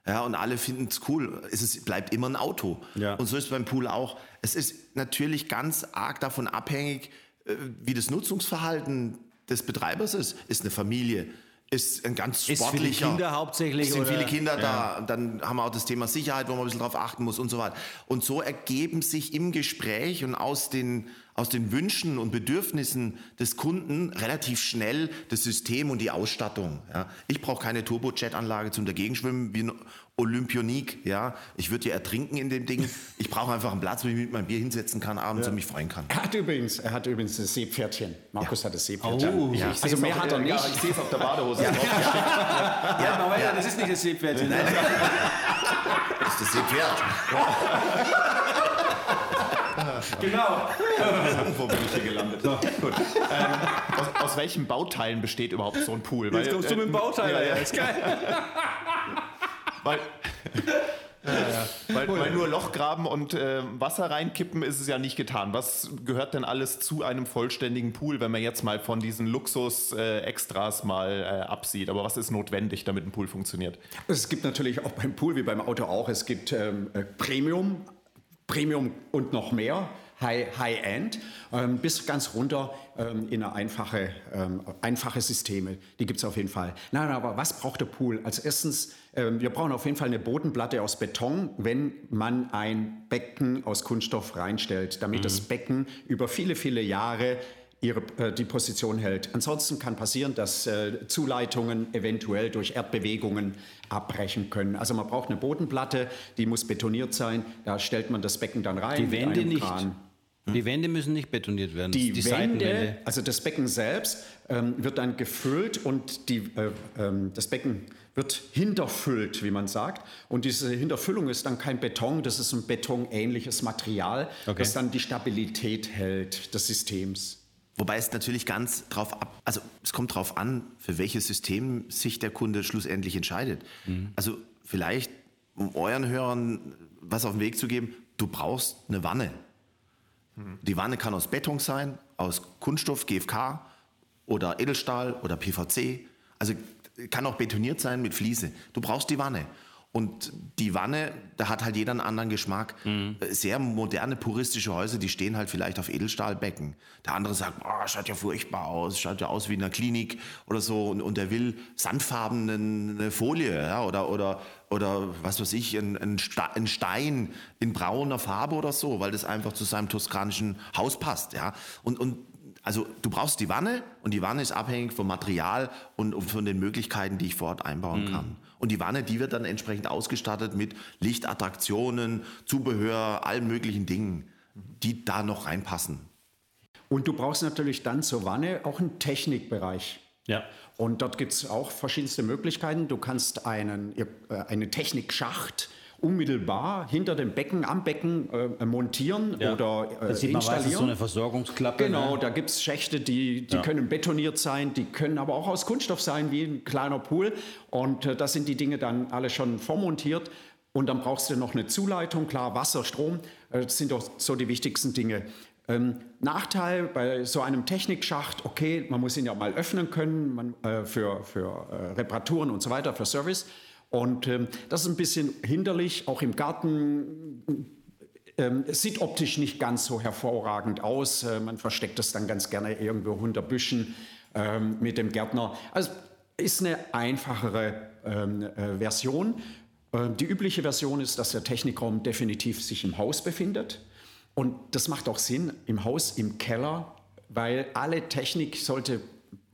Ja, 0.07 0.21
und 0.21 0.33
alle 0.33 0.57
finden 0.57 0.87
es 0.89 1.01
cool. 1.07 1.43
Es 1.51 1.61
ist, 1.61 1.85
bleibt 1.85 2.11
immer 2.11 2.27
ein 2.27 2.35
Auto. 2.35 2.81
Ja. 2.95 3.13
Und 3.15 3.27
so 3.27 3.37
ist 3.37 3.45
es 3.45 3.49
beim 3.51 3.65
Pool 3.65 3.87
auch. 3.87 4.17
Es 4.41 4.55
ist 4.55 4.95
natürlich 4.95 5.47
ganz 5.47 5.85
arg 5.91 6.19
davon 6.19 6.47
abhängig, 6.47 7.11
äh, 7.45 7.53
wie 7.81 7.93
das 7.93 8.09
Nutzungsverhalten 8.09 9.19
des 9.47 9.63
Betreibers 9.63 10.15
ist. 10.15 10.37
Ist 10.47 10.61
eine 10.61 10.71
Familie, 10.71 11.27
ist 11.69 12.03
ein 12.05 12.15
ganz 12.15 12.39
Ist 12.39 12.45
für 12.45 12.53
die 12.53 12.57
sportlicher. 12.57 13.07
Kinder 13.09 13.31
hauptsächlich, 13.31 13.87
Es 13.87 13.93
sind 13.93 14.01
oder? 14.01 14.11
viele 14.11 14.25
Kinder 14.25 14.57
da. 14.57 15.01
Dann 15.01 15.41
haben 15.41 15.57
wir 15.57 15.65
auch 15.65 15.69
das 15.69 15.85
Thema 15.85 16.07
Sicherheit, 16.07 16.47
wo 16.47 16.53
man 16.53 16.61
ein 16.61 16.65
bisschen 16.65 16.79
drauf 16.79 16.95
achten 16.95 17.23
muss 17.23 17.37
und 17.37 17.49
so 17.49 17.59
weiter. 17.59 17.75
Und 18.07 18.25
so 18.25 18.41
ergeben 18.41 19.01
sich 19.01 19.33
im 19.33 19.51
Gespräch 19.51 20.23
und 20.23 20.35
aus 20.35 20.69
den, 20.69 21.07
aus 21.41 21.49
den 21.49 21.71
Wünschen 21.71 22.17
und 22.19 22.31
Bedürfnissen 22.31 23.17
des 23.39 23.57
Kunden 23.57 24.11
relativ 24.13 24.61
schnell 24.61 25.09
das 25.29 25.43
System 25.43 25.89
und 25.89 25.99
die 25.99 26.11
Ausstattung. 26.11 26.79
Ja. 26.93 27.07
Ich 27.27 27.41
brauche 27.41 27.61
keine 27.63 27.83
Turbojet-Anlage 27.83 28.69
zum 28.71 28.85
Dagegenschwimmen 28.85 29.53
wie 29.55 29.63
ein 29.63 29.71
Olympionik. 30.17 31.03
Ja. 31.03 31.33
Ich 31.57 31.71
würde 31.71 31.89
ja 31.89 31.95
ertrinken 31.95 32.37
in 32.37 32.49
dem 32.51 32.67
Ding. 32.67 32.87
Ich 33.17 33.29
brauche 33.31 33.51
einfach 33.53 33.71
einen 33.71 33.81
Platz, 33.81 34.03
wo 34.03 34.07
ich 34.09 34.15
mit 34.15 34.31
meinem 34.31 34.45
Bier 34.45 34.59
hinsetzen 34.59 34.99
kann 35.01 35.17
abends 35.17 35.47
und 35.47 35.55
mich 35.55 35.65
freuen 35.65 35.89
kann. 35.89 36.05
Er 36.09 36.23
hat 36.23 36.33
übrigens, 36.35 36.77
er 36.77 36.91
hat 36.91 37.07
übrigens 37.07 37.37
das 37.37 37.51
Seepferdchen. 37.55 38.13
Markus 38.33 38.63
hat 38.63 38.75
das 38.75 38.85
Seepferdchen. 38.85 39.33
Oh, 39.33 39.51
ja. 39.53 39.71
Ich 39.71 39.83
Also 39.83 39.97
mehr 39.97 40.15
auf- 40.15 40.21
hat 40.21 40.31
er 40.31 40.41
ja, 40.45 40.53
nicht. 40.55 40.75
Ich 40.75 40.81
sehe 40.81 40.91
es 40.91 40.99
auf 40.99 41.09
der 41.09 41.17
Badehose. 41.17 41.63
drauf. 41.63 41.75
Ja, 41.83 43.17
aber 43.19 43.31
weiter, 43.31 43.53
das 43.55 43.65
ist 43.65 43.77
nicht 43.77 43.91
das 43.91 44.01
Seepferdchen. 44.01 44.49
Das 44.51 46.33
ist 46.33 46.41
das 46.41 46.51
Seepferd. 46.53 47.03
Genau. 50.19 50.69
Wo 51.57 51.67
bin 51.67 51.77
ich 51.85 51.93
hier 51.93 52.03
gelandet? 52.11 52.41
Gut. 52.41 52.93
Ähm, 52.95 53.99
aus, 53.99 54.23
aus 54.23 54.37
welchen 54.37 54.65
Bauteilen 54.67 55.21
besteht 55.21 55.51
überhaupt 55.53 55.77
so 55.83 55.93
ein 55.93 56.01
Pool? 56.01 56.33
Jetzt 56.33 56.51
kommst 56.51 56.69
du 56.71 56.75
mit 56.75 56.85
dem 56.85 56.91
Bauteiler, 56.91 57.41
Ja, 57.41 57.49
ja, 57.49 57.55
ja. 57.55 57.61
ist 57.61 57.73
geil. 57.73 57.95
Weil, 59.83 59.99
weil, 61.87 62.07
weil 62.07 62.31
nur 62.31 62.47
Loch 62.47 62.71
graben 62.71 63.07
und 63.07 63.33
äh, 63.33 63.61
Wasser 63.79 64.11
reinkippen 64.11 64.61
ist 64.61 64.79
es 64.79 64.87
ja 64.87 64.99
nicht 64.99 65.15
getan. 65.15 65.53
Was 65.53 65.89
gehört 66.05 66.35
denn 66.35 66.45
alles 66.45 66.79
zu 66.79 67.03
einem 67.03 67.25
vollständigen 67.25 67.91
Pool, 67.93 68.19
wenn 68.19 68.29
man 68.31 68.41
jetzt 68.43 68.63
mal 68.63 68.79
von 68.79 68.99
diesen 68.99 69.25
Luxus-Extras 69.27 70.83
mal 70.83 71.21
äh, 71.21 71.49
absieht? 71.49 71.89
Aber 71.89 72.03
was 72.03 72.17
ist 72.17 72.29
notwendig, 72.29 72.83
damit 72.83 73.05
ein 73.07 73.11
Pool 73.11 73.27
funktioniert? 73.27 73.79
Es 74.07 74.29
gibt 74.29 74.43
natürlich 74.43 74.85
auch 74.85 74.91
beim 74.91 75.15
Pool 75.15 75.35
wie 75.35 75.43
beim 75.43 75.61
Auto 75.61 75.85
auch, 75.85 76.09
es 76.09 76.25
gibt 76.25 76.53
ähm, 76.53 76.91
äh, 76.93 77.03
Premium, 77.03 77.85
Premium 78.51 78.91
und 79.11 79.31
noch 79.31 79.53
mehr, 79.53 79.87
High- 80.19 80.59
High-End, 80.59 81.19
ähm, 81.53 81.77
bis 81.77 82.05
ganz 82.05 82.35
runter 82.35 82.73
ähm, 82.97 83.29
in 83.29 83.43
eine 83.43 83.55
einfache, 83.55 84.09
ähm, 84.33 84.61
einfache 84.81 85.21
Systeme. 85.21 85.77
Die 85.99 86.05
gibt 86.05 86.19
es 86.19 86.25
auf 86.25 86.35
jeden 86.35 86.49
Fall. 86.49 86.73
Nein, 86.91 87.07
aber 87.11 87.37
was 87.37 87.59
braucht 87.61 87.79
der 87.79 87.85
Pool? 87.85 88.19
Als 88.25 88.39
erstens, 88.39 88.93
ähm, 89.15 89.39
wir 89.39 89.51
brauchen 89.51 89.71
auf 89.71 89.85
jeden 89.85 89.95
Fall 89.95 90.09
eine 90.09 90.19
Bodenplatte 90.19 90.81
aus 90.81 90.99
Beton, 90.99 91.51
wenn 91.57 91.93
man 92.09 92.51
ein 92.51 93.05
Becken 93.07 93.65
aus 93.65 93.85
Kunststoff 93.85 94.35
reinstellt, 94.35 95.01
damit 95.01 95.23
das 95.23 95.39
Becken 95.39 95.87
über 96.07 96.27
viele, 96.27 96.55
viele 96.55 96.81
Jahre 96.81 97.37
ihre, 97.79 98.01
äh, 98.17 98.33
die 98.33 98.45
Position 98.45 98.97
hält. 98.97 99.29
Ansonsten 99.33 99.79
kann 99.79 99.95
passieren, 99.95 100.35
dass 100.35 100.67
äh, 100.67 101.07
Zuleitungen 101.07 101.93
eventuell 101.93 102.49
durch 102.49 102.75
Erdbewegungen 102.75 103.55
abbrechen 103.91 104.49
können. 104.49 104.75
Also 104.75 104.93
man 104.93 105.07
braucht 105.07 105.29
eine 105.29 105.37
Bodenplatte, 105.39 106.09
die 106.37 106.45
muss 106.45 106.65
betoniert 106.65 107.13
sein. 107.13 107.45
Da 107.65 107.79
stellt 107.79 108.09
man 108.09 108.21
das 108.21 108.37
Becken 108.37 108.63
dann 108.63 108.77
rein. 108.77 108.97
Die 108.97 109.11
Wände 109.11 109.45
nicht. 109.45 109.61
Kran. 109.61 109.95
Die 110.51 110.65
Wände 110.65 110.87
müssen 110.87 111.13
nicht 111.13 111.29
betoniert 111.29 111.75
werden. 111.75 111.91
Die, 111.91 112.11
die 112.11 112.25
Wände, 112.25 112.97
also 113.05 113.21
das 113.21 113.41
Becken 113.41 113.67
selbst, 113.67 114.23
ähm, 114.49 114.73
wird 114.77 114.97
dann 114.97 115.15
gefüllt 115.15 115.85
und 115.85 116.29
die, 116.29 116.37
äh, 116.55 116.71
ähm, 116.97 117.31
das 117.35 117.47
Becken 117.47 117.85
wird 118.15 118.41
hinterfüllt, 118.51 119.43
wie 119.43 119.51
man 119.51 119.67
sagt. 119.67 120.05
Und 120.29 120.43
diese 120.43 120.69
Hinterfüllung 120.71 121.29
ist 121.29 121.45
dann 121.45 121.57
kein 121.59 121.79
Beton, 121.79 122.23
das 122.23 122.39
ist 122.39 122.51
ein 122.53 122.65
betonähnliches 122.65 123.61
Material, 123.61 124.29
Okay. 124.47 124.57
das 124.59 124.73
dann 124.73 124.89
die 124.91 124.99
Stabilität 124.99 125.89
hält 125.93 126.53
des 126.53 126.67
Systems. 126.67 127.40
Wobei 127.81 127.97
es 127.97 128.11
natürlich 128.11 128.45
ganz 128.45 128.87
drauf 128.89 129.11
ab, 129.23 129.41
also 129.43 129.59
es 129.81 129.91
kommt 129.91 130.13
drauf 130.13 130.37
an, 130.37 130.61
für 130.77 130.99
welches 130.99 131.25
System 131.25 131.89
sich 131.89 132.19
der 132.19 132.29
Kunde 132.29 132.63
schlussendlich 132.63 133.15
entscheidet. 133.15 133.65
Also 134.15 134.37
vielleicht, 134.63 135.09
um 135.55 135.75
euren 135.75 136.07
Hörern 136.07 136.75
was 137.01 137.25
auf 137.25 137.31
den 137.31 137.39
Weg 137.39 137.57
zu 137.57 137.67
geben, 137.67 137.95
du 138.17 138.27
brauchst 138.27 138.77
eine 138.87 139.03
Wanne. 139.03 139.31
Die 140.61 140.77
Wanne 140.77 140.95
kann 140.95 141.15
aus 141.15 141.25
Beton 141.25 141.57
sein, 141.57 141.97
aus 142.17 142.43
Kunststoff, 142.59 143.07
GFK 143.07 143.65
oder 144.27 144.59
Edelstahl 144.59 145.13
oder 145.13 145.35
PVC. 145.35 146.01
Also 146.37 146.53
kann 147.09 147.25
auch 147.25 147.37
betoniert 147.37 147.79
sein 147.81 148.03
mit 148.03 148.13
Fliese. 148.13 148.51
Du 148.73 148.81
brauchst 148.81 149.09
die 149.09 149.17
Wanne. 149.17 149.47
Und 149.93 150.31
die 150.57 150.73
Wanne, 150.73 151.11
da 151.35 151.49
hat 151.49 151.65
halt 151.65 151.75
jeder 151.75 151.91
einen 151.91 151.99
anderen 151.99 152.29
Geschmack. 152.29 152.75
Äh, 152.85 153.33
Sehr 153.33 153.59
moderne, 153.59 154.15
puristische 154.15 154.73
Häuser, 154.73 154.97
die 154.97 155.09
stehen 155.09 155.35
halt 155.35 155.49
vielleicht 155.49 155.79
auf 155.79 155.89
Edelstahlbecken. 155.89 156.77
Der 157.05 157.13
andere 157.13 157.33
sagt, 157.33 157.61
oh, 157.65 157.87
schaut 157.87 158.07
ja 158.07 158.15
furchtbar 158.15 158.67
aus, 158.67 158.97
schaut 158.97 159.19
ja 159.19 159.27
aus 159.27 159.49
wie 159.49 159.55
in 159.55 159.61
einer 159.61 159.69
Klinik 159.69 160.17
oder 160.47 160.61
so. 160.61 160.89
Und, 160.91 161.01
und 161.01 161.17
der 161.17 161.29
will 161.29 161.57
sandfarbene 161.75 163.11
Folie 163.11 163.53
ja, 163.61 163.83
oder, 163.83 164.09
oder, 164.09 164.41
oder 164.69 165.09
was 165.23 165.39
weiß 165.41 165.51
ich, 165.53 165.75
ein, 165.77 165.97
ein 165.97 166.19
Sta- 166.19 166.51
ein 166.55 166.67
Stein 166.67 167.33
in 167.59 167.73
brauner 167.73 168.17
Farbe 168.19 168.55
oder 168.55 168.71
so, 168.71 168.99
weil 169.01 169.11
das 169.11 169.25
einfach 169.25 169.51
zu 169.53 169.63
seinem 169.65 169.89
toskanischen 169.89 170.57
Haus 170.77 170.99
passt. 170.99 171.33
Ja. 171.33 171.53
Und, 171.83 171.99
und 171.99 172.17
also 172.63 172.87
du 173.01 173.09
brauchst 173.09 173.39
die 173.39 173.49
Wanne 173.49 173.83
und 174.03 174.13
die 174.13 174.21
Wanne 174.21 174.41
ist 174.41 174.51
abhängig 174.51 174.93
vom 174.93 175.07
Material 175.07 175.69
und 175.95 176.19
von 176.21 176.45
den 176.45 176.59
Möglichkeiten, 176.59 177.17
die 177.17 177.27
ich 177.27 177.35
vor 177.35 177.49
Ort 177.49 177.65
einbauen 177.65 178.05
kann. 178.11 178.37
Und 178.59 178.71
die 178.71 178.79
Wanne, 178.79 179.01
die 179.01 179.19
wird 179.19 179.33
dann 179.33 179.45
entsprechend 179.45 179.87
ausgestattet 179.87 180.55
mit 180.55 180.75
Lichtattraktionen, 180.99 182.21
Zubehör, 182.45 183.25
allen 183.25 183.47
möglichen 183.47 183.87
Dingen, 183.87 184.29
die 184.53 185.03
da 185.03 185.23
noch 185.23 185.47
reinpassen. 185.47 185.99
Und 186.87 187.07
du 187.07 187.13
brauchst 187.13 187.41
natürlich 187.41 187.81
dann 187.81 188.03
zur 188.03 188.25
Wanne 188.25 188.61
auch 188.63 188.79
einen 188.79 188.99
Technikbereich. 188.99 189.99
Ja. 190.27 190.43
Und 190.77 191.01
dort 191.01 191.17
gibt 191.17 191.31
es 191.31 191.49
auch 191.49 191.71
verschiedenste 191.71 192.21
Möglichkeiten. 192.21 192.87
Du 192.87 192.97
kannst 192.97 193.47
einen, 193.47 193.97
äh, 193.97 194.05
einen 194.47 194.69
Technikschacht 194.69 195.69
unmittelbar 196.01 196.87
hinter 196.89 197.15
dem 197.15 197.31
Becken, 197.31 197.63
am 197.63 197.83
Becken 197.83 198.29
äh, 198.59 198.65
montieren 198.65 199.37
Ja. 199.39 199.53
oder 199.53 199.87
äh, 200.01 200.07
da 200.07 200.13
sieht 200.15 200.31
man 200.33 200.41
installieren. 200.41 200.71
so 200.71 200.83
eine 200.83 200.95
Versorgungsklappe. 200.95 201.85
Genau, 201.85 202.13
ne? 202.15 202.19
da 202.19 202.29
gibt 202.29 202.49
es 202.49 202.61
Schächte, 202.61 202.99
die, 202.99 203.47
die 203.47 203.55
Ja. 203.55 203.61
können 203.61 203.87
betoniert 203.87 204.37
sein, 204.37 204.73
die 204.73 204.85
können 204.85 205.17
aber 205.17 205.35
auch 205.35 205.47
aus 205.47 205.65
Kunststoff 205.65 206.01
sein, 206.01 206.31
wie 206.31 206.43
ein 206.43 206.63
kleiner 206.65 206.99
Pool. 206.99 207.33
Und 207.69 208.05
äh, 208.05 208.15
da 208.15 208.27
sind 208.27 208.47
die 208.47 208.55
Dinge 208.55 208.77
dann 208.77 209.07
alle 209.11 209.29
schon 209.29 209.59
vormontiert. 209.59 210.29
Und 210.73 210.87
dann 210.87 211.01
brauchst 211.01 211.29
du 211.29 211.35
noch 211.35 211.53
eine 211.53 211.67
Zuleitung, 211.67 212.27
klar, 212.27 212.55
Wasser, 212.55 212.83
Strom, 212.83 213.19
äh, 213.51 213.61
das 213.61 213.77
sind 213.77 213.91
doch 213.91 214.09
so 214.17 214.35
die 214.35 214.47
wichtigsten 214.47 214.93
Dinge. 214.93 215.23
Ähm, 215.67 215.97
Nachteil 216.19 216.85
bei 216.87 217.23
so 217.23 217.41
einem 217.41 217.65
Technikschacht, 217.65 218.45
okay, 218.45 218.85
man 218.89 218.99
muss 218.99 219.15
ihn 219.17 219.25
ja 219.25 219.35
mal 219.35 219.53
öffnen 219.53 219.91
können 219.91 220.33
man, 220.33 220.53
äh, 220.63 220.83
für, 220.85 221.23
für 221.23 221.67
äh, 221.71 221.93
Reparaturen 221.93 222.49
und 222.49 222.63
so 222.63 222.69
weiter, 222.69 222.93
für 222.95 223.05
Service. 223.05 223.45
Und 223.91 224.27
ähm, 224.27 224.47
das 224.69 224.81
ist 224.81 224.87
ein 224.87 224.95
bisschen 224.95 225.35
hinderlich, 225.43 226.07
auch 226.07 226.23
im 226.23 226.35
Garten 226.35 227.43
ähm, 228.37 228.63
es 228.67 228.81
sieht 228.81 229.01
optisch 229.01 229.37
nicht 229.37 229.59
ganz 229.59 229.85
so 229.85 230.01
hervorragend 230.01 230.83
aus. 230.83 231.23
Äh, 231.23 231.39
man 231.39 231.57
versteckt 231.57 231.99
es 231.99 232.11
dann 232.11 232.27
ganz 232.27 232.49
gerne 232.49 232.79
irgendwo 232.79 233.11
unter 233.11 233.41
Büschen 233.41 233.95
ähm, 234.33 234.77
mit 234.79 234.97
dem 234.97 235.11
Gärtner. 235.11 235.57
Also 235.71 235.91
ist 236.37 236.61
eine 236.61 236.77
einfachere 236.93 237.89
ähm, 238.05 238.43
äh, 238.43 238.77
Version. 238.77 239.35
Äh, 239.91 240.09
die 240.17 240.25
übliche 240.25 240.61
Version 240.61 241.01
ist, 241.01 241.19
dass 241.19 241.31
der 241.31 241.43
Technikraum 241.43 242.03
definitiv 242.03 242.63
sich 242.63 242.83
im 242.83 242.97
Haus 242.97 243.23
befindet. 243.23 243.81
Und 244.33 244.55
das 244.71 244.87
macht 244.87 245.09
auch 245.09 245.19
Sinn 245.19 245.53
im 245.65 245.83
Haus, 245.83 246.17
im 246.17 246.37
Keller, 246.37 246.95
weil 247.29 247.67
alle 247.73 248.07
Technik 248.07 248.55
sollte 248.55 249.01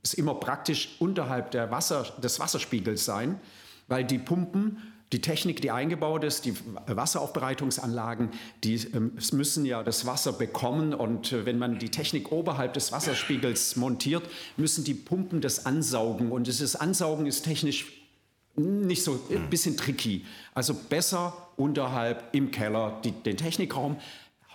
es 0.03 0.13
immer 0.13 0.35
praktisch 0.35 0.95
unterhalb 0.99 1.51
der 1.51 1.71
Wasser, 1.71 2.05
des 2.21 2.39
Wasserspiegels 2.39 3.03
sein, 3.03 3.39
weil 3.87 4.03
die 4.03 4.17
Pumpen, 4.17 4.77
die 5.13 5.21
Technik, 5.21 5.61
die 5.61 5.71
eingebaut 5.71 6.23
ist, 6.25 6.45
die 6.45 6.53
Wasseraufbereitungsanlagen, 6.87 8.29
die 8.63 8.75
ähm, 8.93 9.13
müssen 9.31 9.65
ja 9.65 9.81
das 9.81 10.05
Wasser 10.05 10.33
bekommen 10.33 10.93
und 10.93 11.31
äh, 11.31 11.45
wenn 11.45 11.57
man 11.57 11.79
die 11.79 11.89
Technik 11.89 12.31
oberhalb 12.31 12.73
des 12.73 12.91
Wasserspiegels 12.91 13.77
montiert, 13.77 14.23
müssen 14.57 14.83
die 14.83 14.93
Pumpen 14.93 15.39
das 15.39 15.65
ansaugen 15.65 16.31
und 16.31 16.47
dieses 16.47 16.75
Ansaugen 16.75 17.25
ist 17.25 17.43
technisch 17.43 17.85
nicht 18.57 19.03
so, 19.03 19.19
ein 19.29 19.49
bisschen 19.49 19.77
tricky. 19.77 20.25
Also 20.53 20.73
besser 20.73 21.47
unterhalb 21.57 22.33
im 22.33 22.51
Keller 22.51 22.99
die, 23.03 23.11
den 23.11 23.37
Technikraum. 23.37 23.97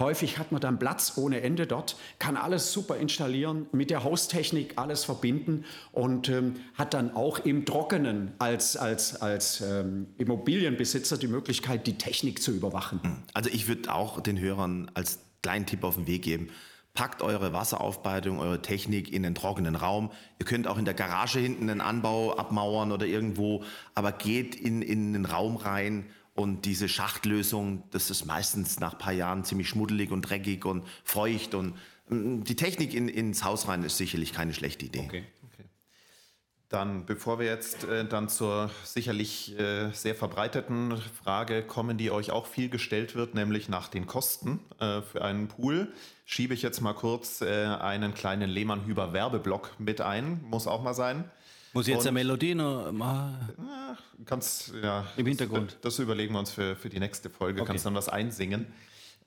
Häufig 0.02 0.38
hat 0.38 0.50
man 0.50 0.60
dann 0.60 0.80
Platz 0.80 1.12
ohne 1.14 1.42
Ende 1.42 1.68
dort, 1.68 1.96
kann 2.18 2.36
alles 2.36 2.72
super 2.72 2.96
installieren, 2.96 3.66
mit 3.70 3.88
der 3.88 4.02
Haustechnik 4.02 4.72
alles 4.74 5.04
verbinden 5.04 5.64
und 5.92 6.28
ähm, 6.28 6.56
hat 6.74 6.92
dann 6.92 7.14
auch 7.14 7.38
im 7.38 7.64
Trockenen 7.64 8.32
als, 8.40 8.76
als, 8.76 9.22
als 9.22 9.60
ähm, 9.60 10.08
Immobilienbesitzer 10.18 11.18
die 11.18 11.28
Möglichkeit, 11.28 11.86
die 11.86 11.98
Technik 11.98 12.42
zu 12.42 12.50
überwachen. 12.50 13.22
Also 13.32 13.48
ich 13.50 13.68
würde 13.68 13.94
auch 13.94 14.20
den 14.20 14.40
Hörern 14.40 14.90
als 14.94 15.20
kleinen 15.40 15.66
Tipp 15.66 15.84
auf 15.84 15.94
den 15.94 16.08
Weg 16.08 16.22
geben. 16.22 16.48
Packt 16.94 17.22
eure 17.22 17.52
Wasseraufbereitung, 17.52 18.40
eure 18.40 18.60
Technik 18.60 19.12
in 19.12 19.22
den 19.22 19.36
trockenen 19.36 19.76
Raum. 19.76 20.10
Ihr 20.40 20.46
könnt 20.46 20.66
auch 20.66 20.78
in 20.78 20.84
der 20.84 20.94
Garage 20.94 21.38
hinten 21.38 21.70
einen 21.70 21.80
Anbau 21.80 22.36
abmauern 22.36 22.90
oder 22.90 23.06
irgendwo, 23.06 23.62
aber 23.94 24.10
geht 24.10 24.56
in, 24.56 24.82
in 24.82 25.12
den 25.12 25.26
Raum 25.26 25.56
rein 25.56 26.06
und 26.34 26.64
diese 26.64 26.88
Schachtlösung, 26.88 27.84
das 27.90 28.10
ist 28.10 28.24
meistens 28.24 28.80
nach 28.80 28.94
ein 28.94 28.98
paar 28.98 29.12
Jahren 29.12 29.44
ziemlich 29.44 29.68
schmuddelig 29.68 30.10
und 30.10 30.22
dreckig 30.22 30.64
und 30.64 30.84
feucht 31.04 31.54
und 31.54 31.74
mm, 32.08 32.44
die 32.44 32.56
Technik 32.56 32.94
in, 32.94 33.08
ins 33.08 33.44
Haus 33.44 33.68
rein 33.68 33.82
ist 33.82 33.98
sicherlich 33.98 34.32
keine 34.32 34.54
schlechte 34.54 34.86
Idee. 34.86 35.04
Okay. 35.06 35.24
Dann, 36.72 37.04
bevor 37.04 37.38
wir 37.38 37.44
jetzt 37.44 37.84
äh, 37.84 38.06
dann 38.06 38.30
zur 38.30 38.70
sicherlich 38.82 39.58
äh, 39.58 39.90
sehr 39.92 40.14
verbreiteten 40.14 40.96
Frage 41.22 41.62
kommen, 41.62 41.98
die 41.98 42.10
euch 42.10 42.30
auch 42.30 42.46
viel 42.46 42.70
gestellt 42.70 43.14
wird, 43.14 43.34
nämlich 43.34 43.68
nach 43.68 43.88
den 43.88 44.06
Kosten 44.06 44.58
äh, 44.80 45.02
für 45.02 45.22
einen 45.22 45.48
Pool, 45.48 45.92
schiebe 46.24 46.54
ich 46.54 46.62
jetzt 46.62 46.80
mal 46.80 46.94
kurz 46.94 47.42
äh, 47.42 47.66
einen 47.66 48.14
kleinen 48.14 48.48
Lehmann-Hüber 48.48 49.12
Werbeblock 49.12 49.72
mit 49.78 50.00
ein. 50.00 50.40
Muss 50.44 50.66
auch 50.66 50.82
mal 50.82 50.94
sein. 50.94 51.30
Muss 51.72 51.86
jetzt 51.86 51.98
Und- 51.98 52.04
der 52.04 52.12
Melodie 52.12 52.54
noch 52.54 52.92
mal 52.92 53.38
Kannst, 54.24 54.72
ja, 54.82 55.06
Im 55.16 55.26
Hintergrund. 55.26 55.72
Das, 55.72 55.96
das 55.96 55.98
überlegen 55.98 56.34
wir 56.34 56.38
uns 56.38 56.52
für, 56.52 56.76
für 56.76 56.88
die 56.88 57.00
nächste 57.00 57.28
Folge. 57.30 57.64
Kannst 57.64 57.86
dann 57.86 57.94
was 57.94 58.08
einsingen. 58.08 58.66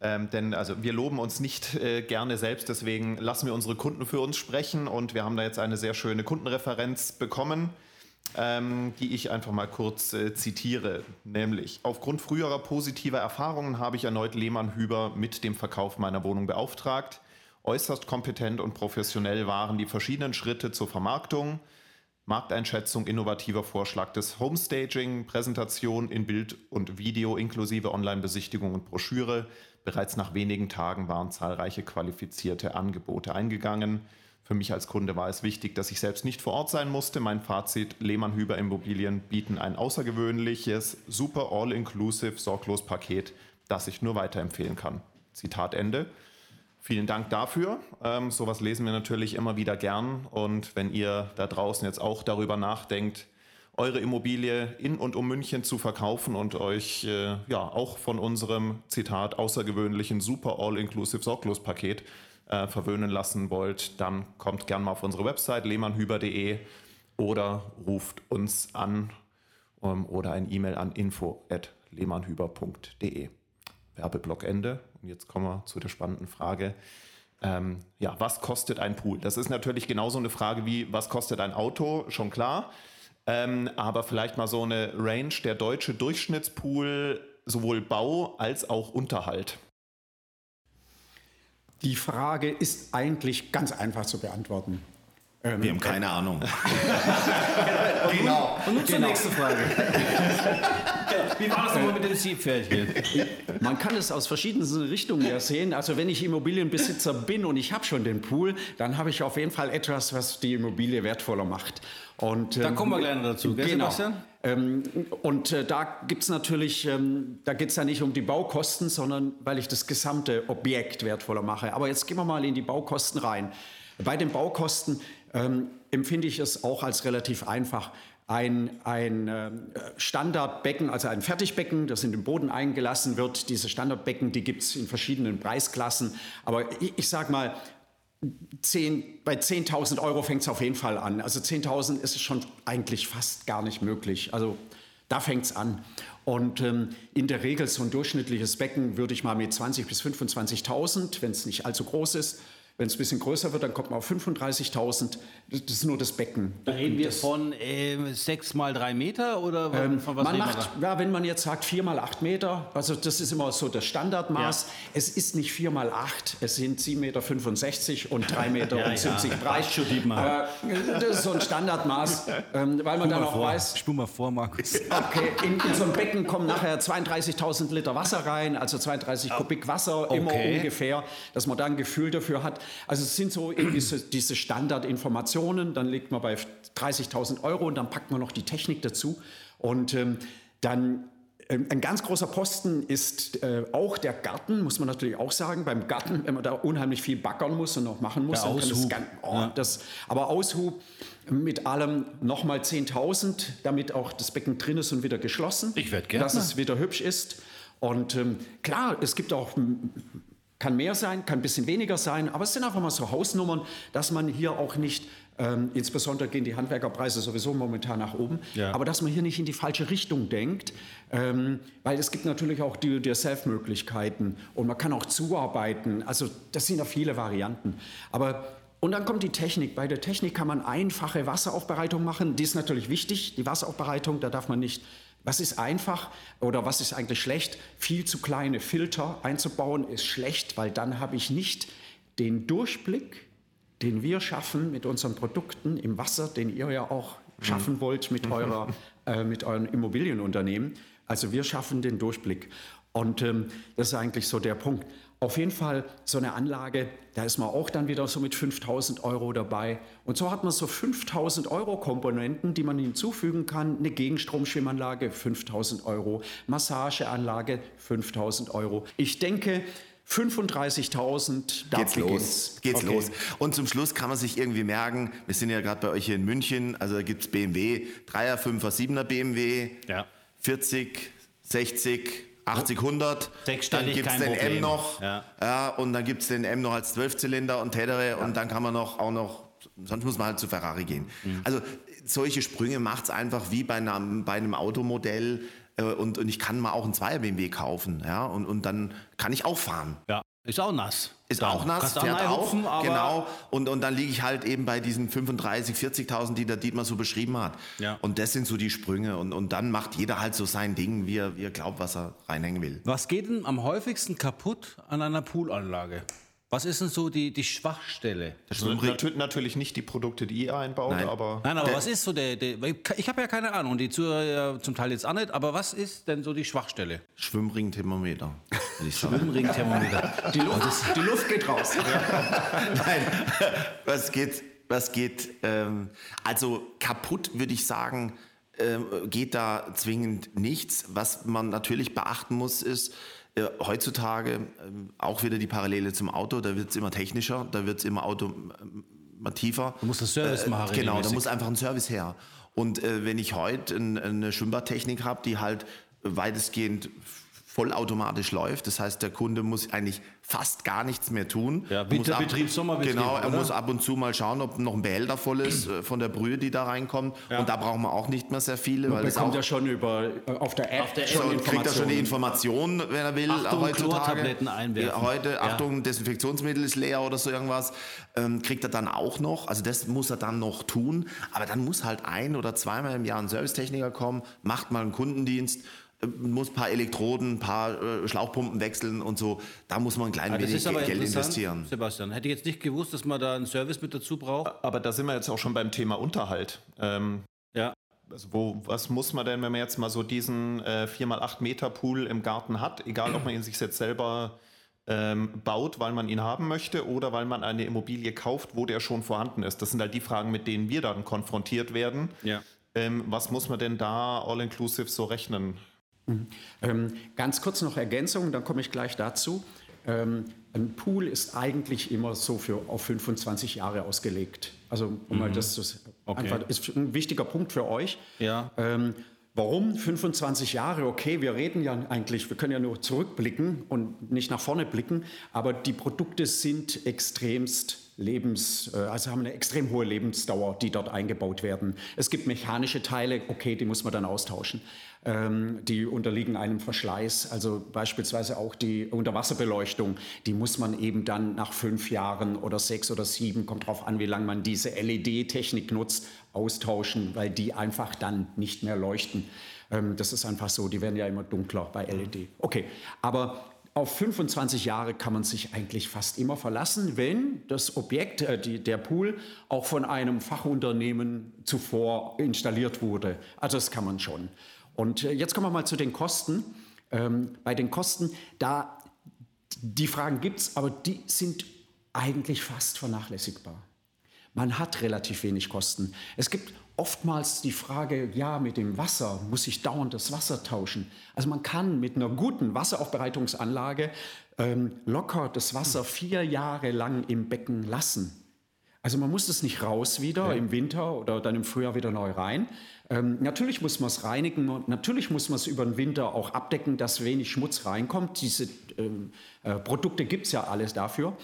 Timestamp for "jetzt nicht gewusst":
392.35-392.93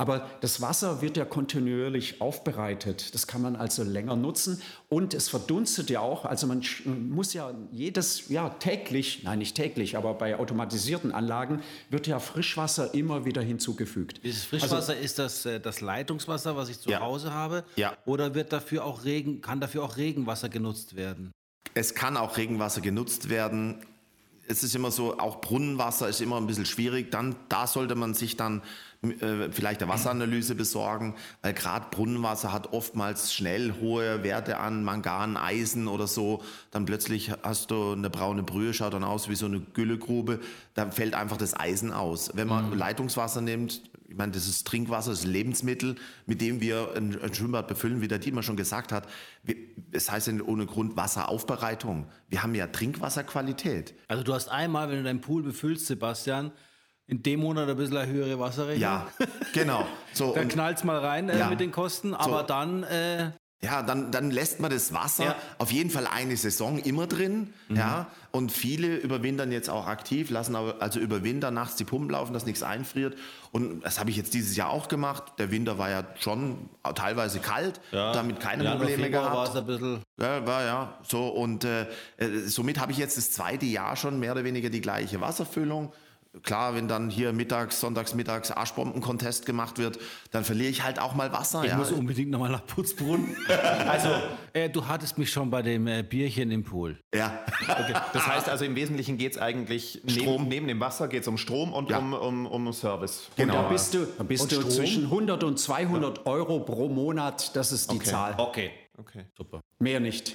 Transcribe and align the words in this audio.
Aber 0.00 0.30
das 0.42 0.60
Wasser 0.60 1.02
wird 1.02 1.16
ja 1.16 1.24
kontinuierlich 1.24 2.20
aufbereitet. 2.20 3.14
Das 3.14 3.26
kann 3.26 3.42
man 3.42 3.56
also 3.56 3.82
länger 3.82 4.14
nutzen 4.14 4.62
und 4.88 5.12
es 5.12 5.28
verdunstet 5.28 5.90
ja 5.90 5.98
auch. 5.98 6.24
Also 6.24 6.46
man 6.46 6.62
muss 6.84 7.34
ja 7.34 7.52
jedes, 7.72 8.28
ja 8.28 8.48
täglich, 8.48 9.24
nein 9.24 9.40
nicht 9.40 9.56
täglich, 9.56 9.96
aber 9.96 10.14
bei 10.14 10.38
automatisierten 10.38 11.10
Anlagen 11.10 11.62
wird 11.90 12.06
ja 12.06 12.20
Frischwasser 12.20 12.94
immer 12.94 13.24
wieder 13.24 13.42
hinzugefügt. 13.42 14.20
Dieses 14.22 14.44
Frischwasser 14.44 14.96
ist 14.96 15.18
das, 15.18 15.44
äh, 15.46 15.58
das 15.58 15.80
Leitungswasser, 15.80 16.56
was 16.56 16.68
ich 16.68 16.78
zu 16.78 16.90
Ja. 16.90 17.00
Hause 17.00 17.32
habe? 17.34 17.64
Ja. 17.74 17.96
Oder 18.06 18.36
wird 18.36 18.52
dafür 18.52 18.84
auch 18.84 19.04
Regen, 19.04 19.40
kann 19.40 19.58
dafür 19.60 19.82
auch 19.82 19.96
Regenwasser 19.96 20.48
genutzt 20.48 20.94
werden? 20.94 21.32
Es 21.74 21.96
kann 21.96 22.16
auch 22.16 22.36
Regenwasser 22.36 22.80
genutzt 22.80 23.30
werden. 23.30 23.84
Es 24.46 24.62
ist 24.62 24.74
immer 24.76 24.92
so, 24.92 25.18
auch 25.18 25.40
Brunnenwasser 25.40 26.08
ist 26.08 26.20
immer 26.20 26.36
ein 26.36 26.46
bisschen 26.46 26.66
schwierig. 26.66 27.10
Dann, 27.10 27.34
da 27.48 27.66
sollte 27.66 27.96
man 27.96 28.14
sich 28.14 28.36
dann 28.36 28.62
äh, 29.02 29.52
vielleicht 29.52 29.80
eine 29.80 29.92
Wasseranalyse 29.92 30.56
besorgen, 30.56 31.14
weil 31.42 31.52
gerade 31.52 31.86
Brunnenwasser 31.90 32.52
hat 32.52 32.72
oftmals 32.72 33.32
schnell 33.32 33.74
hohe 33.80 34.24
Werte 34.24 34.58
an 34.58 34.82
Mangan, 34.82 35.36
Eisen 35.36 35.86
oder 35.86 36.08
so. 36.08 36.42
Dann 36.72 36.84
plötzlich 36.84 37.32
hast 37.44 37.70
du 37.70 37.92
eine 37.92 38.10
braune 38.10 38.42
Brühe, 38.42 38.74
schaut 38.74 38.94
dann 38.94 39.04
aus 39.04 39.28
wie 39.28 39.36
so 39.36 39.46
eine 39.46 39.60
Güllegrube. 39.60 40.40
Da 40.74 40.90
fällt 40.90 41.14
einfach 41.14 41.36
das 41.36 41.58
Eisen 41.58 41.92
aus. 41.92 42.32
Wenn 42.34 42.48
man 42.48 42.76
Leitungswasser 42.76 43.40
nimmt, 43.40 43.82
ich 44.08 44.16
meine, 44.16 44.32
das 44.32 44.48
ist 44.48 44.66
Trinkwasser, 44.66 45.10
das 45.10 45.20
ist 45.20 45.26
Lebensmittel, 45.26 45.94
mit 46.26 46.40
dem 46.40 46.60
wir 46.60 46.94
ein, 46.96 47.20
ein 47.22 47.34
Schwimmbad 47.34 47.68
befüllen, 47.68 48.00
wie 48.00 48.08
der 48.08 48.18
Dietmar 48.18 48.42
schon 48.42 48.56
gesagt 48.56 48.90
hat. 48.90 49.06
Wir, 49.44 49.54
es 49.92 50.10
heißt 50.10 50.26
ja 50.26 50.32
nicht 50.32 50.48
ohne 50.48 50.66
Grund 50.66 50.96
Wasseraufbereitung. 50.96 52.08
Wir 52.28 52.42
haben 52.42 52.54
ja 52.54 52.66
Trinkwasserqualität. 52.66 53.94
Also 54.08 54.24
du 54.24 54.34
hast 54.34 54.48
einmal, 54.48 54.88
wenn 54.88 54.96
du 54.96 55.02
deinen 55.04 55.20
Pool 55.20 55.42
befüllst, 55.42 55.86
Sebastian, 55.86 56.50
in 57.08 57.22
dem 57.22 57.40
Monat 57.40 57.68
ein 57.68 57.76
bisschen 57.76 57.96
eine 57.96 58.12
höhere 58.12 58.38
Wasserrechnung. 58.38 58.80
Ja, 58.82 59.08
genau. 59.52 59.86
So, 60.12 60.32
Dann 60.34 60.44
und- 60.44 60.52
knallt 60.52 60.76
es 60.78 60.84
mal 60.84 60.98
rein 60.98 61.28
äh, 61.28 61.38
Ja. 61.38 61.48
mit 61.50 61.58
den 61.58 61.72
Kosten, 61.72 62.14
aber 62.14 62.42
dann, 62.44 62.84
äh, 62.84 63.32
Ja, 63.60 63.82
dann, 63.82 64.12
dann 64.12 64.30
lässt 64.30 64.60
man 64.60 64.70
das 64.70 64.92
Wasser 64.94 65.24
Ja. 65.24 65.36
auf 65.58 65.72
jeden 65.72 65.90
Fall 65.90 66.06
eine 66.06 66.36
Saison 66.36 66.78
immer 66.78 67.08
drin. 67.08 67.52
Ja, 67.70 68.06
und 68.30 68.52
viele 68.52 68.96
überwintern 68.98 69.50
jetzt 69.50 69.68
auch 69.68 69.86
aktiv, 69.88 70.30
lassen 70.30 70.54
aber, 70.54 70.76
also 70.80 71.00
über 71.00 71.24
Winter 71.24 71.50
nachts 71.50 71.74
die 71.74 71.82
Pumpen 71.84 72.10
laufen, 72.10 72.34
dass 72.34 72.46
nichts 72.46 72.62
einfriert. 72.62 73.16
Und 73.50 73.80
das 73.84 73.98
habe 73.98 74.10
ich 74.10 74.16
jetzt 74.16 74.32
dieses 74.34 74.54
Jahr 74.54 74.68
auch 74.70 74.86
gemacht. 74.86 75.24
Der 75.38 75.50
Winter 75.50 75.76
war 75.78 75.90
ja 75.90 76.04
schon 76.20 76.68
teilweise 76.94 77.40
kalt, 77.40 77.80
damit 77.90 78.38
keine 78.38 78.62
Januar, 78.64 78.78
Probleme 78.84 79.02
Februar 79.04 79.24
war 79.24 79.32
gehabt. 79.32 79.48
es 79.48 79.56
ein 79.56 79.66
bisschen. 79.66 80.02
Ja, 80.20 80.46
war 80.46 80.62
ja 80.62 80.98
so. 81.08 81.26
Und 81.28 81.64
äh, 81.64 81.86
äh, 82.18 82.38
somit 82.46 82.78
habe 82.78 82.92
ich 82.92 82.98
jetzt 82.98 83.16
das 83.16 83.32
zweite 83.32 83.66
Jahr 83.66 83.96
schon 83.96 84.20
mehr 84.20 84.32
oder 84.32 84.44
weniger 84.44 84.68
die 84.70 84.82
gleiche 84.82 85.20
Wasserfüllung. 85.20 85.90
Klar, 86.42 86.74
wenn 86.74 86.88
dann 86.88 87.08
hier 87.08 87.32
mittags, 87.32 87.80
sonntags, 87.80 88.14
mittags 88.14 88.50
Arschbomben-Contest 88.50 89.46
gemacht 89.46 89.78
wird, 89.78 89.98
dann 90.30 90.44
verliere 90.44 90.68
ich 90.70 90.84
halt 90.84 90.98
auch 90.98 91.14
mal 91.14 91.32
Wasser. 91.32 91.64
Ich 91.64 91.70
ja. 91.70 91.76
muss 91.76 91.90
unbedingt 91.90 92.30
nochmal 92.30 92.50
nach 92.50 92.64
Putzbrunn. 92.66 93.34
also, 93.88 94.10
äh, 94.52 94.68
du 94.68 94.86
hattest 94.86 95.16
mich 95.16 95.32
schon 95.32 95.50
bei 95.50 95.62
dem 95.62 95.86
äh, 95.86 96.02
Bierchen 96.02 96.50
im 96.50 96.64
Pool. 96.64 96.98
ja. 97.14 97.40
Okay. 97.66 97.94
Das 98.12 98.26
heißt 98.26 98.48
also, 98.50 98.64
im 98.66 98.76
Wesentlichen 98.76 99.16
geht 99.16 99.32
es 99.32 99.38
eigentlich 99.38 100.02
neben, 100.04 100.20
Strom. 100.20 100.48
neben 100.48 100.68
dem 100.68 100.80
Wasser 100.80 101.08
geht 101.08 101.22
es 101.22 101.28
um 101.28 101.38
Strom 101.38 101.72
und 101.72 101.88
Ja. 101.90 101.98
um, 101.98 102.12
um, 102.12 102.46
um 102.46 102.72
Service. 102.72 103.28
Und 103.36 103.46
Genau. 103.46 103.62
da 103.62 103.68
bist 103.68 103.94
du, 103.94 104.06
da 104.18 104.22
bist 104.22 104.42
Und 104.42 104.52
du 104.52 104.56
Strom? 104.56 104.70
zwischen 104.70 105.04
100 105.04 105.44
und 105.44 105.58
200 105.58 106.26
Euro 106.26 106.60
pro 106.60 106.88
Monat. 106.88 107.56
Das 107.56 107.72
ist 107.72 107.90
die 107.90 107.96
Okay. 107.96 108.04
Zahl. 108.10 108.34
Okay. 108.36 108.70
Okay. 108.98 109.24
Super. 109.36 109.60
Mehr 109.78 109.98
nicht. 110.00 110.34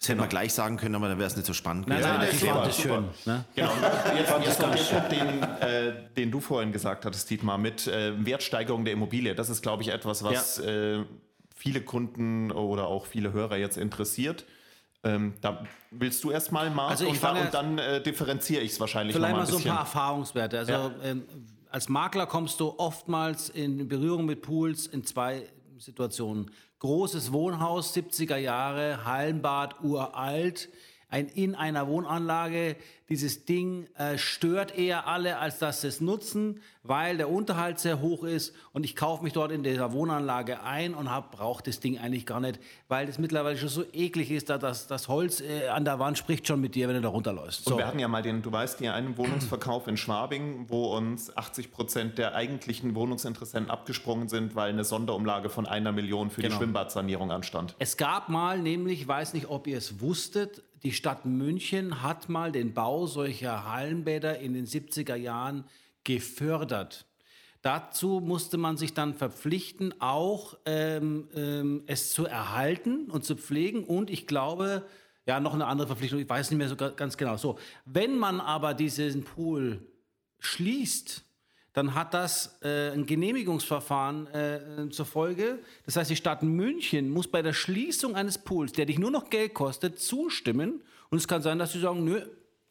Das 0.00 0.08
hätten 0.10 0.20
wir 0.20 0.28
gleich 0.28 0.54
sagen 0.54 0.76
können, 0.76 0.94
aber 0.94 1.08
dann 1.08 1.18
wäre 1.18 1.26
es 1.26 1.34
nicht 1.36 1.46
so 1.46 1.52
spannend 1.52 1.88
Nein, 1.88 1.98
gewesen. 1.98 2.16
nein, 2.18 2.26
Ja, 2.26 2.32
ich 2.32 2.38
super, 2.40 2.54
fand 2.54 2.66
das 2.66 2.76
super. 2.76 2.94
schön. 3.24 3.32
Ne? 3.34 3.44
Genau. 3.56 3.70
Jetzt, 4.16 4.46
jetzt 4.46 4.60
noch 4.60 4.70
der 4.74 5.00
Punkt, 5.00 5.12
den, 5.12 5.42
äh, 5.68 5.92
den 6.16 6.30
du 6.30 6.40
vorhin 6.40 6.70
gesagt 6.72 7.04
hattest, 7.04 7.28
Dietmar, 7.30 7.58
mit 7.58 7.86
äh, 7.88 8.24
Wertsteigerung 8.24 8.84
der 8.84 8.92
Immobilie. 8.94 9.34
Das 9.34 9.48
ist, 9.48 9.60
glaube 9.60 9.82
ich, 9.82 9.88
etwas, 9.88 10.22
was 10.22 10.58
äh, 10.60 11.04
viele 11.56 11.80
Kunden 11.80 12.52
oder 12.52 12.86
auch 12.86 13.06
viele 13.06 13.32
Hörer 13.32 13.56
jetzt 13.56 13.76
interessiert. 13.76 14.44
Ähm, 15.02 15.34
da 15.40 15.64
willst 15.90 16.22
du 16.22 16.30
erstmal, 16.30 16.70
Marc, 16.70 16.90
Also 16.90 17.04
ich 17.06 17.20
und, 17.22 17.36
und 17.38 17.54
dann 17.54 17.78
äh, 17.78 18.00
differenziere 18.00 18.62
ich 18.62 18.72
es 18.72 18.80
wahrscheinlich 18.80 19.16
Vielleicht 19.16 19.32
mal 19.34 19.40
ein 19.40 19.46
so 19.46 19.56
ein 19.58 19.64
paar 19.64 19.80
Erfahrungswerte. 19.80 20.58
Also 20.60 20.72
Ja. 20.72 20.92
ähm, 21.02 21.24
als 21.70 21.88
Makler 21.88 22.26
kommst 22.26 22.60
du 22.60 22.74
oftmals 22.78 23.48
in 23.48 23.88
Berührung 23.88 24.26
mit 24.26 24.42
Pools 24.42 24.86
in 24.86 25.04
zwei 25.04 25.42
Situationen. 25.76 26.50
Großes 26.80 27.32
Wohnhaus, 27.32 27.92
70er 27.96 28.36
Jahre, 28.36 29.04
Hallenbad, 29.04 29.82
uralt, 29.82 30.68
ein, 31.08 31.26
in 31.26 31.56
einer 31.56 31.88
Wohnanlage. 31.88 32.76
Dieses 33.08 33.46
Ding 33.46 33.86
äh, 33.96 34.18
stört 34.18 34.76
eher 34.76 35.06
alle, 35.06 35.38
als 35.38 35.58
dass 35.58 35.80
sie 35.80 35.88
es 35.88 36.00
nutzen, 36.00 36.60
weil 36.82 37.16
der 37.16 37.30
Unterhalt 37.30 37.78
sehr 37.78 38.00
hoch 38.00 38.24
ist 38.24 38.54
und 38.72 38.84
ich 38.84 38.96
kaufe 38.96 39.22
mich 39.24 39.32
dort 39.32 39.50
in 39.52 39.62
dieser 39.62 39.92
Wohnanlage 39.92 40.62
ein 40.62 40.94
und 40.94 41.08
brauche 41.30 41.62
das 41.62 41.80
Ding 41.80 41.98
eigentlich 41.98 42.26
gar 42.26 42.40
nicht, 42.40 42.58
weil 42.88 43.06
das 43.06 43.18
mittlerweile 43.18 43.56
schon 43.56 43.68
so 43.68 43.84
eklig 43.92 44.30
ist, 44.30 44.50
dass 44.50 44.60
das, 44.60 44.86
das 44.86 45.08
Holz 45.08 45.40
äh, 45.40 45.68
an 45.68 45.84
der 45.84 45.98
Wand 45.98 46.18
spricht 46.18 46.46
schon 46.46 46.60
mit 46.60 46.74
dir, 46.74 46.88
wenn 46.88 46.96
du 46.96 47.00
da 47.02 47.08
runterläufst. 47.08 47.66
Und 47.70 47.78
wir 47.78 47.86
hatten 47.86 47.98
ja 47.98 48.08
mal 48.08 48.22
den, 48.22 48.42
du 48.42 48.52
weißt, 48.52 48.78
hier 48.78 48.94
einen 48.94 49.16
Wohnungsverkauf 49.16 49.86
in 49.86 49.96
Schwabing, 49.96 50.66
wo 50.68 50.96
uns 50.96 51.34
80 51.36 51.70
Prozent 51.70 52.18
der 52.18 52.34
eigentlichen 52.34 52.94
Wohnungsinteressenten 52.94 53.70
abgesprungen 53.70 54.28
sind, 54.28 54.54
weil 54.54 54.70
eine 54.70 54.84
Sonderumlage 54.84 55.48
von 55.48 55.66
einer 55.66 55.92
Million 55.92 56.30
für 56.30 56.42
Genau. 56.42 56.54
die 56.54 56.58
Schwimmbadsanierung 56.58 57.30
anstand. 57.30 57.74
Es 57.78 57.96
gab 57.96 58.28
mal, 58.28 58.58
nämlich, 58.58 59.00
ich 59.02 59.08
weiß 59.08 59.34
nicht, 59.34 59.48
ob 59.48 59.66
ihr 59.66 59.78
es 59.78 60.00
wusstet, 60.00 60.62
die 60.82 60.92
Stadt 60.92 61.24
München 61.26 62.02
hat 62.02 62.28
mal 62.28 62.52
den 62.52 62.72
Bau 62.72 62.97
solcher 63.06 63.70
Hallenbäder 63.70 64.38
in 64.38 64.54
den 64.54 64.66
70er 64.66 65.14
Jahren 65.14 65.64
gefördert. 66.04 67.06
Dazu 67.62 68.20
musste 68.20 68.56
man 68.56 68.76
sich 68.76 68.94
dann 68.94 69.14
verpflichten, 69.14 69.92
auch 70.00 70.56
ähm, 70.64 71.28
ähm, 71.34 71.82
es 71.86 72.12
zu 72.12 72.24
erhalten 72.24 73.10
und 73.10 73.24
zu 73.24 73.36
pflegen. 73.36 73.84
Und 73.84 74.10
ich 74.10 74.26
glaube, 74.26 74.84
ja, 75.26 75.40
noch 75.40 75.54
eine 75.54 75.66
andere 75.66 75.88
Verpflichtung, 75.88 76.20
ich 76.20 76.28
weiß 76.28 76.50
nicht 76.50 76.58
mehr 76.58 76.68
so 76.68 76.76
ga- 76.76 76.90
ganz 76.90 77.16
genau. 77.16 77.36
So, 77.36 77.58
wenn 77.84 78.16
man 78.16 78.40
aber 78.40 78.74
diesen 78.74 79.24
Pool 79.24 79.80
schließt, 80.38 81.24
dann 81.72 81.94
hat 81.94 82.14
das 82.14 82.58
äh, 82.62 82.90
ein 82.92 83.06
Genehmigungsverfahren 83.06 84.26
äh, 84.28 84.88
zur 84.90 85.04
Folge. 85.04 85.58
Das 85.84 85.96
heißt, 85.96 86.10
die 86.10 86.16
Stadt 86.16 86.42
München 86.42 87.10
muss 87.10 87.28
bei 87.28 87.42
der 87.42 87.52
Schließung 87.52 88.14
eines 88.14 88.38
Pools, 88.38 88.72
der 88.72 88.86
dich 88.86 88.98
nur 88.98 89.10
noch 89.10 89.30
Geld 89.30 89.54
kostet, 89.54 89.98
zustimmen. 89.98 90.82
Und 91.10 91.18
es 91.18 91.28
kann 91.28 91.42
sein, 91.42 91.58
dass 91.58 91.72
sie 91.72 91.80
sagen, 91.80 92.04
nö, 92.04 92.22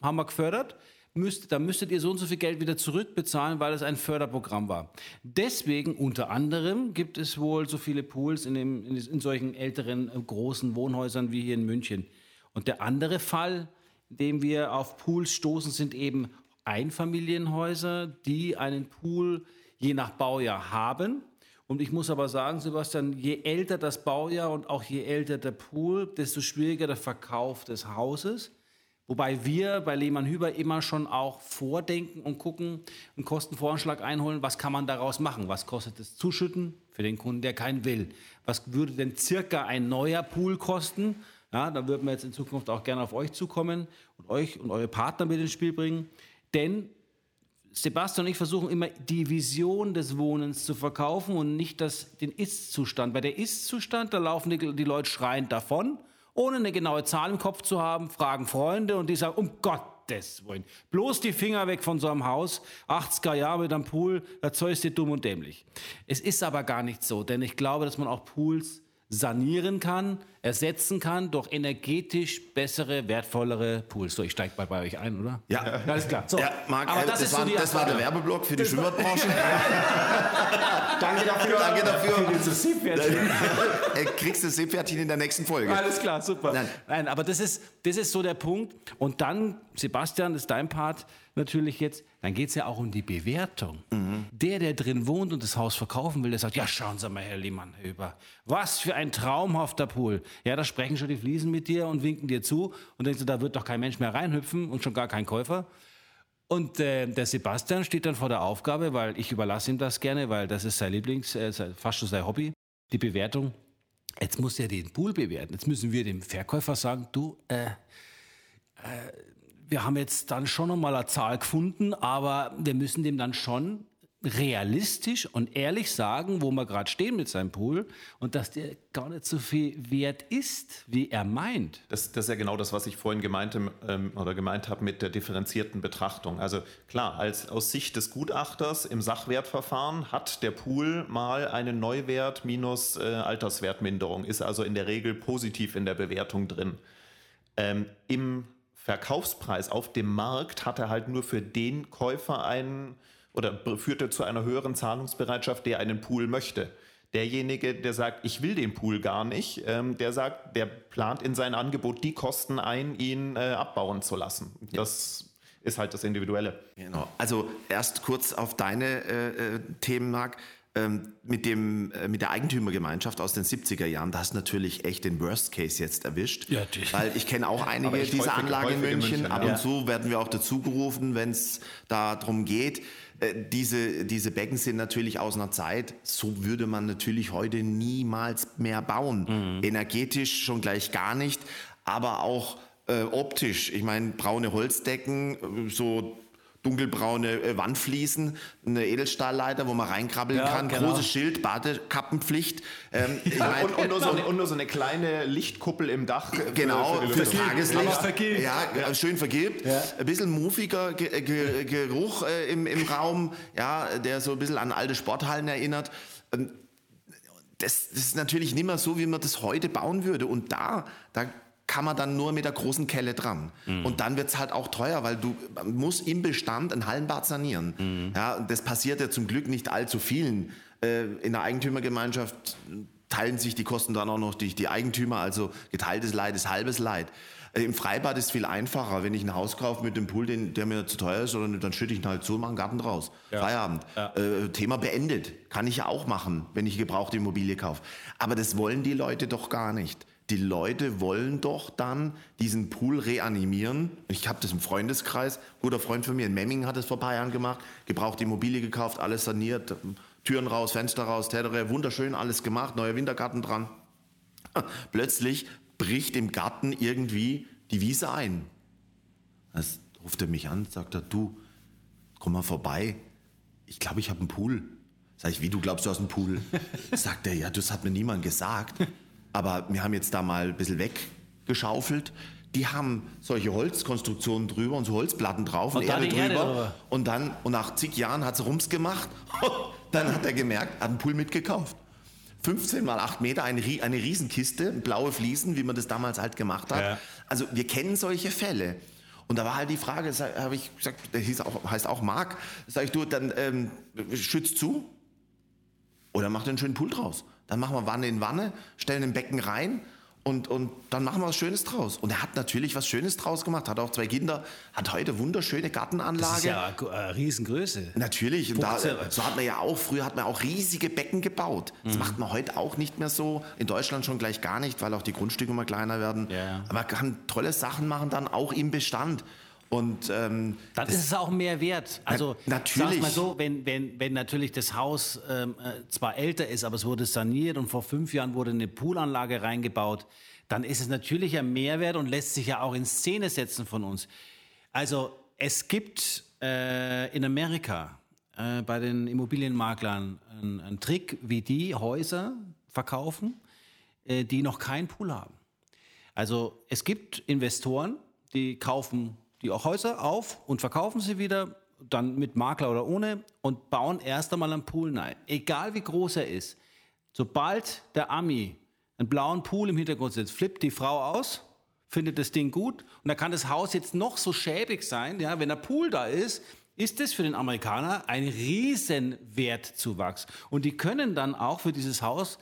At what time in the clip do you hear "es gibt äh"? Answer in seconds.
345.37-347.13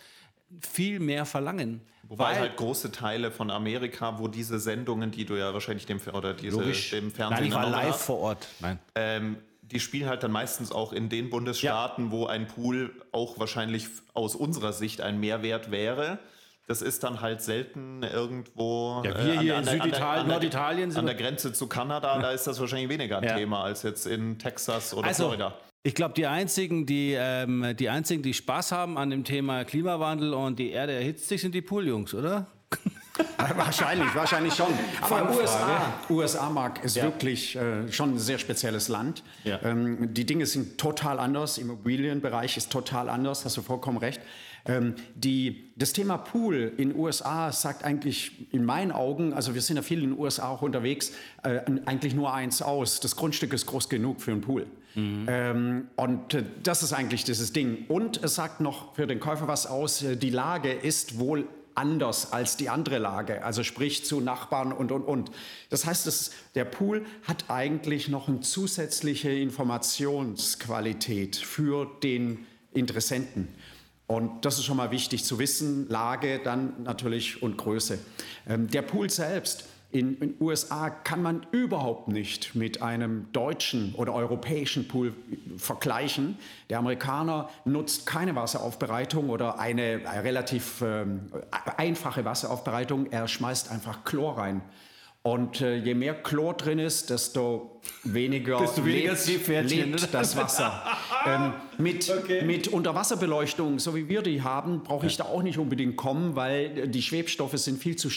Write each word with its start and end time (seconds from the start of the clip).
viel 0.60 1.00
mehr 1.00 1.26
verlangen. 1.26 1.82
Wobei 2.08 2.32
Weil, 2.32 2.40
halt 2.40 2.58
große 2.58 2.92
Teile 2.92 3.32
von 3.32 3.50
Amerika, 3.50 4.20
wo 4.20 4.28
diese 4.28 4.60
Sendungen, 4.60 5.12
die 5.12 5.26
du 5.26 5.36
ja 5.36 5.54
wahrscheinlich 5.54 5.86
dem, 5.86 6.00
oder 6.14 6.34
diese, 6.34 6.60
dem 6.62 7.12
Fernsehen 7.12 7.30
Nein, 7.30 7.44
ich 7.46 7.54
war 7.54 7.70
live 7.70 7.94
hast, 7.94 8.04
vor 8.04 8.20
Ort. 8.20 8.48
Nein. 8.60 8.80
Ähm, 8.94 9.38
die 9.62 9.80
spielen 9.80 10.08
halt 10.08 10.22
dann 10.22 10.32
meistens 10.32 10.72
auch 10.72 10.94
in 10.94 11.10
den 11.10 11.30
Bundesstaaten, 11.32 12.06
ja. 12.06 12.12
wo 12.12 12.28
ein 12.28 12.48
Pool 12.48 12.94
auch 13.12 13.40
wahrscheinlich 13.40 13.88
aus 14.14 14.36
unserer 14.36 14.74
Sicht 14.74 15.02
ein 15.02 15.20
Mehrwert 15.20 15.72
wäre. 15.72 16.20
Das 16.68 16.82
ist 16.82 17.04
dann 17.04 17.22
halt 17.22 17.42
selten 17.42 18.02
irgendwo. 18.02 19.02
Ja, 19.04 19.24
wir 19.24 19.34
äh, 19.34 19.38
hier 19.38 19.58
in 19.58 19.66
Süditalien, 19.66 20.28
Norditalien 20.28 20.92
sind. 20.92 21.00
An 21.00 21.06
der 21.06 21.16
Grenze 21.16 21.54
zu 21.54 21.68
Kanada, 21.68 22.20
da 22.20 22.32
ist 22.32 22.48
das 22.48 22.60
wahrscheinlich 22.60 22.90
weniger 22.90 23.20
ein 23.20 23.24
ja. 23.24 23.36
Thema 23.36 23.64
als 23.64 23.84
jetzt 23.84 24.08
in 24.08 24.40
Texas 24.40 24.94
oder 24.94 25.08
also, 25.08 25.26
Florida. 25.26 25.54
Ich 25.88 25.94
glaube, 25.94 26.16
die 26.16 26.26
einzigen, 26.26 26.88
die, 26.88 27.16
ähm, 27.16 27.76
die 27.78 27.90
einzigen, 27.90 28.24
die 28.24 28.34
Spaß 28.34 28.72
haben 28.72 28.98
an 28.98 29.12
dem 29.12 29.24
Thema 29.24 29.64
Klimawandel 29.66 30.34
und 30.34 30.58
die 30.58 30.72
Erde 30.72 30.94
erhitzt 30.94 31.30
sich, 31.30 31.42
sind 31.42 31.54
die 31.54 31.62
Pooljungs, 31.62 32.16
oder? 32.16 32.48
Wahrscheinlich, 33.56 34.14
wahrscheinlich 34.16 34.54
schon. 34.54 34.68
Aber 35.02 35.36
USA, 35.36 35.94
USA 36.10 36.50
mag 36.50 36.84
ist 36.84 36.96
ja. 36.96 37.04
wirklich 37.04 37.56
äh, 37.56 37.92
schon 37.92 38.16
ein 38.16 38.20
sehr 38.20 38.40
spezielles 38.40 38.88
Land. 38.88 39.24
Ja. 39.44 39.60
Ähm, 39.64 40.14
die 40.14 40.26
Dinge 40.26 40.46
sind 40.46 40.78
total 40.78 41.20
anders. 41.20 41.58
Immobilienbereich 41.58 42.58
ist 42.58 42.72
total 42.72 43.10
anders. 43.10 43.46
Hast 43.46 43.58
du 43.58 43.62
vollkommen 43.62 43.98
recht. 43.98 44.22
Ähm, 44.68 44.96
die, 45.14 45.72
das 45.76 45.94
Thema 45.94 46.18
Pool 46.18 46.74
in 46.78 46.96
USA 46.96 47.52
sagt 47.52 47.84
eigentlich 47.84 48.52
in 48.52 48.66
meinen 48.66 48.92
Augen, 48.92 49.34
also 49.34 49.54
wir 49.54 49.62
sind 49.62 49.76
ja 49.76 49.84
viel 49.84 50.02
in 50.04 50.12
den 50.12 50.20
USA 50.20 50.50
auch 50.50 50.64
unterwegs, 50.64 51.12
äh, 51.44 51.60
eigentlich 51.86 52.16
nur 52.16 52.34
eins 52.34 52.62
aus. 52.62 53.00
Das 53.00 53.16
Grundstück 53.16 53.54
ist 53.54 53.68
groß 53.68 53.90
genug 53.90 54.22
für 54.22 54.32
einen 54.32 54.42
Pool. 54.42 54.66
Mhm. 54.96 55.26
Ähm, 55.28 55.88
und 55.98 56.34
äh, 56.34 56.44
das 56.64 56.82
ist 56.82 56.94
eigentlich 56.94 57.24
dieses 57.26 57.54
Ding. 57.54 57.86
Und 57.90 58.24
es 58.24 58.36
sagt 58.36 58.60
noch 58.62 58.96
für 58.96 59.06
den 59.06 59.20
Käufer 59.20 59.48
was 59.48 59.68
aus, 59.68 60.02
äh, 60.02 60.18
die 60.18 60.30
Lage 60.30 60.72
ist 60.72 61.20
wohl 61.20 61.48
anders 61.76 62.34
als 62.34 62.58
die 62.58 62.70
andere 62.70 62.98
Lage, 62.98 63.44
also 63.44 63.64
sprich 63.64 64.06
zu 64.06 64.22
Nachbarn 64.22 64.72
und, 64.72 64.92
und, 64.92 65.04
und. 65.04 65.30
Das 65.70 65.86
heißt, 65.86 66.08
das, 66.08 66.32
der 66.56 66.66
Pool 66.66 67.06
hat 67.24 67.46
eigentlich 67.50 68.08
noch 68.08 68.28
eine 68.28 68.40
zusätzliche 68.40 69.30
Informationsqualität 69.30 71.36
für 71.36 71.86
den 72.02 72.48
Interessenten. 72.74 73.50
Und 74.08 74.46
das 74.46 74.60
ist 74.60 74.66
schon 74.66 74.78
mal 74.78 74.92
wichtig 74.92 75.24
zu 75.24 75.40
wissen, 75.40 75.90
Lage 75.90 76.40
dann 76.44 76.84
natürlich 76.84 77.42
und 77.42 77.58
Größe. 77.58 77.98
Ähm, 78.48 78.70
der 78.70 78.84
Pool 78.84 79.10
selbst 79.10 79.66
in 79.96 80.20
den 80.20 80.36
USA 80.42 80.90
kann 80.90 81.22
man 81.22 81.48
überhaupt 81.52 82.10
nicht 82.10 82.54
mit 82.54 82.82
einem 82.82 83.32
deutschen 83.32 83.96
oder 83.96 84.14
europäischen 84.14 84.90
Pool 84.90 85.14
vergleichen. 85.56 86.38
Der 86.70 86.80
Amerikaner 86.80 87.50
nutzt 87.64 88.06
keine 88.06 88.36
Wasseraufbereitung 88.36 89.30
oder 89.30 89.58
eine 89.58 90.02
relativ 90.22 90.82
äh, 90.82 91.06
einfache 91.78 92.26
Wasseraufbereitung. 92.26 93.10
Er 93.12 93.30
schmeißt 93.30 93.72
einfach 93.72 94.04
Chlor 94.04 94.38
rein. 94.38 94.62
Und 95.26 95.60
äh, 95.60 95.78
je 95.78 95.96
mehr 95.96 96.14
Chlor 96.14 96.54
drin 96.54 96.78
ist, 96.78 97.10
desto 97.10 97.82
weniger, 98.04 98.60
desto 98.60 98.86
weniger 98.86 99.16
lebt, 99.64 99.72
lebt 99.72 100.14
das 100.14 100.38
Wasser. 100.38 100.84
ähm, 101.26 101.54
mit, 101.80 102.08
okay. 102.16 102.44
mit 102.44 102.68
Unterwasserbeleuchtung, 102.68 103.80
so 103.80 103.96
wie 103.96 104.08
wir 104.08 104.22
die 104.22 104.44
haben, 104.44 104.84
brauche 104.84 105.08
ich 105.08 105.18
da 105.18 105.24
auch 105.24 105.42
nicht 105.42 105.58
unbedingt 105.58 105.96
kommen, 105.96 106.36
weil 106.36 106.90
die 106.90 107.02
Schwebstoffe 107.02 107.58
sind 107.58 107.80
viel 107.80 107.96
zu 107.96 108.10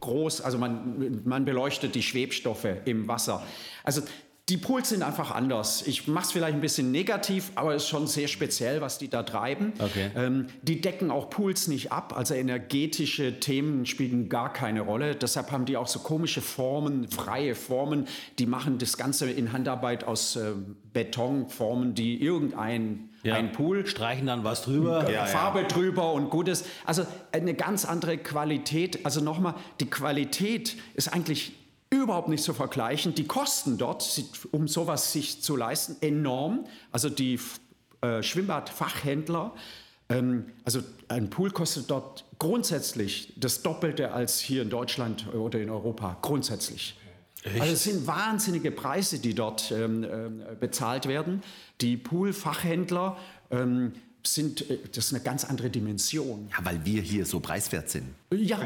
groß. 0.00 0.40
Also 0.40 0.58
man, 0.58 1.22
man 1.24 1.44
beleuchtet 1.44 1.94
die 1.94 2.02
Schwebstoffe 2.02 2.66
im 2.84 3.06
Wasser. 3.06 3.44
Also 3.84 4.02
die 4.48 4.58
Pools 4.58 4.90
sind 4.90 5.02
einfach 5.02 5.32
anders. 5.32 5.84
Ich 5.88 6.06
mache 6.06 6.26
es 6.26 6.32
vielleicht 6.32 6.54
ein 6.54 6.60
bisschen 6.60 6.92
negativ, 6.92 7.50
aber 7.56 7.74
es 7.74 7.82
ist 7.82 7.88
schon 7.88 8.06
sehr 8.06 8.28
speziell, 8.28 8.80
was 8.80 8.96
die 8.96 9.08
da 9.08 9.24
treiben. 9.24 9.72
Okay. 9.80 10.10
Ähm, 10.14 10.46
die 10.62 10.80
decken 10.80 11.10
auch 11.10 11.30
Pools 11.30 11.66
nicht 11.66 11.90
ab, 11.90 12.16
also 12.16 12.34
energetische 12.34 13.40
Themen 13.40 13.86
spielen 13.86 14.28
gar 14.28 14.52
keine 14.52 14.82
Rolle. 14.82 15.16
Deshalb 15.16 15.50
haben 15.50 15.64
die 15.64 15.76
auch 15.76 15.88
so 15.88 15.98
komische 15.98 16.40
Formen, 16.40 17.08
freie 17.10 17.56
Formen. 17.56 18.06
Die 18.38 18.46
machen 18.46 18.78
das 18.78 18.96
Ganze 18.96 19.28
in 19.28 19.52
Handarbeit 19.52 20.04
aus 20.04 20.36
äh, 20.36 20.52
Betonformen, 20.92 21.94
die 21.94 22.22
irgendein 22.22 23.08
ja. 23.24 23.34
ein 23.34 23.50
Pool. 23.50 23.84
Streichen 23.84 24.28
dann 24.28 24.44
was 24.44 24.62
drüber. 24.62 25.10
Ja, 25.10 25.26
Farbe 25.26 25.62
ja. 25.62 25.66
drüber 25.66 26.12
und 26.12 26.30
Gutes. 26.30 26.64
Also 26.84 27.04
eine 27.32 27.54
ganz 27.54 27.84
andere 27.84 28.16
Qualität. 28.16 29.04
Also 29.04 29.20
nochmal, 29.20 29.54
die 29.80 29.86
Qualität 29.86 30.76
ist 30.94 31.12
eigentlich 31.12 31.52
überhaupt 31.90 32.28
nicht 32.28 32.42
zu 32.42 32.54
vergleichen. 32.54 33.14
Die 33.14 33.26
Kosten 33.26 33.78
dort, 33.78 34.22
um 34.52 34.68
sowas 34.68 35.12
sich 35.12 35.42
zu 35.42 35.56
leisten, 35.56 35.96
enorm. 36.00 36.66
Also 36.92 37.08
die 37.08 37.38
äh, 38.00 38.22
Schwimmbadfachhändler, 38.22 39.52
ähm, 40.08 40.46
also 40.64 40.80
ein 41.08 41.30
Pool 41.30 41.50
kostet 41.50 41.90
dort 41.90 42.24
grundsätzlich 42.38 43.32
das 43.36 43.62
Doppelte 43.62 44.12
als 44.12 44.40
hier 44.40 44.62
in 44.62 44.70
Deutschland 44.70 45.32
oder 45.34 45.60
in 45.60 45.70
Europa. 45.70 46.16
Grundsätzlich. 46.22 46.96
Echt? 47.42 47.60
Also 47.60 47.72
es 47.74 47.84
sind 47.84 48.06
wahnsinnige 48.06 48.72
Preise, 48.72 49.18
die 49.18 49.34
dort 49.34 49.70
ähm, 49.70 50.02
äh, 50.02 50.54
bezahlt 50.58 51.06
werden. 51.06 51.42
Die 51.80 51.96
Poolfachhändler 51.96 53.16
ähm, 53.50 53.92
sind, 54.26 54.68
äh, 54.70 54.78
das 54.92 55.06
ist 55.06 55.14
eine 55.14 55.22
ganz 55.22 55.44
andere 55.44 55.70
Dimension. 55.70 56.48
Ja, 56.50 56.64
weil 56.64 56.84
wir 56.84 57.02
hier 57.02 57.24
so 57.26 57.40
preiswert 57.40 57.90
sind. 57.90 58.14
Ja, 58.34 58.60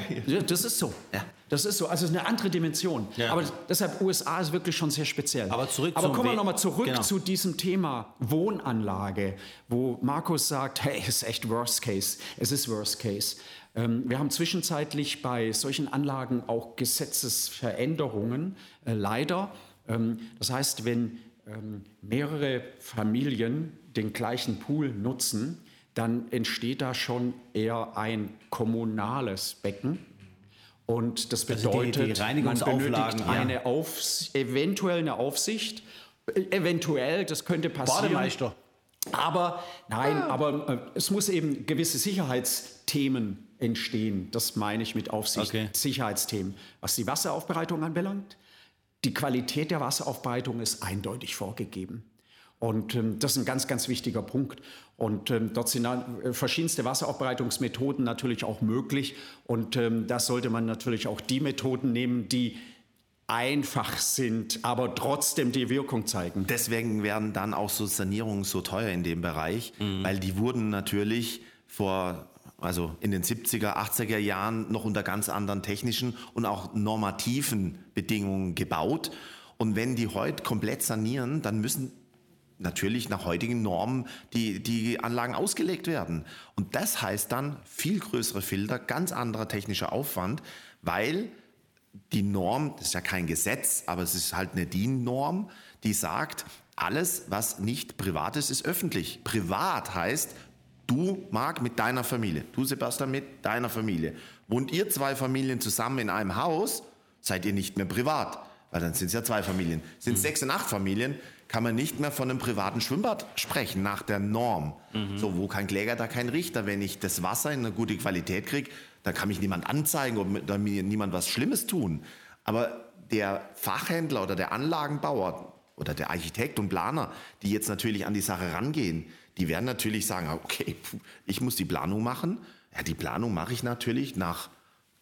das 0.46 0.64
ist 0.64 0.78
so. 0.78 0.92
Ja. 1.12 1.24
Das 1.50 1.64
ist 1.64 1.78
so, 1.78 1.88
also 1.88 2.04
es 2.04 2.12
ist 2.12 2.16
eine 2.16 2.26
andere 2.26 2.48
Dimension. 2.48 3.08
Ja. 3.16 3.32
Aber 3.32 3.42
deshalb 3.68 4.00
USA 4.00 4.40
ist 4.40 4.52
wirklich 4.52 4.76
schon 4.76 4.90
sehr 4.90 5.04
speziell. 5.04 5.50
Aber 5.50 5.68
zurück 5.68 5.92
Aber 5.96 6.12
kommen 6.12 6.30
wir 6.30 6.36
nochmal 6.36 6.56
zurück 6.56 6.86
genau. 6.86 7.02
zu 7.02 7.18
diesem 7.18 7.56
Thema 7.56 8.14
Wohnanlage, 8.20 9.34
wo 9.68 9.98
Markus 10.00 10.46
sagt, 10.46 10.84
hey, 10.84 11.00
es 11.00 11.22
ist 11.22 11.22
echt 11.24 11.48
Worst 11.48 11.82
Case. 11.82 12.18
Es 12.36 12.52
ist 12.52 12.68
Worst 12.68 13.00
Case. 13.00 13.36
Ähm, 13.74 14.04
wir 14.06 14.20
haben 14.20 14.30
zwischenzeitlich 14.30 15.22
bei 15.22 15.50
solchen 15.50 15.92
Anlagen 15.92 16.44
auch 16.46 16.76
Gesetzesveränderungen, 16.76 18.56
äh, 18.84 18.92
leider. 18.92 19.52
Ähm, 19.88 20.20
das 20.38 20.50
heißt, 20.50 20.84
wenn 20.84 21.18
ähm, 21.48 21.82
mehrere 22.00 22.62
Familien 22.78 23.76
den 23.96 24.12
gleichen 24.12 24.58
Pool 24.58 24.90
nutzen, 24.90 25.62
dann 25.94 26.30
entsteht 26.30 26.80
da 26.80 26.94
schon 26.94 27.34
eher 27.52 27.96
ein 27.96 28.30
kommunales 28.50 29.54
Becken. 29.54 29.98
Und 30.86 31.32
das 31.32 31.44
bedeutet, 31.44 32.10
also 32.10 32.24
die, 32.24 32.34
die 32.34 32.42
man 32.42 32.58
benötigt 32.58 33.28
eine 33.28 33.54
ja. 33.54 33.64
Aufs-, 33.64 34.34
eventuell 34.34 34.98
eine 34.98 35.14
Aufsicht. 35.14 35.82
Eventuell, 36.50 37.24
das 37.24 37.44
könnte 37.44 37.70
passieren. 37.70 38.12
Bademeister. 38.12 38.54
Aber 39.12 39.62
nein, 39.88 40.16
ah. 40.16 40.28
aber 40.28 40.68
äh, 40.68 40.78
es 40.94 41.10
muss 41.10 41.28
eben 41.28 41.66
gewisse 41.66 41.98
Sicherheitsthemen 41.98 43.48
entstehen. 43.58 44.30
Das 44.30 44.56
meine 44.56 44.82
ich 44.82 44.94
mit 44.94 45.10
Aufsicht. 45.10 45.48
Okay. 45.48 45.68
Sicherheitsthemen. 45.72 46.54
Was 46.80 46.96
die 46.96 47.06
Wasseraufbereitung 47.06 47.82
anbelangt, 47.82 48.36
die 49.04 49.14
Qualität 49.14 49.70
der 49.70 49.80
Wasseraufbereitung 49.80 50.60
ist 50.60 50.82
eindeutig 50.82 51.34
vorgegeben. 51.34 52.09
Und 52.60 52.94
ähm, 52.94 53.18
das 53.18 53.32
ist 53.32 53.38
ein 53.38 53.44
ganz, 53.44 53.66
ganz 53.66 53.88
wichtiger 53.88 54.22
Punkt. 54.22 54.60
Und 54.96 55.30
ähm, 55.30 55.52
dort 55.54 55.70
sind 55.70 55.86
äh, 55.86 56.32
verschiedenste 56.32 56.84
Wasseraufbereitungsmethoden 56.84 58.04
natürlich 58.04 58.44
auch 58.44 58.60
möglich. 58.60 59.16
Und 59.44 59.76
ähm, 59.76 60.06
da 60.06 60.20
sollte 60.20 60.50
man 60.50 60.66
natürlich 60.66 61.08
auch 61.08 61.20
die 61.22 61.40
Methoden 61.40 61.92
nehmen, 61.92 62.28
die 62.28 62.58
einfach 63.26 63.96
sind, 63.98 64.58
aber 64.62 64.94
trotzdem 64.94 65.52
die 65.52 65.70
Wirkung 65.70 66.06
zeigen. 66.06 66.46
Deswegen 66.48 67.02
werden 67.02 67.32
dann 67.32 67.54
auch 67.54 67.70
so 67.70 67.86
Sanierungen 67.86 68.44
so 68.44 68.60
teuer 68.60 68.90
in 68.90 69.04
dem 69.04 69.22
Bereich, 69.22 69.72
mhm. 69.78 70.02
weil 70.04 70.18
die 70.18 70.36
wurden 70.36 70.68
natürlich 70.68 71.42
vor 71.66 72.26
also 72.58 72.94
in 73.00 73.10
den 73.10 73.22
70er, 73.22 73.76
80er 73.76 74.18
Jahren 74.18 74.70
noch 74.70 74.84
unter 74.84 75.02
ganz 75.02 75.30
anderen 75.30 75.62
technischen 75.62 76.16
und 76.34 76.44
auch 76.44 76.74
normativen 76.74 77.78
Bedingungen 77.94 78.54
gebaut. 78.54 79.10
Und 79.56 79.76
wenn 79.76 79.96
die 79.96 80.08
heute 80.08 80.42
komplett 80.42 80.82
sanieren, 80.82 81.40
dann 81.42 81.60
müssen 81.60 81.92
natürlich 82.60 83.08
nach 83.08 83.24
heutigen 83.24 83.62
Normen 83.62 84.06
die, 84.32 84.62
die 84.62 85.00
Anlagen 85.00 85.34
ausgelegt 85.34 85.86
werden. 85.86 86.24
Und 86.54 86.74
das 86.74 87.02
heißt 87.02 87.32
dann 87.32 87.56
viel 87.64 87.98
größere 87.98 88.42
Filter, 88.42 88.78
ganz 88.78 89.12
anderer 89.12 89.48
technischer 89.48 89.92
Aufwand, 89.92 90.42
weil 90.82 91.30
die 92.12 92.22
Norm, 92.22 92.74
das 92.76 92.88
ist 92.88 92.94
ja 92.94 93.00
kein 93.00 93.26
Gesetz, 93.26 93.84
aber 93.86 94.02
es 94.02 94.14
ist 94.14 94.36
halt 94.36 94.52
eine 94.52 94.66
DIN-Norm, 94.66 95.50
die 95.82 95.92
sagt, 95.92 96.44
alles, 96.76 97.24
was 97.28 97.58
nicht 97.58 97.96
privat 97.96 98.36
ist, 98.36 98.50
ist 98.50 98.64
öffentlich. 98.64 99.24
Privat 99.24 99.94
heißt, 99.94 100.34
du, 100.86 101.26
Marc, 101.30 101.62
mit 101.62 101.78
deiner 101.78 102.04
Familie, 102.04 102.44
du, 102.52 102.64
Sebastian, 102.64 103.10
mit 103.10 103.44
deiner 103.44 103.68
Familie. 103.68 104.14
Wohnt 104.48 104.72
ihr 104.72 104.88
zwei 104.88 105.16
Familien 105.16 105.60
zusammen 105.60 105.98
in 105.98 106.10
einem 106.10 106.36
Haus, 106.36 106.82
seid 107.20 107.44
ihr 107.44 107.52
nicht 107.52 107.76
mehr 107.76 107.86
privat. 107.86 108.38
Weil 108.70 108.80
dann 108.80 108.94
sind 108.94 109.08
es 109.08 109.12
ja 109.12 109.24
zwei 109.24 109.42
Familien. 109.42 109.82
Sind 109.98 110.14
es 110.14 110.20
mhm. 110.20 110.22
sechs 110.22 110.42
und 110.42 110.50
acht 110.50 110.68
Familien, 110.68 111.16
kann 111.50 111.64
man 111.64 111.74
nicht 111.74 111.98
mehr 111.98 112.12
von 112.12 112.30
einem 112.30 112.38
privaten 112.38 112.80
Schwimmbad 112.80 113.26
sprechen, 113.34 113.82
nach 113.82 114.02
der 114.02 114.20
Norm. 114.20 114.74
Mhm. 114.92 115.18
So, 115.18 115.36
wo 115.36 115.48
kein 115.48 115.66
Kläger, 115.66 115.96
da 115.96 116.06
kein 116.06 116.28
Richter. 116.28 116.64
Wenn 116.64 116.80
ich 116.80 117.00
das 117.00 117.24
Wasser 117.24 117.52
in 117.52 117.60
eine 117.60 117.72
gute 117.72 117.96
Qualität 117.96 118.46
kriege, 118.46 118.70
dann 119.02 119.14
kann 119.14 119.28
mich 119.28 119.40
niemand 119.40 119.68
anzeigen 119.68 120.16
oder 120.16 120.58
mir 120.58 120.84
niemand 120.84 121.12
was 121.12 121.28
Schlimmes 121.28 121.66
tun. 121.66 122.04
Aber 122.44 122.92
der 123.10 123.48
Fachhändler 123.54 124.22
oder 124.22 124.36
der 124.36 124.52
Anlagenbauer 124.52 125.54
oder 125.74 125.92
der 125.92 126.10
Architekt 126.10 126.60
und 126.60 126.68
Planer, 126.68 127.10
die 127.42 127.50
jetzt 127.50 127.68
natürlich 127.68 128.06
an 128.06 128.14
die 128.14 128.20
Sache 128.20 128.52
rangehen, 128.52 129.06
die 129.36 129.48
werden 129.48 129.64
natürlich 129.64 130.06
sagen, 130.06 130.28
okay, 130.28 130.76
ich 131.26 131.40
muss 131.40 131.56
die 131.56 131.64
Planung 131.64 132.04
machen. 132.04 132.38
Ja, 132.76 132.84
die 132.84 132.94
Planung 132.94 133.34
mache 133.34 133.52
ich 133.52 133.64
natürlich 133.64 134.14
nach 134.14 134.50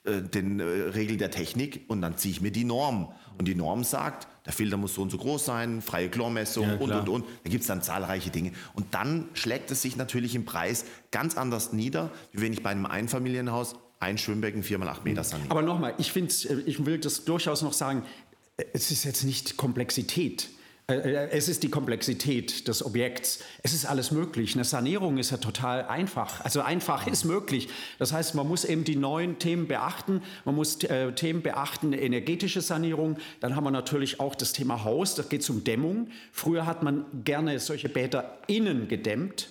äh, 0.05 0.23
den 0.23 0.61
äh, 0.61 0.65
Regeln 0.65 1.19
der 1.19 1.31
Technik 1.31 1.85
und 1.89 2.01
dann 2.01 2.17
ziehe 2.17 2.33
ich 2.33 2.41
mir 2.41 2.53
die 2.53 2.65
Norm. 2.65 3.13
Und 3.37 3.47
die 3.47 3.55
Norm 3.55 3.85
sagt, 3.85 4.29
der 4.49 4.55
Filter 4.55 4.79
muss 4.79 4.95
so 4.95 5.03
und 5.03 5.11
so 5.11 5.19
groß 5.19 5.45
sein, 5.45 5.83
freie 5.83 6.09
Chlormessung 6.09 6.67
ja, 6.67 6.77
und, 6.77 6.91
und, 6.91 7.09
und. 7.11 7.25
Da 7.45 7.51
gibt 7.51 7.61
es 7.61 7.69
dann 7.69 7.83
zahlreiche 7.83 8.31
Dinge. 8.31 8.53
Und 8.73 8.95
dann 8.95 9.29
schlägt 9.35 9.71
es 9.71 9.83
sich 9.83 9.97
natürlich 9.97 10.35
im 10.35 10.47
Preis 10.47 10.87
ganz 11.11 11.37
anders 11.37 11.75
nieder, 11.75 12.11
wie 12.33 12.41
wenn 12.41 12.55
ich 12.55 12.63
bei 12.63 12.71
einem 12.71 12.87
Einfamilienhaus 12.87 13.77
ein 14.01 14.17
Schwimmbecken 14.17 14.63
4 14.63 14.79
mal 14.79 14.89
8 14.89 15.05
Meter 15.05 15.23
saniere. 15.23 15.51
Aber 15.51 15.61
nochmal, 15.61 15.95
ich, 15.99 16.17
äh, 16.17 16.55
ich 16.65 16.87
will 16.87 16.99
das 16.99 17.27
durchaus 17.27 17.61
noch 17.61 17.75
sagen, 17.75 18.05
es 18.73 18.91
ist 18.91 19.05
jetzt 19.05 19.25
nicht 19.25 19.59
Komplexität. 19.59 20.49
Äh, 20.91 20.95
äh, 20.95 21.29
es 21.33 21.49
ist 21.49 21.63
die 21.63 21.69
Komplexität 21.69 22.67
des 22.67 22.85
Objekts. 22.85 23.41
Es 23.63 23.75
ist 23.75 23.85
alles 23.85 24.11
möglich. 24.11 24.55
Eine 24.55 24.65
Sanierung 24.65 25.19
ist 25.19 25.31
ja 25.31 25.37
total 25.37 25.85
einfach. 25.85 26.43
Also 26.45 26.63
einfach 26.63 27.07
ist 27.07 27.25
möglich. 27.25 27.69
Das 27.99 28.15
heißt, 28.15 28.35
man 28.35 28.49
muss 28.49 28.65
eben 28.65 28.85
die 28.85 28.97
neuen 28.97 29.39
Themen 29.39 29.69
beachten. 29.69 30.23
Man 30.47 30.55
muss 30.55 30.83
äh, 30.85 31.13
Themen 31.13 31.43
beachten, 31.43 31.93
energetische 31.93 32.63
Sanierung. 32.63 33.19
Dann 33.41 33.55
haben 33.55 33.65
wir 33.65 33.71
natürlich 33.71 34.19
auch 34.19 34.35
das 34.35 34.55
Thema 34.55 34.85
Haus. 34.85 35.15
Das 35.15 35.29
geht 35.29 35.49
um 35.51 35.63
Dämmung. 35.63 36.09
Früher 36.33 36.65
hat 36.65 36.83
man 36.83 37.05
gerne 37.23 37.59
solche 37.59 37.91
Bäder 37.91 38.39
innen 38.47 38.89
gedämmt. 38.89 39.51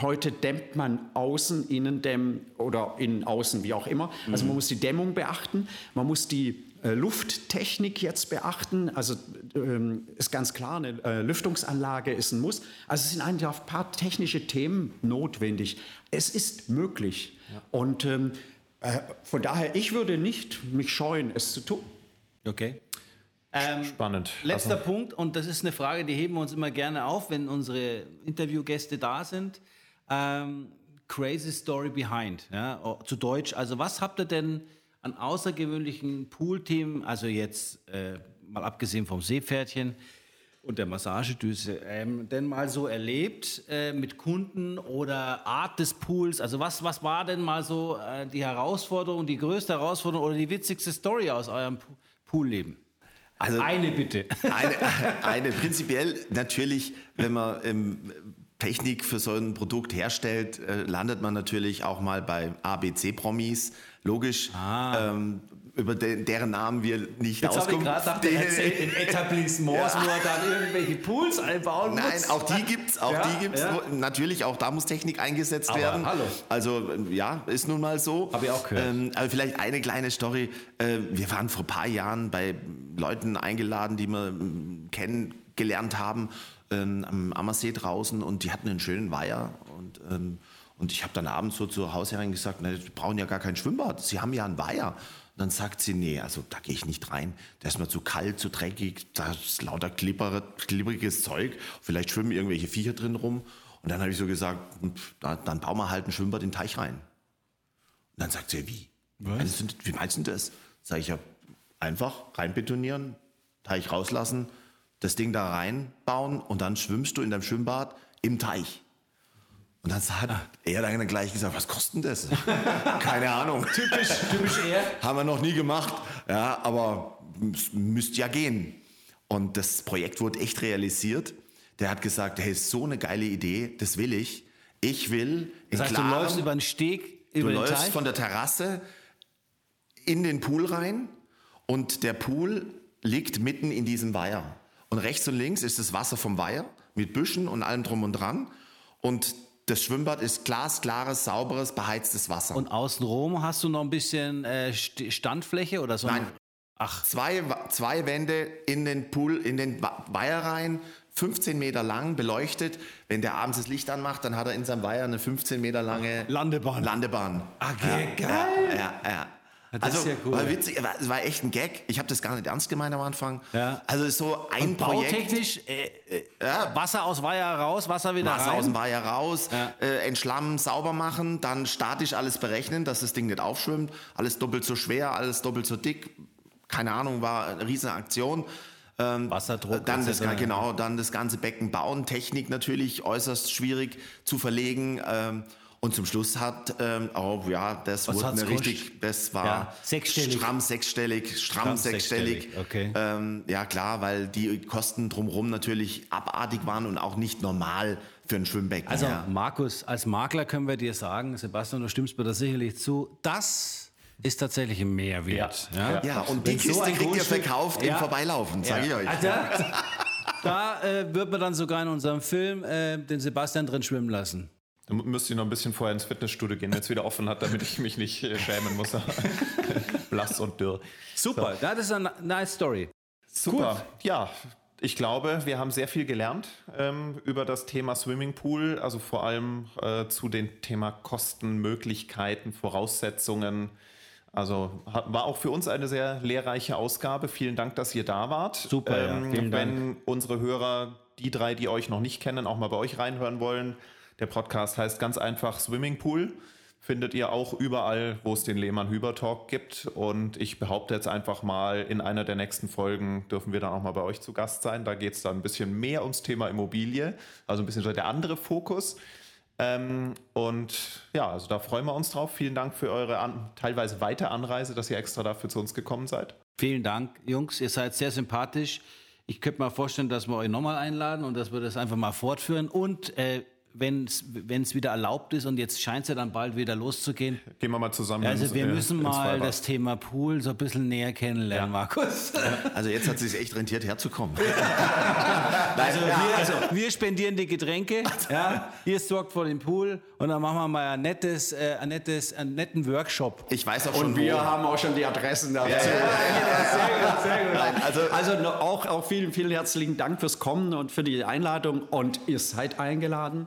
Heute 0.00 0.30
dämmt 0.30 0.76
man 0.76 1.00
außen, 1.14 1.68
innen 1.70 2.02
dämmen 2.02 2.46
oder 2.56 2.94
innen, 2.98 3.24
außen, 3.24 3.64
wie 3.64 3.74
auch 3.74 3.88
immer. 3.88 4.12
Also 4.30 4.44
man 4.44 4.54
muss 4.54 4.68
die 4.68 4.78
Dämmung 4.78 5.12
beachten. 5.12 5.66
Man 5.94 6.06
muss 6.06 6.28
die 6.28 6.71
Lufttechnik 6.82 8.02
jetzt 8.02 8.30
beachten. 8.30 8.90
Also 8.90 9.14
ähm, 9.54 10.08
ist 10.16 10.30
ganz 10.32 10.52
klar, 10.52 10.76
eine 10.78 11.02
äh, 11.04 11.22
Lüftungsanlage 11.22 12.12
ist 12.12 12.32
ein 12.32 12.40
Muss. 12.40 12.62
Also 12.88 13.02
es 13.04 13.10
sind 13.12 13.22
ein 13.22 13.38
paar 13.66 13.92
technische 13.92 14.46
Themen 14.46 14.92
notwendig. 15.02 15.78
Es 16.10 16.30
ist 16.30 16.68
möglich. 16.68 17.38
Ja. 17.52 17.62
Und 17.70 18.04
ähm, 18.04 18.32
Äh, 18.84 18.98
von 19.22 19.40
daher, 19.42 19.76
ich 19.76 19.92
würde 19.92 20.18
nicht 20.18 20.64
mich 20.72 20.92
scheuen, 20.92 21.30
es 21.36 21.52
zu 21.52 21.60
tun. 21.60 21.84
Okay. 22.44 22.80
Ähm, 23.52 23.84
Spannend. 23.84 24.32
Letzter 24.42 24.72
Also- 24.72 24.84
Punkt, 24.84 25.14
und 25.14 25.36
das 25.36 25.46
ist 25.46 25.62
eine 25.62 25.70
Frage, 25.70 26.04
die 26.04 26.14
heben 26.14 26.34
wir 26.34 26.40
uns 26.40 26.52
immer 26.52 26.72
gerne 26.72 27.04
auf, 27.04 27.30
wenn 27.30 27.48
unsere 27.48 28.06
Interviewgäste 28.26 28.98
da 28.98 29.22
sind. 29.24 29.60
Ähm, 30.10 30.72
crazy 31.06 31.52
Story 31.52 31.90
Behind. 31.90 32.48
Ja? 32.50 32.98
Zu 33.04 33.14
Deutsch, 33.14 33.54
also 33.54 33.78
was 33.78 34.00
habt 34.00 34.18
ihr 34.18 34.24
denn 34.24 34.62
an 35.02 35.16
außergewöhnlichen 35.16 36.30
Poolthemen, 36.30 37.04
also 37.04 37.26
jetzt 37.26 37.86
äh, 37.88 38.18
mal 38.48 38.62
abgesehen 38.62 39.04
vom 39.04 39.20
Seepferdchen 39.20 39.96
und 40.62 40.78
der 40.78 40.86
Massagedüse, 40.86 41.80
ähm, 41.84 42.28
denn 42.28 42.46
mal 42.46 42.68
so 42.68 42.86
erlebt 42.86 43.64
äh, 43.68 43.92
mit 43.92 44.16
Kunden 44.16 44.78
oder 44.78 45.44
Art 45.44 45.80
des 45.80 45.92
Pools? 45.94 46.40
Also 46.40 46.60
was, 46.60 46.84
was 46.84 47.02
war 47.02 47.24
denn 47.24 47.40
mal 47.40 47.64
so 47.64 47.98
äh, 47.98 48.26
die 48.28 48.44
Herausforderung, 48.44 49.26
die 49.26 49.36
größte 49.36 49.72
Herausforderung 49.72 50.28
oder 50.28 50.36
die 50.36 50.48
witzigste 50.48 50.92
Story 50.92 51.30
aus 51.30 51.48
eurem 51.48 51.78
Poolleben? 52.24 52.76
Also 53.40 53.60
Eine 53.60 53.90
bitte. 53.90 54.26
eine, 54.44 55.24
eine 55.24 55.50
prinzipiell 55.50 56.14
natürlich, 56.30 56.94
wenn 57.16 57.32
man 57.32 57.56
ähm, 57.64 58.12
Technik 58.60 59.04
für 59.04 59.18
so 59.18 59.32
ein 59.32 59.54
Produkt 59.54 59.92
herstellt, 59.92 60.60
äh, 60.60 60.84
landet 60.84 61.20
man 61.20 61.34
natürlich 61.34 61.82
auch 61.82 62.00
mal 62.00 62.22
bei 62.22 62.52
ABC-Promis, 62.62 63.72
logisch. 64.04 64.50
Ähm, 64.98 65.40
über 65.74 65.94
de 65.94 66.22
deren 66.22 66.50
Namen 66.50 66.82
wir 66.82 67.08
nicht 67.18 67.42
Ah. 67.44 67.48
Jetzt 67.48 67.60
habe 67.60 67.72
ich 67.72 67.78
gerade 67.80 68.00
gedacht, 68.00 68.24
der 68.24 68.32
erzählt 68.44 68.78
in 68.78 68.94
Etablissements, 68.94 69.94
wo 69.94 70.06
er 70.06 70.18
dann 70.22 70.52
irgendwelche 70.52 70.96
Pools 70.96 71.38
einbauen 71.38 71.94
Nein, 71.94 72.12
muss. 72.12 72.28
auch 72.28 72.42
die 72.42 72.62
gibt's, 72.62 72.98
auch 72.98 73.10
Ja, 73.12 73.22
die 73.26 73.38
gibt's. 73.40 73.60
ja. 73.62 73.80
Natürlich, 73.90 74.44
auch 74.44 74.58
da 74.58 74.70
muss 74.70 74.84
Technik 74.84 75.18
eingesetzt 75.18 75.70
Aber 75.70 75.78
werden. 75.78 76.04
hallo. 76.04 76.24
Also 76.50 76.90
ähm, 76.92 77.10
ja, 77.10 77.42
ist 77.46 77.68
nun 77.68 77.80
mal 77.80 77.98
so. 77.98 78.30
Hab 78.34 78.42
ich 78.42 78.50
auch 78.50 78.68
gehört. 78.68 78.86
Ähm, 78.86 79.12
aber 79.14 79.30
vielleicht 79.30 79.58
eine 79.58 79.80
kleine 79.80 80.10
Story. 80.10 80.50
Äh, 80.76 80.98
wir 81.10 81.30
waren 81.30 81.48
vor 81.48 81.62
ein 81.62 81.66
paar 81.68 81.86
Jahren 81.86 82.30
bei 82.30 82.54
Leuten 82.98 83.38
eingeladen, 83.38 83.96
die 83.96 84.08
wir 84.08 84.28
ähm, 84.28 84.88
kennengelernt 84.90 85.98
haben 85.98 86.28
ähm, 86.70 87.06
am 87.08 87.32
Ammersee 87.32 87.72
draußen 87.72 88.22
und 88.22 88.44
die 88.44 88.52
hatten 88.52 88.68
einen 88.68 88.80
schönen 88.80 89.10
Weiher 89.10 89.54
und 89.78 90.00
ähm, 90.10 90.38
und 90.82 90.90
ich 90.90 91.04
habe 91.04 91.14
dann 91.14 91.28
abends 91.28 91.56
so 91.58 91.68
zur 91.68 91.92
Hausherrin 91.92 92.32
gesagt, 92.32 92.58
na, 92.60 92.72
wir 92.72 92.90
brauchen 92.90 93.16
ja 93.16 93.24
gar 93.24 93.38
kein 93.38 93.54
Schwimmbad, 93.54 94.02
Sie 94.02 94.18
haben 94.18 94.32
ja 94.32 94.44
einen 94.44 94.58
Weiher. 94.58 94.88
Und 94.88 95.40
dann 95.40 95.50
sagt 95.50 95.80
sie, 95.80 95.94
nee, 95.94 96.18
also 96.18 96.44
da 96.50 96.58
gehe 96.58 96.74
ich 96.74 96.86
nicht 96.86 97.12
rein. 97.12 97.34
Der 97.62 97.68
ist 97.68 97.78
mir 97.78 97.86
zu 97.86 98.00
kalt, 98.00 98.40
zu 98.40 98.48
dreckig, 98.48 99.06
da 99.14 99.30
ist 99.30 99.62
lauter 99.62 99.90
klipperiges 99.90 101.22
Zeug. 101.22 101.56
Vielleicht 101.80 102.10
schwimmen 102.10 102.32
irgendwelche 102.32 102.66
Viecher 102.66 102.94
drin 102.94 103.14
rum. 103.14 103.42
Und 103.82 103.92
dann 103.92 104.00
habe 104.00 104.10
ich 104.10 104.16
so 104.16 104.26
gesagt, 104.26 104.74
pf, 104.84 105.14
da, 105.20 105.36
dann 105.36 105.60
bauen 105.60 105.76
wir 105.78 105.88
halt 105.88 106.08
ein 106.08 106.10
Schwimmbad 106.10 106.42
in 106.42 106.48
den 106.48 106.52
Teich 106.52 106.76
rein. 106.78 106.94
Und 106.94 107.00
dann 108.16 108.32
sagt 108.32 108.50
sie, 108.50 108.66
wie? 108.66 108.88
Du, 109.20 109.66
wie 109.84 109.92
meinst 109.92 110.16
du 110.16 110.22
das? 110.22 110.50
Sag 110.82 110.98
ich, 110.98 111.06
ja, 111.06 111.18
einfach 111.78 112.24
reinbetonieren, 112.34 113.14
Teich 113.62 113.92
rauslassen, 113.92 114.48
das 114.98 115.14
Ding 115.14 115.32
da 115.32 115.48
reinbauen 115.48 116.40
und 116.40 116.60
dann 116.60 116.74
schwimmst 116.74 117.18
du 117.18 117.22
in 117.22 117.30
deinem 117.30 117.42
Schwimmbad 117.42 117.94
im 118.20 118.40
Teich. 118.40 118.82
Und 119.82 119.90
dann 119.90 120.00
hat 120.00 120.30
er 120.64 120.82
dann 120.82 121.06
gleich 121.08 121.32
gesagt, 121.32 121.56
was 121.56 121.66
kostet 121.66 122.04
das? 122.04 122.28
Keine 123.00 123.30
Ahnung. 123.30 123.66
typisch, 123.74 124.08
typisch 124.30 124.58
er. 124.68 124.84
Haben 125.02 125.18
wir 125.18 125.24
noch 125.24 125.40
nie 125.42 125.52
gemacht, 125.52 125.92
ja, 126.28 126.60
aber 126.62 127.18
es 127.52 127.72
müsste 127.72 128.16
ja 128.18 128.28
gehen. 128.28 128.74
Und 129.26 129.56
das 129.56 129.82
Projekt 129.82 130.20
wurde 130.20 130.38
echt 130.38 130.62
realisiert. 130.62 131.34
Der 131.80 131.90
hat 131.90 132.00
gesagt, 132.00 132.38
hey, 132.38 132.54
so 132.54 132.84
eine 132.84 132.96
geile 132.96 133.24
Idee, 133.24 133.74
das 133.78 133.96
will 133.96 134.12
ich. 134.12 134.44
Ich 134.80 135.10
will 135.10 135.52
Das 135.70 135.80
heißt, 135.80 135.90
du 135.92 135.94
klarem- 135.96 136.10
läufst 136.10 136.38
über 136.38 136.54
den 136.54 136.60
Steg, 136.60 137.32
Du 137.32 137.40
über 137.40 137.50
den 137.50 137.54
läufst 137.56 137.74
Teich. 137.74 137.90
von 137.92 138.04
der 138.04 138.14
Terrasse 138.14 138.80
in 140.04 140.22
den 140.22 140.40
Pool 140.40 140.66
rein 140.66 141.08
und 141.66 142.02
der 142.04 142.12
Pool 142.12 142.66
liegt 143.02 143.40
mitten 143.40 143.72
in 143.72 143.84
diesem 143.84 144.14
Weiher. 144.14 144.44
Und 144.90 144.98
rechts 144.98 145.26
und 145.26 145.34
links 145.36 145.62
ist 145.62 145.78
das 145.78 145.92
Wasser 145.92 146.16
vom 146.16 146.38
Weiher 146.38 146.66
mit 146.94 147.12
Büschen 147.14 147.48
und 147.48 147.62
allem 147.64 147.82
drum 147.82 148.02
und 148.02 148.12
dran. 148.12 148.48
Und 149.00 149.34
das 149.66 149.82
Schwimmbad 149.82 150.20
ist 150.22 150.44
glasklares, 150.44 151.24
sauberes, 151.24 151.72
beheiztes 151.74 152.28
Wasser. 152.28 152.56
Und 152.56 152.70
außenrum 152.70 153.42
hast 153.42 153.62
du 153.64 153.68
noch 153.68 153.80
ein 153.80 153.90
bisschen 153.90 154.44
äh, 154.44 154.70
St- 154.74 155.10
Standfläche 155.10 155.80
oder 155.80 155.98
so? 155.98 156.08
Nein. 156.08 156.26
Ach, 156.78 157.04
zwei, 157.04 157.42
zwei 157.68 158.06
Wände 158.06 158.42
in 158.66 158.84
den 158.84 159.10
Pool, 159.12 159.36
in 159.36 159.56
den 159.56 159.80
Weiher 160.08 160.40
rein, 160.40 160.80
15 161.14 161.56
Meter 161.58 161.82
lang, 161.84 162.16
beleuchtet. 162.16 162.78
Wenn 163.06 163.22
der 163.22 163.34
abends 163.34 163.58
das 163.58 163.68
Licht 163.68 163.88
anmacht, 163.88 164.24
dann 164.24 164.34
hat 164.34 164.48
er 164.48 164.54
in 164.54 164.64
seinem 164.64 164.82
Weiher 164.82 165.04
eine 165.04 165.20
15 165.20 165.60
Meter 165.60 165.82
lange 165.82 166.24
Landebahn. 166.26 166.82
Landebahn. 166.82 167.42
Ah, 167.60 167.70
ja, 167.82 167.96
geil. 168.16 168.18
Ja, 168.70 168.76
ja, 168.76 168.92
ja. 169.04 169.26
Das 169.72 169.82
also, 169.82 169.98
ist 169.98 170.06
ja 170.06 170.14
cool. 170.26 170.32
war 170.32 170.48
witzig, 170.48 170.82
war- 170.82 171.08
war 171.08 171.22
echt 171.24 171.42
ein 171.44 171.50
Gag. 171.50 171.84
Ich 171.86 171.98
habe 171.98 172.06
das 172.08 172.20
gar 172.22 172.34
nicht 172.34 172.46
ernst 172.46 172.68
gemeint 172.68 172.94
am 172.94 173.00
Anfang. 173.00 173.40
Ja. 173.52 173.80
Also 173.86 174.04
ist 174.04 174.18
so 174.18 174.48
ein 174.50 174.76
Projekt. 174.76 175.12
bautechnisch, 175.12 175.60
äh, 175.66 175.86
äh, 176.10 176.24
Wasser 176.74 177.04
aus 177.04 177.22
Weiher 177.22 177.54
raus, 177.58 177.88
Wasser 177.88 178.14
wieder 178.14 178.30
Wasser 178.32 178.50
rein. 178.50 178.58
aus 178.58 178.64
dem 178.66 178.74
Weiher 178.74 179.04
raus, 179.04 179.48
Ja. 179.50 179.72
äh, 179.80 180.06
entschlammen, 180.06 180.58
sauber 180.58 180.92
machen, 180.92 181.40
dann 181.40 181.66
statisch 181.66 182.12
alles 182.12 182.38
berechnen, 182.38 182.84
dass 182.84 183.00
das 183.00 183.12
Ding 183.14 183.26
nicht 183.26 183.40
aufschwimmt. 183.40 183.90
Alles 184.14 184.38
doppelt 184.38 184.64
so 184.64 184.76
schwer, 184.76 185.12
alles 185.16 185.42
doppelt 185.42 185.66
so 185.66 185.76
dick. 185.76 186.10
Keine 186.68 186.92
Ahnung, 186.92 187.22
war 187.22 187.46
eine 187.48 187.66
riesige 187.66 187.92
Aktion. 187.92 188.44
Wasserdruck. 188.98 189.84
Dann 189.84 190.06
das, 190.06 190.20
etc. 190.20 190.36
genau, 190.38 190.72
dann 190.72 190.96
das 190.96 191.10
ganze 191.10 191.36
Becken 191.36 191.72
bauen. 191.72 192.06
Technik 192.06 192.50
natürlich 192.50 193.04
äußerst 193.04 193.52
schwierig 193.52 193.98
zu 194.24 194.38
verlegen. 194.38 195.00
Ähm, 195.04 195.42
und 195.84 195.96
zum 195.96 196.06
Schluss 196.06 196.38
hat, 196.38 196.76
ähm, 196.78 197.10
oh 197.16 197.42
ja, 197.48 197.82
das 197.84 198.06
Was 198.06 198.14
wurde 198.14 198.28
eine 198.28 198.42
gekostet? 198.42 198.66
richtig, 198.68 199.00
das 199.00 199.34
war 199.34 199.44
Ja, 199.44 199.74
sechsstellig. 199.82 200.34
stramm 200.34 200.60
sechsstellig, 200.60 201.40
stramm, 201.40 201.62
Stramm 201.62 201.76
sechsstellig. 201.76 202.42
sechsstellig, 202.44 202.58
okay. 202.66 202.92
Ähm, 202.94 203.42
ja 203.48 203.64
klar, 203.66 204.00
weil 204.00 204.28
die 204.28 204.60
Kosten 204.60 205.08
drumherum 205.08 205.50
natürlich 205.50 206.06
abartig 206.10 206.60
waren 206.66 206.86
und 206.86 206.98
auch 206.98 207.16
nicht 207.16 207.42
normal 207.42 207.98
für 208.28 208.36
ein 208.36 208.46
Schwimmbecken. 208.46 208.88
Also 208.88 209.06
ja. 209.06 209.26
Markus, 209.28 209.82
als 209.82 210.06
Makler 210.06 210.44
können 210.44 210.68
wir 210.68 210.76
dir 210.76 210.94
sagen, 210.94 211.36
Sebastian, 211.36 211.82
du 211.82 211.88
stimmst 211.88 212.16
mir 212.16 212.22
da 212.22 212.32
sicherlich 212.32 212.78
zu, 212.78 213.18
das 213.22 213.90
ist 214.22 214.36
tatsächlich 214.36 214.80
ein 214.80 214.94
Mehrwert. 214.94 215.68
Ja. 215.74 216.00
ja, 216.04 216.20
und 216.20 216.46
die 216.46 216.52
Wenn 216.52 216.58
so 216.60 216.68
Kiste 216.68 216.84
ein 216.84 216.94
kriegt 216.94 217.16
ihr 217.16 217.24
verkauft 217.24 217.82
Ja. 217.82 217.94
im 217.94 217.98
Vorbeilaufen, 217.98 218.62
sage 218.62 218.86
ich 218.86 218.94
euch. 218.94 219.08
Also, 219.08 219.26
da 220.44 220.80
äh, 220.82 221.12
wird 221.12 221.28
man 221.32 221.40
dann 221.40 221.54
sogar 221.54 221.82
in 221.82 221.88
unserem 221.88 222.20
Film 222.20 222.62
äh, 222.62 222.98
den 222.98 223.18
Sebastian 223.18 223.66
drin 223.66 223.82
schwimmen 223.82 224.08
lassen. 224.08 224.48
Da 224.86 224.94
müsste 224.94 225.32
ich 225.32 225.36
noch 225.36 225.44
ein 225.44 225.50
bisschen 225.50 225.72
vorher 225.72 225.92
ins 225.92 226.04
Fitnessstudio 226.04 226.56
gehen, 226.56 226.72
wenn 226.72 226.80
es 226.80 226.90
wieder 226.90 227.04
offen 227.04 227.28
hat, 227.28 227.42
damit 227.42 227.62
ich 227.62 227.78
mich 227.78 227.98
nicht 227.98 228.24
äh, 228.24 228.38
schämen 228.38 228.76
muss. 228.76 228.96
Blass 230.10 230.40
und 230.40 230.60
dürr. 230.60 230.80
Super, 231.14 231.56
das 231.60 231.78
ist 231.78 231.92
eine 231.92 232.12
nice 232.20 232.54
Story. 232.54 232.88
Super. 233.26 233.86
Ja, 234.02 234.28
ich 234.80 234.96
glaube, 234.96 235.42
wir 235.44 235.58
haben 235.58 235.70
sehr 235.70 235.86
viel 235.86 236.04
gelernt 236.04 236.48
ähm, 236.76 237.20
über 237.24 237.44
das 237.44 237.66
Thema 237.66 237.94
Swimmingpool, 237.94 238.80
also 238.80 238.98
vor 238.98 239.24
allem 239.24 239.66
äh, 239.80 240.08
zu 240.08 240.28
dem 240.28 240.60
Thema 240.60 240.90
Kosten, 240.90 241.58
Möglichkeiten, 241.58 242.52
Voraussetzungen. 242.52 243.70
Also 244.32 244.82
war 244.84 245.24
auch 245.24 245.36
für 245.36 245.50
uns 245.50 245.68
eine 245.68 245.86
sehr 245.86 246.20
lehrreiche 246.22 246.76
Ausgabe. 246.76 247.28
Vielen 247.28 247.54
Dank, 247.54 247.76
dass 247.76 247.94
ihr 247.94 248.04
da 248.04 248.28
wart. 248.28 248.56
Super, 248.56 248.98
ja. 248.98 249.30
Vielen 249.30 249.52
wenn 249.52 249.96
unsere 250.04 250.40
Hörer, 250.40 250.98
die 251.20 251.30
drei, 251.30 251.54
die 251.54 251.68
euch 251.68 251.88
noch 251.88 252.00
nicht 252.00 252.20
kennen, 252.20 252.48
auch 252.48 252.58
mal 252.58 252.68
bei 252.68 252.76
euch 252.76 252.98
reinhören 252.98 253.38
wollen, 253.38 253.76
der 254.22 254.28
Podcast 254.28 254.78
heißt 254.78 255.00
ganz 255.00 255.18
einfach 255.18 255.58
Swimmingpool. 255.58 256.32
Findet 256.78 257.12
ihr 257.12 257.32
auch 257.32 257.54
überall, 257.54 258.20
wo 258.22 258.34
es 258.34 258.44
den 258.44 258.56
Lehmann 258.56 258.88
Hüber 258.88 259.16
Talk 259.16 259.48
gibt. 259.48 259.86
Und 259.86 260.40
ich 260.40 260.60
behaupte 260.60 260.94
jetzt 260.94 261.08
einfach 261.08 261.42
mal, 261.42 261.80
in 261.82 262.00
einer 262.00 262.24
der 262.24 262.36
nächsten 262.36 262.68
Folgen 262.68 263.26
dürfen 263.30 263.52
wir 263.52 263.58
dann 263.58 263.72
auch 263.72 263.82
mal 263.82 263.90
bei 263.90 264.02
euch 264.02 264.20
zu 264.20 264.32
Gast 264.32 264.62
sein. 264.62 264.84
Da 264.84 264.94
geht 264.94 265.14
es 265.14 265.22
dann 265.22 265.38
ein 265.38 265.42
bisschen 265.42 265.78
mehr 265.78 266.02
ums 266.02 266.22
Thema 266.22 266.46
Immobilie, 266.48 267.14
also 267.48 267.64
ein 267.64 267.66
bisschen 267.66 267.82
der 267.82 268.04
andere 268.04 268.36
Fokus. 268.36 268.96
Ähm, 269.58 270.14
und 270.34 271.02
ja, 271.12 271.28
also 271.28 271.48
da 271.48 271.58
freuen 271.58 271.84
wir 271.84 271.94
uns 271.94 272.10
drauf. 272.10 272.32
Vielen 272.32 272.54
Dank 272.54 272.74
für 272.74 272.92
eure 272.92 273.18
an, 273.18 273.50
teilweise 273.56 274.00
weite 274.00 274.30
Anreise, 274.30 274.72
dass 274.72 274.88
ihr 274.88 274.98
extra 274.98 275.24
dafür 275.24 275.50
zu 275.50 275.58
uns 275.58 275.74
gekommen 275.74 276.06
seid. 276.06 276.36
Vielen 276.58 276.84
Dank, 276.84 277.10
Jungs. 277.26 277.60
Ihr 277.60 277.70
seid 277.70 277.94
sehr 277.94 278.12
sympathisch. 278.12 278.82
Ich 279.26 279.40
könnte 279.40 279.62
mir 279.62 279.70
vorstellen, 279.70 280.08
dass 280.08 280.28
wir 280.28 280.36
euch 280.36 280.48
nochmal 280.48 280.76
einladen 280.76 281.24
und 281.24 281.34
dass 281.34 281.52
wir 281.52 281.60
das 281.60 281.76
einfach 281.76 281.96
mal 281.96 282.12
fortführen. 282.12 282.68
Und 282.68 283.16
äh, 283.18 283.44
wenn 283.74 284.04
es 284.04 284.74
wieder 284.74 284.90
erlaubt 284.90 285.32
ist 285.34 285.46
und 285.46 285.58
jetzt 285.58 285.80
scheint 285.80 286.02
es 286.02 286.08
ja 286.08 286.14
dann 286.14 286.30
bald 286.32 286.56
wieder 286.56 286.76
loszugehen. 286.76 287.40
Gehen 287.58 287.70
wir 287.70 287.78
mal 287.78 287.92
zusammen. 287.92 288.26
Also 288.26 288.44
ins- 288.44 288.54
wir 288.54 288.64
äh, 288.64 288.68
müssen 288.68 288.98
ins 288.98 289.04
mal 289.08 289.30
Freibad. 289.30 289.48
das 289.48 289.62
Thema 289.62 289.96
Pool 289.96 290.40
so 290.42 290.50
ein 290.50 290.56
bisschen 290.56 290.88
näher 290.88 291.12
kennenlernen, 291.12 291.70
Markus. 291.72 292.32
Also 292.74 292.90
jetzt 292.90 293.08
hat 293.08 293.16
es 293.16 293.22
sich 293.30 293.40
echt 293.40 293.54
rentiert, 293.56 293.84
herzukommen. 293.84 294.36
Also, 295.74 296.00
wir, 296.00 296.36
also 296.38 296.52
wir 296.70 296.90
spendieren 296.90 297.34
die 297.34 297.46
Getränke, 297.46 298.02
ja, 298.30 298.68
ihr 298.84 299.00
sorgt 299.00 299.32
vor 299.32 299.46
dem 299.46 299.58
Pool 299.58 300.00
und 300.18 300.28
dann 300.28 300.40
machen 300.40 300.56
wir 300.56 300.68
mal 300.68 300.88
ein 300.94 301.02
nettes, 301.02 301.52
äh, 301.52 301.76
ein 301.80 301.88
nettes, 301.88 302.32
einen 302.34 302.54
netten 302.54 302.86
Workshop. 302.86 303.46
Ich 303.50 303.66
weiß 303.66 303.88
auch 303.88 303.94
schon, 303.94 304.06
Und 304.08 304.16
wir 304.16 304.34
wo. 304.34 304.40
haben 304.40 304.64
auch 304.64 304.76
schon 304.78 304.94
die 304.94 305.04
Adressen 305.04 305.54
dazu. 305.54 305.70
sehr 305.70 305.78
gut, 305.80 307.22
sehr 307.22 307.44
gut. 307.44 307.54
Nein, 307.54 307.82
also, 307.82 308.00
Also 308.10 308.48
auch, 308.48 308.86
auch 308.86 309.04
vielen, 309.06 309.32
vielen 309.32 309.50
herzlichen 309.50 309.96
Dank 309.96 310.20
fürs 310.20 310.38
Kommen 310.38 310.72
und 310.74 310.92
für 310.92 311.02
die 311.02 311.24
Einladung. 311.24 311.82
Und 311.90 312.20
ihr 312.26 312.38
seid 312.38 312.78
eingeladen. 312.78 313.46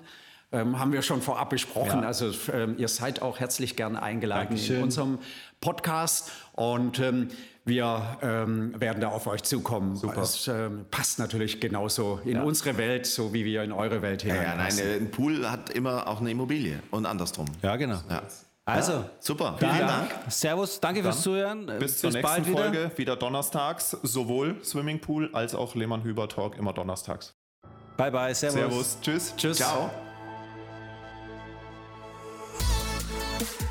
Ähm, 0.56 0.80
haben 0.80 0.92
wir 0.94 1.02
schon 1.02 1.22
vorab 1.22 1.50
besprochen. 1.50 2.02
Ja. 2.02 2.08
Also 2.08 2.32
ähm, 2.52 2.76
ihr 2.78 2.88
seid 2.88 3.22
auch 3.22 3.40
herzlich 3.40 3.76
gern 3.76 3.96
eingeladen 3.96 4.50
Dankeschön. 4.50 4.78
in 4.78 4.84
unserem 4.84 5.20
Podcast 5.62 6.32
und 6.54 7.00
ähm, 7.00 7.30
wir 7.66 8.18
ähm, 8.22 8.80
werden 8.80 9.02
da 9.02 9.10
auf 9.10 9.26
euch 9.28 9.44
zukommen. 9.44 9.96
Super. 9.96 10.22
Es 10.22 10.48
ähm, 10.48 10.86
passt 10.92 11.18
natürlich 11.18 11.60
genauso 11.60 12.20
in 12.24 12.40
unsere 12.40 12.78
Welt, 12.78 13.08
so 13.08 13.34
wie 13.34 13.44
wir 13.44 13.64
in 13.64 13.72
eure 13.72 14.02
Welt 14.04 14.24
Ja, 14.24 14.36
ja, 14.36 14.42
nein, 14.56 14.72
hineinpassen. 14.72 15.08
ein 15.08 15.12
Pool 15.12 15.50
hat 15.50 15.72
immer 15.72 16.08
auch 16.08 16.22
eine 16.22 16.30
Immobilie 16.32 16.80
und 16.92 17.06
andersrum. 17.06 17.48
Ja, 17.64 17.76
genau. 17.76 18.00
Ja. 18.10 18.22
Also, 18.68 19.06
Super, 19.20 19.56
dann, 19.60 19.76
vielen 19.76 19.88
Dank. 19.88 20.10
Servus, 20.28 20.80
danke 20.80 21.04
fürs 21.04 21.22
Zuhören. 21.22 21.68
Bis 21.80 22.00
zur 22.00 22.10
nächsten 22.10 22.24
bald 22.24 22.48
wieder. 22.48 22.64
Folge, 22.64 22.92
wieder 22.96 23.16
donnerstags, 23.16 23.92
sowohl 24.02 24.64
Swimmingpool 24.64 25.30
als 25.34 25.54
auch 25.54 25.76
Lehmann-Hüber-Talk 25.76 26.58
immer 26.58 26.74
donnerstags. 26.74 27.36
Bye, 27.96 28.12
bye. 28.12 28.34
Servus. 28.34 28.60
Servus, 28.60 28.98
tschüss. 29.02 29.34
Tschüss. 29.38 29.58
Ciao. 29.58 30.05
Bye. 33.40 33.65